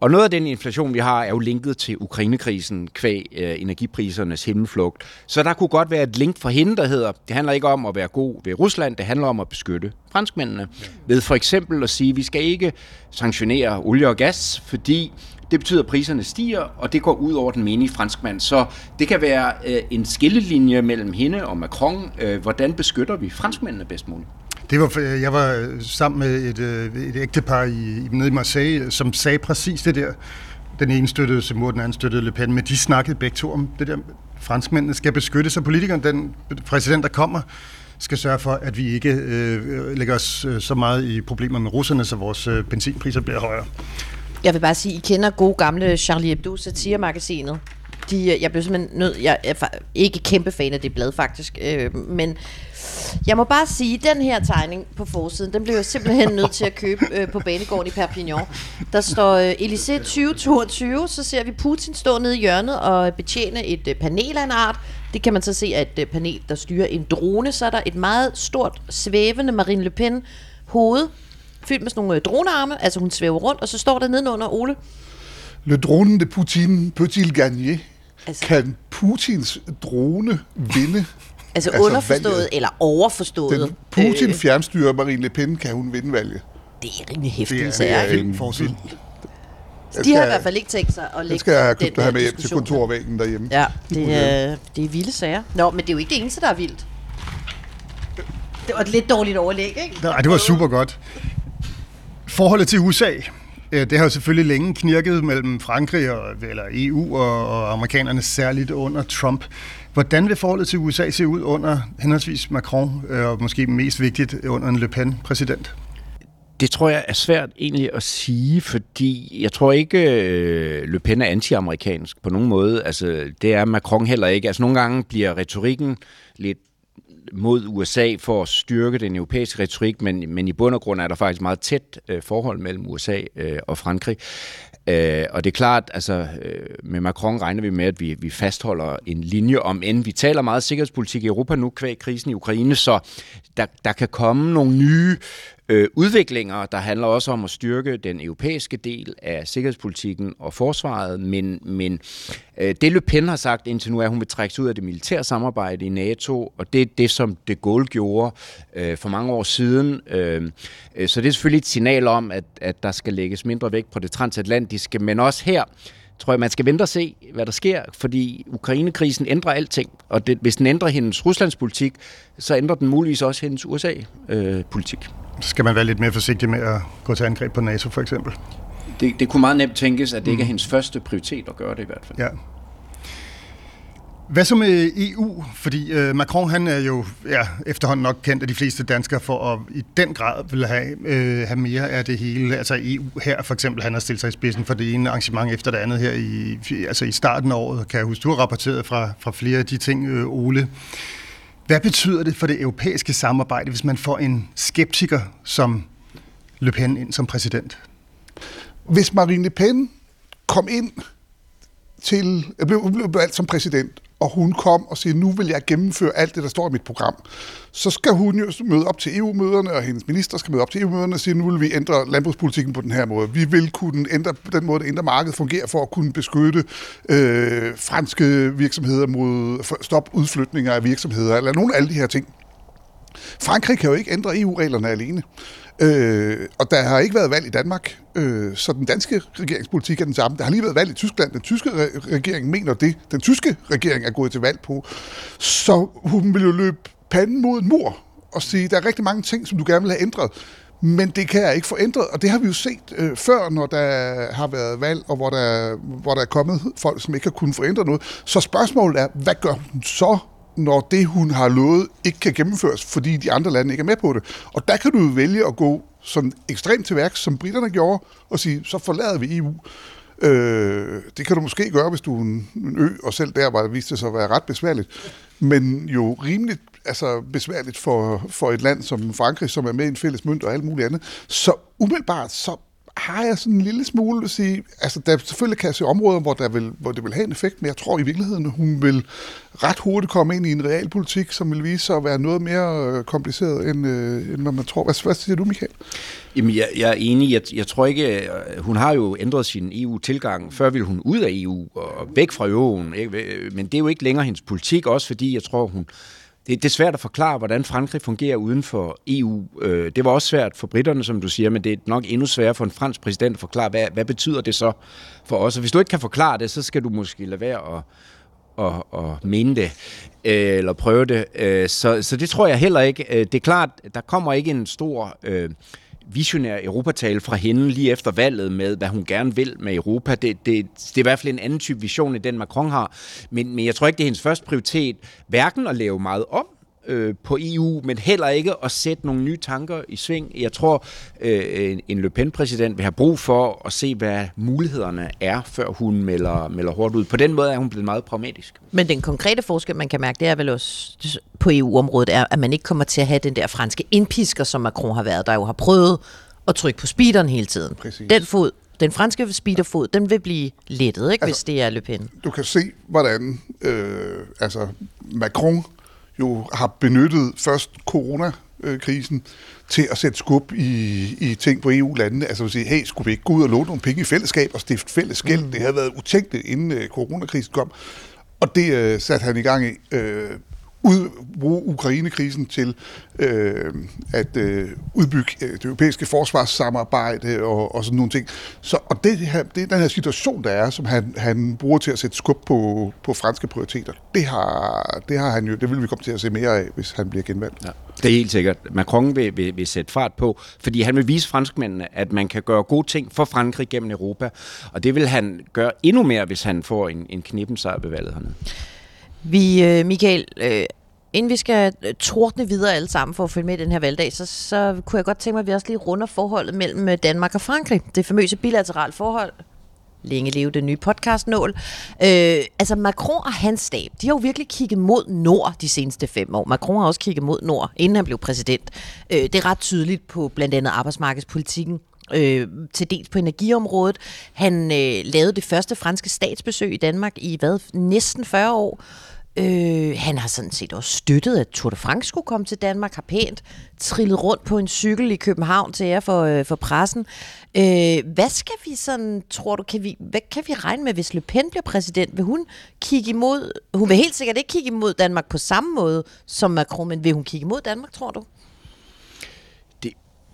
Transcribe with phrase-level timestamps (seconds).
[0.00, 4.44] Og noget af den inflation, vi har, er jo linket til Ukrainekrisen, kvæg øh, energiprisernes
[4.44, 5.02] himmelflugt.
[5.26, 7.86] Så der kunne godt være et link for hende, der hedder, det handler ikke om
[7.86, 10.68] at være god ved Rusland, det handler om at beskytte franskmændene.
[11.06, 12.72] Ved for eksempel at sige, at vi skal ikke
[13.10, 15.12] sanktionere olie og gas, fordi
[15.50, 18.40] det betyder, at priserne stiger, og det går ud over den menige franskmand.
[18.40, 18.64] Så
[18.98, 22.12] det kan være øh, en skillelinje mellem hende og Macron.
[22.20, 24.28] Øh, hvordan beskytter vi franskmændene bedst muligt?
[24.70, 28.90] Det var, øh, jeg var sammen med et, øh, et ægtepar i, nede i Marseille,
[28.90, 30.12] som sagde præcis det der.
[30.78, 33.68] Den ene støttede Zemmour, den anden støttede Le Pen, men de snakkede begge to om
[33.78, 33.96] det der.
[34.40, 35.64] Franskmændene skal beskytte sig.
[35.64, 36.34] Politikeren, den
[36.66, 37.40] præsident, der kommer,
[37.98, 41.72] skal sørge for, at vi ikke øh, lægger os øh, så meget i problemer med
[41.72, 43.64] russerne, så vores øh, benzinpriser bliver højere.
[44.44, 47.58] Jeg vil bare sige, I kender gode gamle Charlie Hebdo satiremagasinet.
[48.10, 49.22] De, øh, jeg blev simpelthen nødt...
[49.22, 51.58] Jeg er ikke kæmpe fan af det blad, faktisk.
[51.62, 52.36] Øh, men
[53.26, 56.64] jeg må bare sige, den her tegning på forsiden, den blev jeg simpelthen nødt til
[56.64, 58.44] at købe øh, på banegården i Perpignan.
[58.92, 63.66] Der står øh, Elysée 2022, så ser vi Putin stå nede i hjørnet og betjene
[63.66, 64.80] et øh, panel af en art.
[65.12, 67.52] Det kan man så se at et øh, panel, der styrer en drone.
[67.52, 70.22] Så er der et meget stort, svævende Marine Le Pen
[70.66, 71.08] hoved,
[71.66, 72.84] fyldt med sådan nogle øh, dronearme.
[72.84, 74.74] Altså hun svæver rundt, og så står der nedenunder Ole.
[75.64, 77.78] Le drone de Putin peut-il gagner?
[78.26, 81.04] Altså- kan Putins drone vinde?
[81.56, 82.48] Altså, Altså, altså underforstået valget.
[82.52, 83.60] eller overforstået.
[83.60, 86.40] Den Putin fjernstyrer Marine Le Pen, kan hun vinde valget?
[86.82, 88.68] det er rimelig hæftigt, Det er- sager, det er en forside.
[89.96, 91.92] Den De har i hvert fald ikke tænkt sig at lægge skal jeg have den
[91.96, 93.48] der med hjem til kontorvæggen derhjemme.
[93.50, 95.42] Ja, det er, det er vilde sager.
[95.54, 96.86] Nå, men det er jo ikke det eneste, der er vildt.
[98.66, 99.98] Det var et lidt dårligt overlæg, ikke?
[100.02, 100.98] Nej, det var super godt.
[102.26, 103.22] Forholdet til USA, øh,
[103.74, 108.22] Øh, det har jo selvfølgelig længe knirket mellem Frankrig og, eller EU og, og amerikanerne,
[108.22, 109.44] særligt under Trump.
[109.92, 114.34] Hvordan vil forholdet til USA se ud under henholdsvis Macron, øh, og måske mest vigtigt
[114.44, 115.74] under en Le Pen-præsident?
[116.60, 121.22] Det tror jeg er svært egentlig at sige, fordi jeg tror ikke, øh, Le Pen
[121.22, 122.82] er anti-amerikansk på nogen måde.
[122.82, 124.48] Altså, det er Macron heller ikke.
[124.48, 125.96] Altså, nogle gange bliver retorikken
[126.36, 126.58] lidt
[127.32, 131.08] mod USA for at styrke den europæiske retorik, men, men i bund og grund er
[131.08, 134.16] der faktisk meget tæt øh, forhold mellem USA øh, og Frankrig.
[134.86, 138.30] Øh, og det er klart, altså øh, med Macron regner vi med, at vi, vi
[138.30, 142.34] fastholder en linje om, end vi taler meget sikkerhedspolitik i Europa nu, kvæg krisen i
[142.34, 142.98] Ukraine, så
[143.56, 145.16] der, der kan komme nogle nye
[145.68, 151.20] øh, udviklinger, der handler også om at styrke den europæiske del af sikkerhedspolitikken og forsvaret,
[151.20, 152.00] men, men
[152.58, 154.68] øh, det Le Pen har sagt indtil nu er, at hun vil trække sig ud
[154.68, 158.34] af det militære samarbejde i NATO, og det er det, som de Gaulle gjorde
[158.74, 160.00] øh, for mange år siden.
[160.06, 160.50] Øh,
[160.96, 163.90] øh, så det er selvfølgelig et signal om, at, at der skal lægges mindre vægt
[163.90, 165.64] på det transatlantiske, men også her
[166.18, 170.26] tror jeg, man skal vente og se, hvad der sker, fordi Ukrainekrisen ændrer alting, og
[170.26, 171.92] det, hvis den ændrer hendes Ruslandspolitik,
[172.38, 174.98] så ændrer den muligvis også hendes USA-politik.
[174.98, 177.90] Øh, så skal man være lidt mere forsigtig med at gå til angreb på NATO
[177.90, 178.32] for eksempel.
[179.00, 181.74] Det, det kunne meget nemt tænkes, at det ikke er hendes første prioritet at gøre
[181.74, 182.18] det i hvert fald.
[182.18, 182.28] Ja.
[184.28, 185.44] Hvad så med EU?
[185.54, 189.52] Fordi øh, Macron han er jo ja, efterhånden nok kendt af de fleste danskere for
[189.52, 192.56] at i den grad vil have, øh, have mere af det hele.
[192.56, 195.52] Altså EU her for eksempel, han har stillet sig i spidsen for det ene arrangement
[195.52, 197.88] efter det andet her i, altså i starten af året.
[197.88, 200.68] Kan jeg huske, du har rapporteret fra, fra flere af de ting, øh, Ole.
[201.66, 205.84] Hvad betyder det for det europæiske samarbejde, hvis man får en skeptiker som
[206.58, 207.78] Le Pen ind som præsident?
[208.84, 209.90] Hvis Marine Le Pen
[210.46, 210.92] kom ind
[212.02, 216.16] til, blev, blev valgt som præsident, og hun kom og siger, nu vil jeg gennemføre
[216.16, 217.14] alt det, der står i mit program,
[217.72, 220.82] så skal hun jo møde op til EU-møderne, og hendes minister skal møde op til
[220.82, 223.30] EU-møderne og sige, nu vil vi ændre landbrugspolitikken på den her måde.
[223.30, 226.64] Vi vil kunne ændre den måde, det indre marked fungerer for at kunne beskytte
[227.08, 232.28] øh, franske virksomheder mod stop udflytninger af virksomheder, eller nogle af alle de her ting.
[233.40, 235.22] Frankrig kan jo ikke ændre EU-reglerne alene.
[235.78, 240.04] Øh, og der har ikke været valg i Danmark, øh, så den danske regeringspolitik er
[240.04, 240.36] den samme.
[240.36, 241.32] Der har lige været valg i Tyskland.
[241.32, 242.94] Den tyske re- regering mener det.
[243.10, 244.84] Den tyske regering er gået til valg på.
[245.38, 246.76] Så hun vil jo løbe
[247.10, 247.96] panden mod en mur
[248.32, 250.30] og sige, der er rigtig mange ting, som du gerne vil have ændret.
[250.80, 253.50] Men det kan jeg ikke få ændret, og det har vi jo set øh, før,
[253.50, 257.26] når der har været valg, og hvor der, hvor der er kommet folk, som ikke
[257.26, 258.02] har kunnet få ændret noget.
[258.24, 260.18] Så spørgsmålet er, hvad gør hun så,
[260.56, 263.96] når det, hun har lovet, ikke kan gennemføres, fordi de andre lande ikke er med
[263.96, 264.22] på det.
[264.54, 268.04] Og der kan du jo vælge at gå sådan ekstremt til værks, som britterne gjorde,
[268.30, 269.54] og sige, så forlader vi EU.
[270.22, 273.50] Øh, det kan du måske gøre, hvis du er en, en ø, og selv der
[273.50, 274.88] var det vist det sig at være ret besværligt.
[275.40, 279.88] Men jo rimeligt altså besværligt for, for et land som Frankrig, som er med i
[279.88, 281.02] en fælles mønt og alt muligt andet.
[281.28, 282.56] Så umiddelbart, så
[282.96, 286.20] har jeg sådan en lille smule at sige, altså der selvfølgelig kan jeg se områder,
[286.20, 288.82] hvor, der vil, hvor det vil have en effekt, men jeg tror i virkeligheden, hun
[288.82, 289.06] vil
[289.54, 292.98] ret hurtigt komme ind i en realpolitik, som vil vise sig at være noget mere
[292.98, 294.84] øh, kompliceret, end, øh, end hvad man tror.
[294.84, 295.72] Hvad, hvad siger du, Michael?
[296.36, 297.30] Jamen, jeg, jeg er enig.
[297.30, 298.28] Jeg, jeg tror ikke, øh,
[298.58, 300.52] hun har jo ændret sin EU-tilgang.
[300.52, 302.94] Før ville hun ud af EU og væk fra euroen.
[302.94, 303.10] Ikke?
[303.52, 305.86] Men det er jo ikke længere hendes politik, også fordi jeg tror, hun...
[306.46, 309.44] Det, det er svært at forklare, hvordan Frankrig fungerer uden for EU.
[309.62, 312.26] Øh, Det var også svært for britterne, som du siger, men det er nok endnu
[312.26, 314.72] sværere for en fransk præsident at forklare, hvad, hvad betyder det så
[315.24, 315.56] for os?
[315.56, 317.82] Og hvis du ikke kan forklare det, så skal du måske lade være at,
[318.56, 319.72] og, og mene det,
[320.24, 321.24] øh, eller prøve det.
[321.34, 323.06] Øh, så, så det tror jeg heller ikke.
[323.10, 325.50] Øh, det er klart, der kommer ikke en stor øh,
[326.06, 330.14] visionær europatale fra hende lige efter valget med, hvad hun gerne vil med Europa.
[330.14, 332.96] Det, det, det er i hvert fald en anden type vision, end den Macron har.
[333.30, 334.96] Men, men jeg tror ikke, det er hendes første prioritet,
[335.26, 336.46] hverken at lave meget om,
[336.88, 340.32] øh, på EU, men heller ikke at sætte nogle nye tanker i sving.
[340.40, 340.84] Jeg tror,
[341.20, 345.68] øh, en- en Le Pen-præsident vil have brug for at se, hvad mulighederne er, før
[345.68, 347.04] hun melder, melder hårdt ud.
[347.04, 348.54] På den måde er hun blevet meget pragmatisk.
[348.72, 352.38] Men den konkrete forskel, man kan mærke, det er vel også på EU-området, er, at
[352.38, 355.34] man ikke kommer til at have den der franske indpisker, som Macron har været, der
[355.34, 355.98] jo har prøvet
[356.48, 357.74] at trykke på speederen hele tiden.
[357.74, 358.06] Præcis.
[358.10, 361.80] Den fod, den franske speederfod, den vil blive lettet, ikke, Altså- hvis det er Le
[361.80, 362.08] Pen.
[362.24, 364.66] du kan se, hvordan øh, altså
[365.12, 365.64] Macron
[366.18, 369.22] jo har benyttet først coronakrisen
[369.68, 372.26] til at sætte skub i, i ting på EU-landene.
[372.26, 374.50] Altså at sige, hey, skulle vi ikke gå ud og låne nogle penge i fællesskab
[374.54, 375.44] og stifte fælles gæld?
[375.44, 375.50] Mm.
[375.50, 377.72] Det havde været utænkeligt, inden øh, coronakrisen kom.
[378.40, 379.70] Og det øh, satte han i gang i.
[379.92, 380.30] Øh,
[380.84, 381.10] ud,
[381.40, 382.74] bruge Ukrainekrisen til
[383.18, 383.74] øh,
[384.12, 388.26] at øh, udbygge øh, det europæiske forsvarssamarbejde og, og sådan nogle ting.
[388.60, 391.78] Så, og det, her, det er den her situation, der er, som han, han bruger
[391.78, 393.92] til at sætte skub på, på franske prioriteter.
[394.14, 396.68] Det har, det har han jo, det vil vi komme til at se mere af,
[396.74, 397.64] hvis han bliver genvalgt.
[397.64, 397.70] Ja.
[398.02, 398.56] Det er helt sikkert.
[398.70, 402.42] Macron vil, vil, vil sætte fart på, fordi han vil vise franskmændene, at man kan
[402.42, 404.28] gøre gode ting for Frankrig gennem Europa.
[404.72, 407.90] Og det vil han gøre endnu mere, hvis han får en, en knippen sejr ved
[407.90, 408.34] valget hernede.
[409.24, 410.64] Vi, øh, Michael, øh,
[411.12, 413.78] inden vi skal øh, tordne videre alle sammen for at følge med i den her
[413.78, 416.98] valgdag, så, så kunne jeg godt tænke mig, at vi også lige runder forholdet mellem
[416.98, 417.80] Danmark og Frankrig.
[417.94, 419.32] Det famøse bilaterale forhold.
[420.02, 421.54] Længe leve den nye podcastnål.
[422.02, 426.06] Øh, altså Macron og hans stab, de har jo virkelig kigget mod nord de seneste
[426.06, 426.44] fem år.
[426.44, 428.70] Macron har også kigget mod nord, inden han blev præsident.
[429.10, 431.80] Øh, det er ret tydeligt på blandt andet arbejdsmarkedspolitikken
[432.14, 433.98] øh, til dels på energiområdet.
[434.32, 438.80] Han øh, lavede det første franske statsbesøg i Danmark i hvad, næsten 40 år.
[439.36, 442.94] Øh, han har sådan set også støttet, at Tour de France skulle komme til Danmark,
[442.94, 443.42] har pænt
[443.78, 447.06] trillet rundt på en cykel i København til jer for, øh, for pressen.
[447.56, 451.14] Øh, hvad skal vi sådan, tror du, kan vi, hvad kan vi regne med, hvis
[451.14, 452.16] Le Pen bliver præsident?
[452.16, 452.46] Vil hun
[452.80, 456.88] kigge imod, hun vil helt sikkert ikke kigge imod Danmark på samme måde som Macron,
[456.88, 458.24] men vil hun kigge imod Danmark, tror du?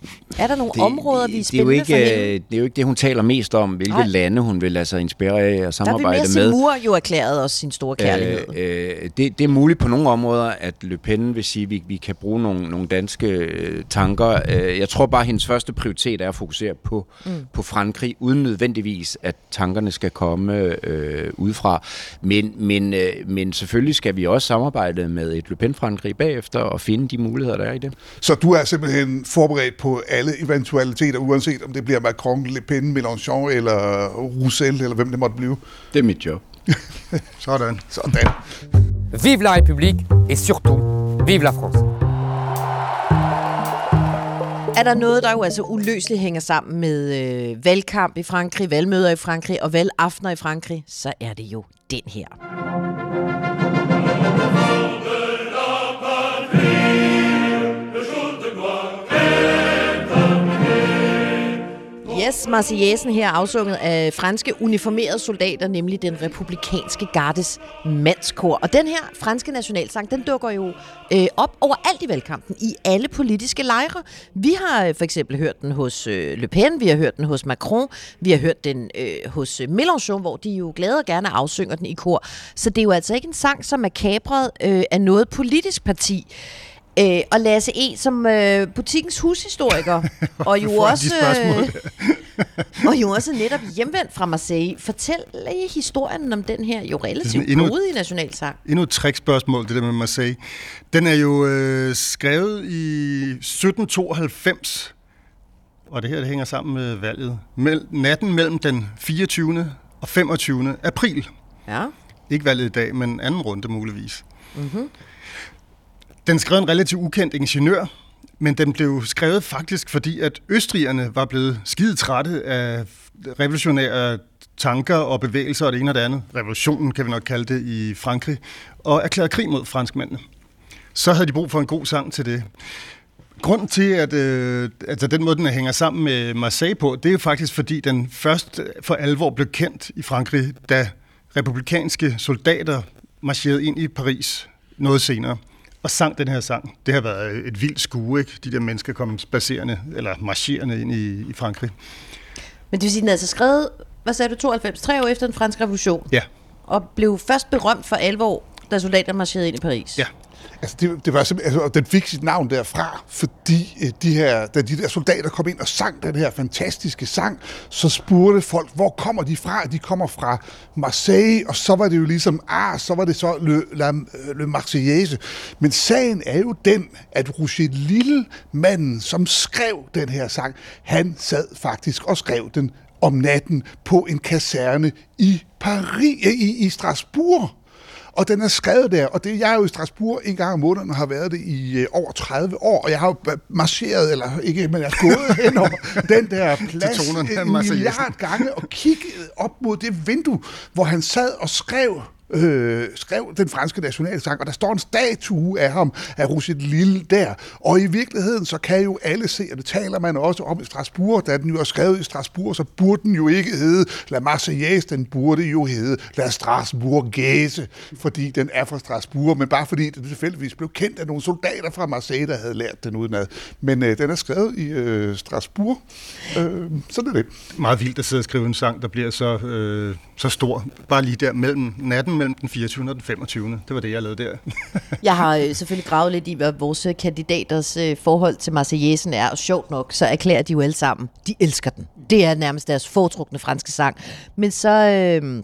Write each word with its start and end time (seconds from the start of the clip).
Det- 0.01 0.09
er 0.39 0.47
der 0.47 0.55
nogle 0.55 0.71
det, 0.75 0.81
områder, 0.83 1.27
vi 1.27 1.39
er 1.39 1.43
det, 1.43 1.59
er 1.59 1.63
jo 1.63 1.69
ikke, 1.69 1.85
for 1.85 1.93
hende? 1.95 2.11
øh, 2.27 2.33
det 2.49 2.53
er 2.53 2.57
jo 2.57 2.63
ikke 2.63 2.75
det, 2.75 2.85
hun 2.85 2.95
taler 2.95 3.21
mest 3.21 3.55
om, 3.55 3.69
hvilke 3.69 3.93
Nej. 3.93 4.07
lande 4.07 4.41
hun 4.41 4.61
vil 4.61 4.71
lade 4.71 4.85
sig 4.85 5.01
inspirere 5.01 5.41
af 5.41 5.53
og 5.53 5.57
Der 5.59 5.65
vil 5.65 5.73
samarbejde 5.73 6.19
Messi 6.21 6.39
med. 6.39 6.51
Mur 6.51 6.71
jo 6.85 6.93
erklæret 6.93 7.43
også 7.43 7.57
sin 7.57 7.71
store 7.71 7.95
kærlighed. 7.95 8.39
Øh, 8.55 8.89
øh, 9.03 9.09
det, 9.17 9.37
det 9.37 9.43
er 9.43 9.47
muligt 9.47 9.79
på 9.79 9.87
nogle 9.87 10.09
områder, 10.09 10.43
at 10.59 10.75
Le 10.81 10.97
Pen 10.97 11.35
vil 11.35 11.43
sige, 11.43 11.63
at 11.63 11.69
vi, 11.69 11.83
vi 11.87 11.95
kan 11.97 12.15
bruge 12.15 12.41
nogle, 12.41 12.69
nogle 12.69 12.87
danske 12.87 13.27
øh, 13.27 13.83
tanker. 13.89 14.39
Øh, 14.49 14.79
jeg 14.79 14.89
tror 14.89 15.05
bare, 15.05 15.21
at 15.21 15.27
hendes 15.27 15.45
første 15.45 15.73
prioritet 15.73 16.21
er 16.21 16.29
at 16.29 16.35
fokusere 16.35 16.73
på, 16.83 17.07
mm. 17.25 17.31
på 17.53 17.61
Frankrig, 17.61 18.15
uden 18.19 18.43
nødvendigvis, 18.43 19.17
at 19.23 19.35
tankerne 19.51 19.91
skal 19.91 20.09
komme 20.09 20.75
øh, 20.87 21.31
udefra. 21.37 21.83
Men, 22.21 22.53
men, 22.57 22.93
øh, 22.93 23.01
men 23.27 23.53
selvfølgelig 23.53 23.95
skal 23.95 24.15
vi 24.15 24.27
også 24.27 24.47
samarbejde 24.47 25.09
med 25.09 25.33
et 25.33 25.45
Le 25.49 25.55
Pen-Frankrig 25.63 26.11
bagefter 26.17 26.59
og 26.59 26.81
finde 26.81 27.07
de 27.07 27.17
muligheder, 27.17 27.57
der 27.57 27.65
er 27.65 27.73
i 27.73 27.77
det. 27.77 27.93
Så 28.21 28.35
du 28.35 28.51
er 28.51 28.63
simpelthen 28.63 29.25
forberedt 29.25 29.77
på 29.77 29.90
alle 30.07 30.41
eventualiteter, 30.41 31.19
uanset 31.19 31.61
om 31.63 31.73
det 31.73 31.85
bliver 31.85 31.99
Macron, 31.99 32.43
Le 32.43 32.61
Pen, 32.61 32.97
Mélenchon 32.97 33.49
eller 33.49 34.07
Roussel, 34.07 34.81
eller 34.81 34.95
hvem 34.95 35.09
det 35.09 35.19
måtte 35.19 35.35
blive. 35.35 35.57
Det 35.93 35.99
er 35.99 36.03
mit 36.03 36.25
job. 36.25 36.41
Sådan. 37.39 37.79
Sådan. 37.89 38.27
Vive 39.23 39.43
la 39.43 39.55
République 39.55 40.05
et 40.29 40.39
surtout, 40.39 40.79
vive 41.27 41.43
la 41.43 41.49
France. 41.49 41.79
Er 44.77 44.83
der 44.83 44.93
noget, 44.93 45.23
der 45.23 45.31
jo 45.31 45.41
altså 45.41 45.61
uløseligt 45.61 46.21
hænger 46.21 46.41
sammen 46.41 46.79
med 46.79 47.21
øh, 47.21 47.65
valgkamp 47.65 48.17
i 48.17 48.23
Frankrig, 48.23 48.71
valgmøder 48.71 49.11
i 49.11 49.15
Frankrig 49.15 49.63
og 49.63 49.73
valgaftener 49.73 50.31
i 50.31 50.35
Frankrig, 50.35 50.83
så 50.87 51.13
er 51.19 51.33
det 51.33 51.43
jo 51.43 51.63
den 51.91 52.01
her. 52.07 52.80
Marseillaisen 62.47 63.13
her 63.13 63.29
afsunget 63.29 63.75
af 63.75 64.13
franske 64.13 64.61
uniformerede 64.61 65.19
soldater, 65.19 65.67
nemlig 65.67 66.01
den 66.01 66.21
republikanske 66.21 67.07
gardes 67.13 67.59
mandskor. 67.85 68.59
Og 68.61 68.73
den 68.73 68.87
her 68.87 69.09
franske 69.19 69.51
nationalsang, 69.51 70.11
den 70.11 70.21
dukker 70.21 70.49
jo 70.49 70.67
øh, 71.13 71.27
op 71.37 71.57
overalt 71.61 72.01
i 72.01 72.09
valgkampen, 72.09 72.55
i 72.61 72.75
alle 72.85 73.07
politiske 73.07 73.63
lejre. 73.63 74.03
Vi 74.33 74.55
har 74.59 74.85
øh, 74.85 74.95
for 74.95 75.03
eksempel 75.03 75.37
hørt 75.37 75.61
den 75.61 75.71
hos 75.71 76.07
øh, 76.07 76.37
Le 76.37 76.47
Pen, 76.47 76.79
vi 76.79 76.87
har 76.87 76.95
hørt 76.95 77.17
den 77.17 77.25
hos 77.25 77.45
Macron, 77.45 77.87
vi 78.19 78.31
har 78.31 78.37
hørt 78.37 78.63
den 78.63 78.91
øh, 78.95 79.31
hos 79.31 79.59
øh, 79.59 79.67
Mélenchon, 79.67 80.19
hvor 80.19 80.37
de 80.37 80.49
jo 80.49 80.73
glade 80.75 80.97
og 80.97 81.05
gerne 81.05 81.29
afsynger 81.29 81.75
den 81.75 81.85
i 81.85 81.93
kor. 81.93 82.23
Så 82.55 82.69
det 82.69 82.77
er 82.77 82.83
jo 82.83 82.91
altså 82.91 83.15
ikke 83.15 83.27
en 83.27 83.33
sang, 83.33 83.65
som 83.65 83.85
er 83.85 83.89
kabret 83.89 84.51
øh, 84.63 84.83
af 84.91 85.01
noget 85.01 85.29
politisk 85.29 85.83
parti. 85.83 86.27
Øh, 86.99 87.19
og 87.31 87.39
Lasse 87.39 87.71
E. 87.75 87.97
som 87.97 88.25
øh, 88.25 88.67
butikkens 88.75 89.19
hushistoriker, 89.19 90.01
og 90.49 90.63
jo 90.63 90.71
også 90.75 91.13
øh, 91.45 91.69
og 92.87 92.95
jo 92.95 93.09
også 93.09 93.31
netop 93.31 93.59
hjemvendt 93.75 94.13
fra 94.13 94.25
Marseille. 94.25 94.75
Fortæl 94.79 95.15
lige 95.33 95.69
historien 95.75 96.33
om 96.33 96.43
den 96.43 96.65
her 96.65 96.81
jo 96.81 96.97
relativt 96.97 97.49
endnu- 97.49 97.65
blodige 97.67 97.93
nationalsang. 97.93 98.55
Endnu 98.65 98.83
et 98.83 98.89
trickspørgsmål, 98.89 99.67
det 99.67 99.75
der 99.75 99.81
med 99.81 99.91
Marseille. 99.91 100.35
Den 100.93 101.07
er 101.07 101.13
jo 101.13 101.45
øh, 101.45 101.95
skrevet 101.95 102.65
i 102.65 103.21
1792, 103.31 104.95
og 105.91 106.01
det 106.01 106.09
her 106.09 106.17
det 106.17 106.27
hænger 106.27 106.45
sammen 106.45 106.73
med 106.73 106.95
valget. 106.95 107.39
Mel- 107.55 107.87
natten 107.91 108.33
mellem 108.33 108.59
den 108.59 108.89
24. 108.99 109.71
og 110.01 110.09
25. 110.09 110.75
april. 110.83 111.27
Ja. 111.67 111.85
Ikke 112.29 112.45
valget 112.45 112.65
i 112.65 112.69
dag, 112.69 112.95
men 112.95 113.19
anden 113.19 113.41
runde 113.41 113.67
muligvis. 113.67 114.25
Mm-hmm. 114.55 114.89
Den 116.31 116.39
skrev 116.39 116.57
en 116.57 116.69
relativt 116.69 117.01
ukendt 117.01 117.33
ingeniør, 117.33 117.85
men 118.39 118.53
den 118.53 118.73
blev 118.73 119.01
skrevet 119.05 119.43
faktisk, 119.43 119.89
fordi 119.89 120.19
at 120.19 120.41
østrigerne 120.49 121.15
var 121.15 121.25
blevet 121.25 121.61
skide 121.65 121.95
trætte 121.95 122.43
af 122.43 122.83
revolutionære 123.39 124.17
tanker 124.57 124.95
og 124.95 125.19
bevægelser 125.19 125.65
og 125.65 125.71
det 125.71 125.81
ene 125.81 125.91
og 125.91 125.95
det 125.95 126.01
andet. 126.01 126.23
Revolutionen 126.35 126.91
kan 126.91 127.05
vi 127.05 127.11
nok 127.11 127.21
kalde 127.21 127.53
det 127.53 127.61
i 127.61 127.93
Frankrig. 127.93 128.37
Og 128.79 129.01
erklærede 129.03 129.29
krig 129.29 129.49
mod 129.49 129.65
franskmændene. 129.65 130.19
Så 130.93 131.13
havde 131.13 131.25
de 131.25 131.33
brug 131.33 131.51
for 131.51 131.59
en 131.59 131.67
god 131.67 131.85
sang 131.85 132.13
til 132.13 132.25
det. 132.25 132.43
Grunden 133.41 133.67
til, 133.67 133.91
at 133.91 134.13
øh, 134.13 134.69
altså 134.87 135.07
den 135.07 135.23
måde, 135.23 135.35
den 135.35 135.47
hænger 135.47 135.71
sammen 135.71 136.03
med 136.03 136.33
Marseille 136.33 136.75
på, 136.75 136.97
det 137.03 137.09
er 137.09 137.13
jo 137.13 137.17
faktisk, 137.17 137.53
fordi 137.53 137.79
den 137.79 138.09
først 138.11 138.59
for 138.81 138.95
alvor 138.95 139.29
blev 139.29 139.47
kendt 139.47 139.91
i 139.95 140.01
Frankrig, 140.01 140.53
da 140.69 140.87
republikanske 141.35 142.15
soldater 142.17 142.81
marcherede 143.21 143.65
ind 143.65 143.79
i 143.79 143.87
Paris 143.87 144.49
noget 144.77 145.01
senere 145.01 145.37
og 145.83 145.89
sang 145.91 146.17
den 146.17 146.27
her 146.27 146.39
sang. 146.39 146.77
Det 146.85 146.93
har 146.93 147.01
været 147.01 147.47
et 147.47 147.61
vildt 147.61 147.79
skue, 147.79 148.19
ikke? 148.19 148.31
De 148.43 148.51
der 148.51 148.59
mennesker 148.59 148.93
kom 148.93 149.19
spacerende, 149.19 149.79
eller 149.95 150.15
marcherende 150.19 150.81
ind 150.81 150.91
i, 150.93 151.29
i 151.29 151.33
Frankrig. 151.33 151.69
Men 152.71 152.79
det 152.79 152.85
vil 152.85 152.91
sige, 152.91 153.01
den 153.01 153.07
er 153.07 153.11
altså 153.11 153.27
skrevet, 153.27 153.69
hvad 154.03 154.13
sagde 154.13 154.35
du, 154.35 154.39
92, 154.39 154.81
tre 154.81 155.03
år 155.03 155.07
efter 155.07 155.27
den 155.27 155.33
franske 155.33 155.63
revolution, 155.63 156.07
Ja, 156.11 156.21
og 156.63 156.83
blev 156.95 157.17
først 157.27 157.49
berømt 157.49 157.85
for 157.85 157.95
alvor, 157.95 158.43
da 158.71 158.79
soldater 158.79 159.13
marcherede 159.13 159.47
ind 159.47 159.57
i 159.57 159.59
Paris. 159.59 159.97
ja. 159.97 160.05
Altså, 160.61 160.77
det, 160.79 161.05
det 161.05 161.13
var 161.13 161.23
simpelthen, 161.23 161.61
altså, 161.61 161.69
den 161.79 161.85
fik 161.85 162.07
sit 162.07 162.23
navn 162.23 162.49
derfra, 162.49 163.03
fordi 163.07 163.77
øh, 163.83 163.91
de 164.01 164.13
her, 164.13 164.45
da 164.45 164.61
de 164.61 164.77
der 164.77 164.87
soldater 164.87 165.29
kom 165.29 165.47
ind 165.47 165.59
og 165.59 165.67
sang 165.67 166.03
den 166.03 166.15
her 166.15 166.31
fantastiske 166.31 167.05
sang, 167.05 167.39
så 167.69 167.89
spurgte 167.89 168.41
folk, 168.41 168.69
hvor 168.73 168.89
kommer 168.89 169.23
de 169.23 169.37
fra? 169.37 169.63
De 169.63 169.79
kommer 169.79 170.07
fra 170.07 170.45
Marseille, 170.75 171.49
og 171.49 171.55
så 171.55 171.75
var 171.75 171.87
det 171.87 171.97
jo 171.97 172.05
ligesom, 172.05 172.39
ah, 172.47 172.79
så 172.79 172.95
var 172.95 173.05
det 173.05 173.15
så 173.15 173.37
Le, 173.41 173.63
La, 173.73 173.87
øh, 173.87 174.37
Le 174.37 174.47
Marseillaise. 174.47 175.17
Men 175.59 175.71
sagen 175.71 176.23
er 176.25 176.39
jo 176.39 176.55
den, 176.65 176.89
at 177.11 177.39
Roger 177.39 177.69
Lille, 177.71 178.25
manden, 178.51 179.01
som 179.01 179.25
skrev 179.25 179.77
den 179.95 180.09
her 180.09 180.27
sang, 180.27 180.55
han 180.83 181.15
sad 181.19 181.47
faktisk 181.55 182.03
og 182.03 182.17
skrev 182.17 182.49
den 182.55 182.71
om 183.01 183.13
natten 183.13 183.63
på 183.85 184.05
en 184.09 184.19
kaserne 184.19 184.91
i 185.17 185.43
Paris, 185.59 186.25
i, 186.25 186.65
i 186.65 186.69
Strasbourg. 186.69 187.49
Og 188.13 188.27
den 188.27 188.41
er 188.41 188.47
skrevet 188.47 188.91
der, 188.91 189.07
og 189.07 189.23
det, 189.23 189.39
jeg 189.39 189.51
er 189.51 189.55
jo 189.55 189.65
i 189.65 189.67
Strasbourg 189.67 190.21
en 190.25 190.35
gang 190.35 190.53
om 190.53 190.59
måneden 190.59 190.89
og 190.89 190.95
har 190.95 191.05
været 191.05 191.31
det 191.31 191.41
i 191.41 191.77
øh, 191.77 191.87
over 191.91 192.11
30 192.11 192.63
år, 192.63 192.81
og 192.81 192.91
jeg 192.91 192.99
har 192.99 193.07
jo 193.07 193.15
marcheret, 193.49 194.11
eller 194.11 194.39
ikke, 194.43 194.67
men 194.67 194.81
jeg 194.81 194.87
er 194.87 195.01
gået 195.01 195.35
hen 195.43 195.57
over 195.57 195.69
den 196.09 196.29
der 196.29 196.55
plads 196.55 197.09
en 197.09 197.51
milliard 197.51 198.17
gange 198.17 198.53
og 198.53 198.69
kigget 198.69 199.29
op 199.37 199.51
mod 199.61 199.77
det 199.77 200.07
vindue, 200.07 200.41
hvor 200.73 200.83
han 200.83 201.01
sad 201.01 201.31
og 201.39 201.49
skrev 201.49 202.01
øh, 202.33 202.87
skrev 202.95 203.33
den 203.37 203.49
franske 203.49 203.81
nationalsang, 203.81 204.39
og 204.39 204.45
der 204.45 204.51
står 204.51 204.71
en 204.71 204.79
statue 204.79 205.59
af 205.59 205.71
ham, 205.71 205.93
af 206.17 206.29
Roger 206.29 206.53
Lille 206.59 207.01
der. 207.09 207.33
Og 207.59 207.79
i 207.81 207.87
virkeligheden, 207.87 208.45
så 208.45 208.57
kan 208.57 208.83
jo 208.83 208.99
alle 209.01 209.27
se, 209.27 209.47
og 209.51 209.57
det 209.57 209.65
taler 209.65 209.99
man 209.99 210.17
også 210.17 210.43
om 210.43 210.61
i 210.61 210.65
Strasbourg, 210.65 211.25
da 211.27 211.37
den 211.37 211.49
jo 211.49 211.59
er 211.59 211.63
skrevet 211.63 211.99
i 211.99 212.03
Strasbourg, 212.03 212.55
så 212.55 212.63
burde 212.63 213.01
den 213.03 213.15
jo 213.15 213.27
ikke 213.27 213.51
hedde 213.51 213.85
La 214.09 214.19
Marseillaise, 214.19 214.87
den 214.87 215.05
burde 215.05 215.43
jo 215.43 215.65
hedde 215.65 215.97
La 216.17 216.29
Strasbourgaise, 216.29 217.67
fordi 217.97 218.31
den 218.31 218.49
er 218.53 218.65
fra 218.65 218.79
Strasbourg, 218.79 219.37
men 219.37 219.47
bare 219.47 219.65
fordi 219.65 219.89
det 219.89 220.03
tilfældigvis 220.03 220.55
blev 220.55 220.69
kendt 220.69 220.99
af 220.99 221.07
nogle 221.07 221.21
soldater 221.21 221.71
fra 221.71 221.85
Marseille, 221.85 222.27
der 222.27 222.37
havde 222.37 222.53
lært 222.53 222.83
den 222.83 222.95
udenad. 222.95 223.25
Men 223.61 223.83
øh, 223.83 223.97
den 223.97 224.09
er 224.09 224.15
skrevet 224.15 224.57
i 224.57 224.69
øh, 224.69 225.17
Strasbourg, 225.17 225.81
øh, 226.37 226.71
sådan 226.89 227.09
er 227.09 227.13
det. 227.13 227.25
Meget 227.57 227.79
vildt 227.79 227.99
at 227.99 228.05
sidde 228.05 228.19
og 228.19 228.23
skrive 228.23 228.45
en 228.45 228.53
sang, 228.53 228.81
der 228.81 228.87
bliver 228.87 229.09
så, 229.09 229.37
øh, 229.37 229.95
så 230.15 230.29
stor. 230.29 230.65
Bare 230.89 231.01
lige 231.01 231.15
der 231.15 231.33
mellem 231.33 231.73
natten 231.77 232.17
mellem 232.21 232.33
den 232.33 232.49
24. 232.49 232.89
og 232.89 232.95
den 232.95 233.03
25. 233.03 233.59
Det 233.67 233.75
var 233.75 233.79
det, 233.79 233.91
jeg 233.91 234.03
lavede 234.03 234.23
der. 234.23 234.37
Jeg 235.03 235.17
har 235.17 235.35
øh, 235.35 235.55
selvfølgelig 235.55 235.89
gravet 235.89 236.11
lidt 236.11 236.27
i, 236.27 236.33
hvad 236.33 236.51
vores 236.51 236.85
øh, 236.85 236.97
kandidaters 236.97 237.77
øh, 237.77 237.97
forhold 237.97 238.35
til 238.35 238.53
Marseillaisen 238.53 239.13
er, 239.13 239.29
og 239.29 239.37
sjovt 239.37 239.71
nok, 239.71 239.93
så 239.93 240.05
erklærer 240.05 240.41
de 240.41 240.53
jo 240.53 240.61
alle 240.61 240.73
sammen, 240.73 241.09
de 241.27 241.35
elsker 241.39 241.69
den. 241.69 241.87
Det 242.09 242.25
er 242.25 242.35
nærmest 242.35 242.67
deres 242.67 242.87
foretrukne 242.87 243.39
franske 243.39 243.71
sang. 243.71 243.97
Men 244.35 244.51
så... 244.51 244.69
Øh, 244.69 245.43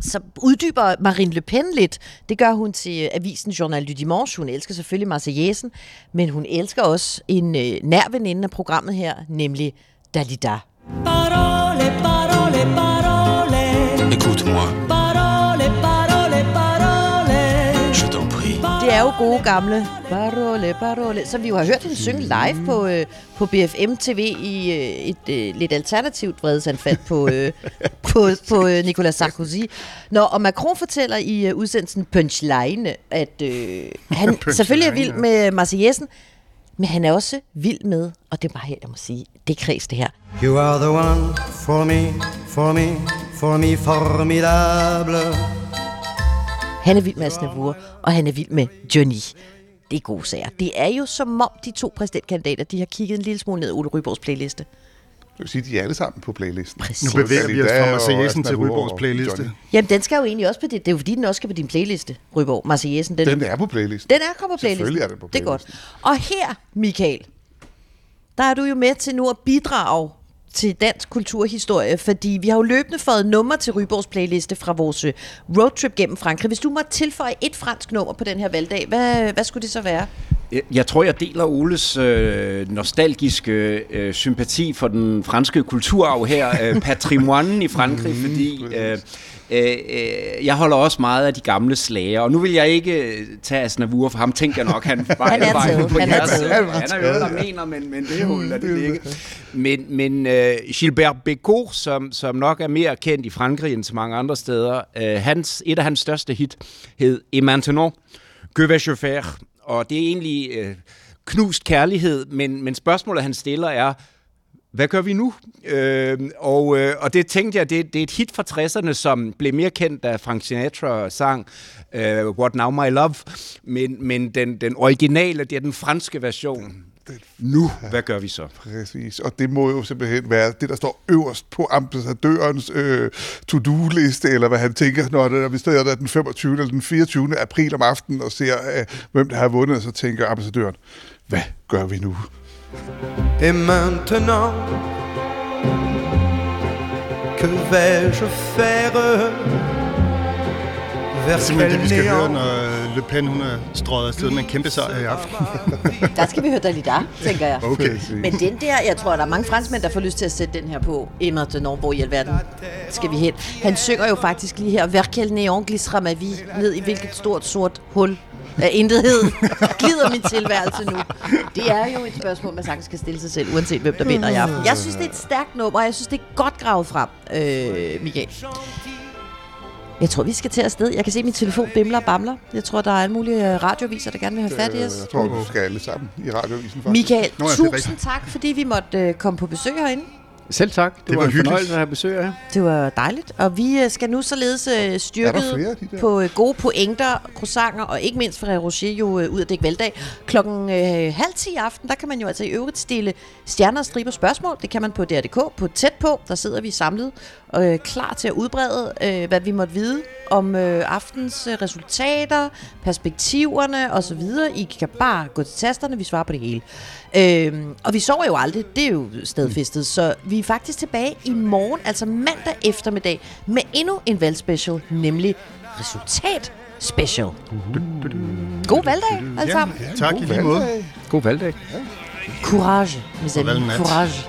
så 0.00 0.20
uddyber 0.42 0.94
Marine 1.00 1.32
Le 1.32 1.40
Pen 1.40 1.64
lidt. 1.76 1.98
Det 2.28 2.38
gør 2.38 2.52
hun 2.52 2.72
til 2.72 3.08
avisen 3.12 3.52
Journal 3.52 3.88
du 3.88 3.92
Dimanche. 3.92 4.40
Hun 4.40 4.48
elsker 4.48 4.74
selvfølgelig 4.74 5.08
Marseillaisen, 5.08 5.70
men 6.12 6.28
hun 6.28 6.46
elsker 6.48 6.82
også 6.82 7.20
en 7.28 7.54
øh, 7.54 7.72
nær 7.82 8.10
veninde 8.10 8.44
af 8.44 8.50
programmet 8.50 8.94
her, 8.94 9.14
nemlig 9.28 9.72
Dalida. 10.14 10.58
Parole, 11.04 11.84
parole, 12.02 12.74
parole. 12.74 13.16
Écoute-moi, 14.14 14.86
Det 18.86 18.94
er 18.94 19.00
jo 19.00 19.12
gode 19.18 19.42
gamle 19.42 19.86
Parole, 20.08 20.76
Parole, 20.78 21.26
som 21.26 21.42
vi 21.42 21.48
jo 21.48 21.56
har 21.56 21.64
hørt 21.64 21.82
hende 21.82 21.96
synge 21.96 22.20
live 22.20 22.66
på, 22.66 22.86
øh, 22.86 23.06
på 23.36 23.46
BFM 23.46 23.96
TV 24.00 24.18
i 24.38 24.72
øh, 24.72 24.78
et 24.78 25.28
øh, 25.28 25.56
lidt 25.56 25.72
alternativt 25.72 26.42
vredesanfald 26.42 26.96
på, 27.06 27.28
øh, 27.28 27.52
på, 28.12 28.28
på 28.48 28.66
øh, 28.66 28.84
Nicolas 28.84 29.14
Sarkozy. 29.14 29.58
Nå, 30.10 30.20
og 30.20 30.40
Macron 30.40 30.76
fortæller 30.76 31.16
i 31.16 31.46
øh, 31.46 31.56
udsendelsen 31.56 32.04
Punchline, 32.04 32.94
at 33.10 33.42
øh, 33.42 33.84
han 34.10 34.38
selvfølgelig 34.52 34.88
er 34.88 34.94
vild 34.94 35.12
med 35.12 35.50
Marseillaisen, 35.50 36.08
men 36.76 36.88
han 36.88 37.04
er 37.04 37.12
også 37.12 37.40
vild 37.54 37.84
med, 37.84 38.10
og 38.30 38.42
det 38.42 38.48
er 38.48 38.52
bare 38.52 38.66
her, 38.66 38.76
jeg 38.82 38.88
må 38.88 38.96
sige, 38.96 39.26
det 39.46 39.60
er 39.60 39.64
kreds 39.64 39.86
det 39.86 39.98
her. 39.98 40.08
You 40.42 40.58
are 40.58 40.78
the 40.78 40.88
one 40.88 41.34
for 41.50 41.84
me, 41.84 42.12
for 42.48 42.72
me, 42.72 42.96
for 43.34 43.56
me 43.56 43.76
formidable. 43.76 45.56
Han 46.86 46.96
er 46.96 47.00
vild 47.00 47.16
med 47.16 47.26
Asnavour, 47.26 47.76
og 48.02 48.12
han 48.12 48.26
er 48.26 48.32
vild 48.32 48.50
med 48.50 48.66
Johnny. 48.94 49.14
Det 49.90 49.96
er 49.96 50.00
gode 50.00 50.24
sager. 50.26 50.48
Det 50.58 50.70
er 50.74 50.86
jo 50.86 51.06
som 51.06 51.40
om 51.40 51.48
de 51.64 51.70
to 51.70 51.92
præsidentkandidater, 51.96 52.64
de 52.64 52.78
har 52.78 52.86
kigget 52.86 53.16
en 53.18 53.22
lille 53.22 53.38
smule 53.38 53.60
ned 53.60 53.68
i 53.68 53.72
Ole 53.72 53.88
Ryborgs 53.88 54.18
playliste. 54.18 54.64
Det 55.20 55.38
vil 55.38 55.48
sige, 55.48 55.62
de 55.62 55.78
er 55.78 55.82
alle 55.82 55.94
sammen 55.94 56.20
på 56.20 56.32
playlisten. 56.32 56.80
Præcis. 56.80 57.14
Nu 57.14 57.22
bevæger 57.22 57.46
vi 57.46 57.62
os 57.62 57.68
fra 57.70 57.84
og 57.84 57.90
Marseillaisen 57.90 58.44
til 58.44 58.56
Ryborgs 58.56 58.92
playliste. 58.98 59.36
Johnny. 59.42 59.50
Jamen, 59.72 59.88
den 59.88 60.02
skal 60.02 60.16
jo 60.16 60.24
egentlig 60.24 60.48
også 60.48 60.60
på 60.60 60.66
det. 60.66 60.72
Det 60.86 60.88
er 60.88 60.92
jo 60.92 60.96
fordi, 60.98 61.14
den 61.14 61.24
også 61.24 61.36
skal 61.36 61.48
på 61.48 61.54
din 61.54 61.66
playliste, 61.66 62.16
Ryborg. 62.36 62.62
Marseillaisen, 62.66 63.18
den, 63.18 63.26
Den 63.26 63.42
er 63.42 63.56
på 63.56 63.66
playlisten. 63.66 64.10
den 64.10 64.22
er 64.22 64.32
kommet 64.38 64.58
på 64.58 64.60
playlisten. 64.60 64.78
Selvfølgelig 64.86 65.02
er 65.02 65.08
den 65.08 65.18
på 65.18 65.28
Det 65.32 65.40
er 65.40 65.44
godt. 65.44 65.64
playlisten. 65.64 65.90
Og 66.02 66.16
her, 66.16 66.54
Michael, 66.74 67.26
der 68.38 68.44
er 68.44 68.54
du 68.54 68.62
jo 68.64 68.74
med 68.74 68.94
til 68.94 69.14
nu 69.14 69.30
at 69.30 69.38
bidrage 69.38 70.10
til 70.56 70.74
dansk 70.74 71.10
kulturhistorie, 71.10 71.98
fordi 71.98 72.38
vi 72.42 72.48
har 72.48 72.56
jo 72.56 72.62
løbende 72.62 72.98
fået 72.98 73.26
nummer 73.26 73.56
til 73.56 73.72
Ryborgs 73.72 74.06
playliste 74.06 74.56
fra 74.56 74.72
vores 74.72 75.04
øh, 75.04 75.12
roadtrip 75.58 75.94
gennem 75.94 76.16
Frankrig. 76.16 76.48
Hvis 76.48 76.58
du 76.58 76.70
må 76.70 76.80
tilføje 76.90 77.34
et 77.40 77.56
fransk 77.56 77.92
nummer 77.92 78.12
på 78.12 78.24
den 78.24 78.38
her 78.38 78.48
valgdag, 78.48 78.84
hvad, 78.88 79.32
hvad 79.32 79.44
skulle 79.44 79.62
det 79.62 79.70
så 79.70 79.80
være? 79.80 80.06
Jeg- 80.72 80.86
tror, 80.86 81.02
jeg 81.02 81.20
deler 81.20 81.44
Oles 81.44 81.96
øh, 81.96 82.70
nostalgiske 82.72 83.52
øh, 83.90 84.14
sympati 84.14 84.72
for 84.72 84.88
den 84.88 85.24
franske 85.24 85.62
kulturarv 85.62 86.24
her, 86.26 86.48
øh, 86.62 86.80
patrimoinen 86.80 87.62
i 87.62 87.68
Frankrig, 87.68 88.14
Mhm, 88.14 88.22
fordi 88.22 88.64
øh, 88.76 88.98
øh, 89.50 89.76
øh, 89.88 90.46
jeg 90.46 90.54
holder 90.54 90.76
også 90.76 90.96
meget 91.00 91.26
af 91.26 91.34
de 91.34 91.40
gamle 91.40 91.76
slager, 91.76 92.20
og 92.20 92.32
nu 92.32 92.38
vil 92.38 92.52
jeg 92.52 92.68
ikke 92.68 93.18
øh, 93.18 93.26
tage 93.42 93.62
Asnavour, 93.62 94.08
for 94.08 94.18
ham 94.18 94.32
tænker 94.32 94.62
jeg 94.62 94.72
nok, 94.72 94.84
han 94.84 95.06
var 95.18 95.28
Han 95.28 95.42
er 95.42 95.52
taget, 95.52 95.88
på 95.88 95.98
han 95.98 96.28
side. 96.28 96.48
Han 96.48 96.90
er 96.90 97.08
jo 97.08 97.20
der 97.20 97.42
mener, 97.42 97.64
men, 97.64 97.90
men 97.90 98.04
det 98.04 98.20
er 98.20 98.26
jo, 98.26 98.42
det 98.42 98.62
ligge. 98.62 99.00
Men, 99.52 99.86
men 99.88 100.26
øh, 100.26 100.56
Gilbert 100.72 101.16
Bécaud, 101.28 101.72
som, 101.72 102.12
som 102.12 102.36
nok 102.36 102.60
er 102.60 102.68
mere 102.68 102.96
kendt 102.96 103.26
i 103.26 103.30
Frankrig 103.30 103.72
end 103.72 103.84
så 103.84 103.94
mange 103.94 104.16
andre 104.16 104.36
steder, 104.36 104.80
øh, 104.96 105.22
hans, 105.22 105.62
et 105.66 105.78
af 105.78 105.84
hans 105.84 106.00
største 106.00 106.34
hit 106.34 106.56
hed 106.98 107.20
Et 107.32 107.44
maintenant, 107.44 107.94
que 108.58 108.68
vais-je 108.68 108.96
faire? 108.96 109.24
Og 109.62 109.90
det 109.90 109.98
er 109.98 110.02
egentlig 110.02 110.50
øh, 110.58 110.74
knust 111.24 111.64
kærlighed, 111.64 112.26
men, 112.26 112.64
men 112.64 112.74
spørgsmålet, 112.74 113.22
han 113.22 113.34
stiller, 113.34 113.68
er, 113.68 113.92
hvad 114.76 114.88
gør 114.88 115.00
vi 115.00 115.12
nu? 115.12 115.34
Øh, 115.64 116.18
og, 116.38 116.78
øh, 116.78 116.94
og 117.00 117.12
det 117.12 117.26
tænkte 117.26 117.58
jeg, 117.58 117.70
det, 117.70 117.92
det 117.92 117.98
er 117.98 118.02
et 118.02 118.10
hit 118.10 118.32
fra 118.34 118.44
60'erne, 118.50 118.92
som 118.92 119.34
blev 119.38 119.54
mere 119.54 119.70
kendt, 119.70 120.02
da 120.02 120.16
Frank 120.16 120.44
Sinatra 120.44 121.10
sang 121.10 121.46
øh, 121.94 122.28
What 122.28 122.54
Now 122.54 122.70
My 122.70 122.90
Love, 122.90 123.14
men, 123.64 123.96
men 124.06 124.30
den, 124.30 124.56
den 124.56 124.76
originale, 124.76 125.44
det 125.44 125.56
er 125.56 125.60
den 125.60 125.72
franske 125.72 126.22
version. 126.22 126.84
Nu, 127.38 127.70
hvad 127.90 128.02
gør 128.02 128.18
vi 128.18 128.28
så? 128.28 128.46
Præcis, 128.54 129.18
og 129.18 129.38
det 129.38 129.50
må 129.50 129.70
jo 129.70 129.82
simpelthen 129.82 130.30
være 130.30 130.52
det, 130.60 130.68
der 130.68 130.76
står 130.76 131.04
øverst 131.08 131.50
på 131.50 131.68
ambassadørens 131.70 132.70
øh, 132.74 133.10
to-do-liste, 133.48 134.28
eller 134.28 134.48
hvad 134.48 134.58
han 134.58 134.74
tænker, 134.74 135.08
når, 135.10 135.28
det, 135.28 135.42
når 135.42 135.48
vi 135.48 135.58
står 135.58 135.72
der 135.72 135.94
den 135.94 136.08
25. 136.08 136.52
eller 136.52 136.66
den 136.66 136.82
24. 136.82 137.38
april 137.38 137.74
om 137.74 137.82
aftenen 137.82 138.22
og 138.22 138.32
ser, 138.32 138.54
øh, 138.78 138.84
hvem 139.12 139.28
der 139.28 139.36
har 139.36 139.48
vundet, 139.48 139.82
så 139.82 139.90
tænker 139.90 140.26
ambassadøren, 140.28 140.74
hvad 141.26 141.42
gør 141.68 141.86
vi 141.86 141.98
nu? 141.98 142.16
Et 143.42 143.52
maintenant, 143.52 144.52
que 147.38 147.46
vais-je 147.70 148.26
faire 148.56 148.92
vers 151.26 151.42
Simpelthen 151.42 151.80
det, 151.80 151.82
vi 151.82 151.88
skal 151.88 152.08
høre, 152.08 152.28
når 152.28 152.94
Le 152.96 153.02
Pen 153.02 153.26
hun 153.26 153.40
er 153.40 153.58
strøget 153.74 154.08
afsted 154.08 154.30
med 154.30 154.38
en 154.38 154.44
kæmpe 154.44 154.70
sejr 154.70 154.98
i 154.98 155.04
aften. 155.04 155.36
Der 156.16 156.26
skal 156.26 156.42
vi 156.42 156.48
høre 156.48 156.58
Dalida, 156.58 156.94
tænker 157.22 157.46
jeg. 157.46 157.64
Okay. 157.64 157.98
Men 158.10 158.32
den 158.32 158.56
der, 158.60 158.80
jeg 158.86 158.96
tror, 158.96 159.16
der 159.16 159.22
er 159.22 159.26
mange 159.26 159.44
franskmænd, 159.44 159.82
der 159.82 159.88
får 159.88 160.00
lyst 160.00 160.18
til 160.18 160.24
at 160.24 160.32
sætte 160.32 160.60
den 160.60 160.68
her 160.68 160.78
på. 160.78 161.08
Emma 161.20 161.44
Denon, 161.44 161.78
hvor 161.78 161.92
i 161.92 162.00
alverden 162.00 162.34
skal 162.90 163.10
vi 163.10 163.16
hen. 163.16 163.34
Han 163.62 163.76
synger 163.76 164.08
jo 164.08 164.14
faktisk 164.14 164.58
lige 164.58 164.70
her, 164.70 164.86
Vers 164.86 165.08
quel 165.08 165.28
néant 165.28 165.64
glissera 165.64 166.00
ma 166.00 166.12
vie, 166.12 166.36
ned 166.58 166.72
i 166.72 166.80
hvilket 166.80 167.10
stort 167.12 167.44
sort 167.44 167.82
hul 167.92 168.18
af 168.58 168.70
intethed 168.72 169.22
glider 169.78 170.10
min 170.10 170.22
tilværelse 170.22 170.84
nu. 170.84 170.96
Det 171.54 171.70
er 171.70 171.86
jo 171.98 172.04
et 172.04 172.12
spørgsmål, 172.18 172.54
man 172.54 172.64
sagtens 172.64 172.84
skal 172.84 172.98
stille 172.98 173.20
sig 173.20 173.30
selv, 173.30 173.54
uanset 173.54 173.80
hvem 173.80 173.94
der 173.94 174.04
vinder 174.04 174.28
i 174.28 174.34
aften. 174.34 174.64
Jeg 174.64 174.76
synes, 174.76 174.96
det 174.96 175.04
er 175.04 175.08
et 175.08 175.16
stærkt 175.16 175.56
nummer, 175.56 175.78
og 175.78 175.84
jeg 175.84 175.94
synes, 175.94 176.08
det 176.08 176.20
er 176.20 176.34
godt 176.34 176.58
gravet 176.58 176.86
frem, 176.86 177.08
øh, 177.34 178.02
Michael. 178.02 178.28
Jeg 180.00 180.10
tror, 180.10 180.22
vi 180.22 180.32
skal 180.32 180.50
til 180.50 180.60
afsted. 180.62 180.88
Jeg 180.94 181.04
kan 181.04 181.12
se, 181.12 181.18
at 181.18 181.24
min 181.24 181.34
telefon 181.34 181.68
bimler 181.74 181.98
og 181.98 182.04
bamler. 182.04 182.36
Jeg 182.54 182.64
tror, 182.64 182.80
der 182.80 182.90
er 182.90 183.02
alle 183.02 183.12
mulige 183.12 183.54
øh, 183.54 183.62
radioviser, 183.62 184.10
der 184.10 184.18
gerne 184.18 184.36
vil 184.36 184.48
have 184.48 184.56
fat 184.60 184.74
i 184.74 184.84
os. 184.84 184.98
Jeg 185.00 185.08
tror, 185.12 185.22
du 185.22 185.44
skal 185.44 185.60
alle 185.60 185.80
sammen 185.80 186.10
i 186.24 186.30
radioavisen 186.30 186.82
faktisk. 186.82 186.92
Michael, 186.92 187.30
Nå, 187.38 187.48
ja, 187.48 187.54
tusind 187.54 187.96
tak, 187.96 188.28
fordi 188.28 188.48
vi 188.48 188.64
måtte 188.64 188.98
øh, 188.98 189.14
komme 189.14 189.36
på 189.38 189.46
besøg 189.46 189.72
herinde. 189.74 190.04
Selv 190.50 190.70
tak. 190.70 190.96
Det, 190.96 191.06
Det 191.06 191.16
var, 191.16 191.22
var 191.22 191.30
en 191.30 191.36
fornøjelse 191.36 191.72
at 191.72 191.78
have 191.78 191.86
besøg 191.86 192.18
af 192.18 192.22
jer. 192.22 192.32
Det 192.54 192.62
var 192.62 192.90
dejligt. 192.90 193.32
Og 193.38 193.56
vi 193.56 193.82
øh, 193.82 193.90
skal 193.90 194.10
nu 194.10 194.22
således 194.22 194.68
øh, 194.80 194.98
styrket 194.98 195.42
flere 195.54 195.74
de 195.80 195.98
på 196.00 196.20
øh, 196.20 196.30
gode 196.34 196.54
pointer, 196.54 197.30
croissanter 197.34 197.84
og 197.84 198.00
ikke 198.00 198.18
mindst 198.18 198.38
Ferrero 198.38 198.64
Rocher 198.64 198.90
jo 198.90 199.20
øh, 199.20 199.30
ud 199.30 199.40
af 199.40 199.46
dække 199.46 199.64
valgdag. 199.64 200.00
Klokken 200.26 200.70
øh, 200.70 201.14
halv 201.14 201.32
ti 201.34 201.50
i 201.50 201.56
aften, 201.56 201.88
der 201.88 201.94
kan 201.94 202.08
man 202.08 202.20
jo 202.20 202.26
altså 202.26 202.44
i 202.44 202.48
øvrigt 202.48 202.78
stille 202.78 203.12
stjerner 203.44 203.78
og 203.78 203.86
striber 203.86 204.10
spørgsmål. 204.10 204.56
Det 204.62 204.70
kan 204.70 204.82
man 204.82 204.92
på 204.92 205.04
DR.dk. 205.04 205.56
På 205.56 205.68
tæt 205.74 205.92
på, 206.00 206.20
der 206.28 206.34
sidder 206.34 206.60
vi 206.60 206.70
samlet 206.70 207.12
og 207.48 207.72
øh, 207.72 207.78
klar 207.78 208.14
til 208.18 208.28
at 208.28 208.34
udbrede, 208.34 208.92
øh, 209.02 209.28
hvad 209.28 209.40
vi 209.40 209.50
måtte 209.50 209.74
vide 209.74 210.02
om 210.30 210.54
øh, 210.54 210.94
aftens 210.94 211.46
øh, 211.46 211.58
resultater, 211.62 212.48
perspektiverne 212.82 213.92
osv. 213.92 214.22
I 214.54 214.68
kan 214.78 214.88
bare 214.88 215.28
gå 215.34 215.42
til 215.42 215.54
tasterne, 215.54 215.98
vi 215.98 216.04
svarer 216.04 216.22
på 216.22 216.32
det 216.32 216.40
hele. 216.40 216.60
Øhm, 217.16 217.74
og 217.84 217.94
vi 217.94 218.00
sover 218.00 218.24
jo 218.26 218.36
aldrig, 218.36 218.64
det 218.76 218.84
er 218.84 218.88
jo 218.88 219.06
stedfæstet, 219.24 219.86
så 219.86 220.14
vi 220.24 220.38
er 220.38 220.42
faktisk 220.42 220.78
tilbage 220.78 221.14
i 221.24 221.30
morgen, 221.30 221.80
altså 221.84 222.06
mandag 222.06 222.56
eftermiddag, 222.64 223.20
med 223.46 223.62
endnu 223.72 224.00
en 224.06 224.20
valgspecial, 224.20 224.80
nemlig 224.90 225.34
resultat 225.80 226.52
special. 226.78 227.28
God 228.68 228.84
valgdag, 228.84 229.40
alle 229.40 229.52
sammen. 229.52 229.76
Ja, 229.80 230.06
tak 230.06 230.14
i 230.16 230.24
lige 230.24 230.42
måde. 230.42 230.84
God 231.08 231.22
valgdag. 231.22 231.54
Courage, 232.42 233.02
mes 233.22 233.36
amis. 233.36 233.72
Courage. 233.76 234.28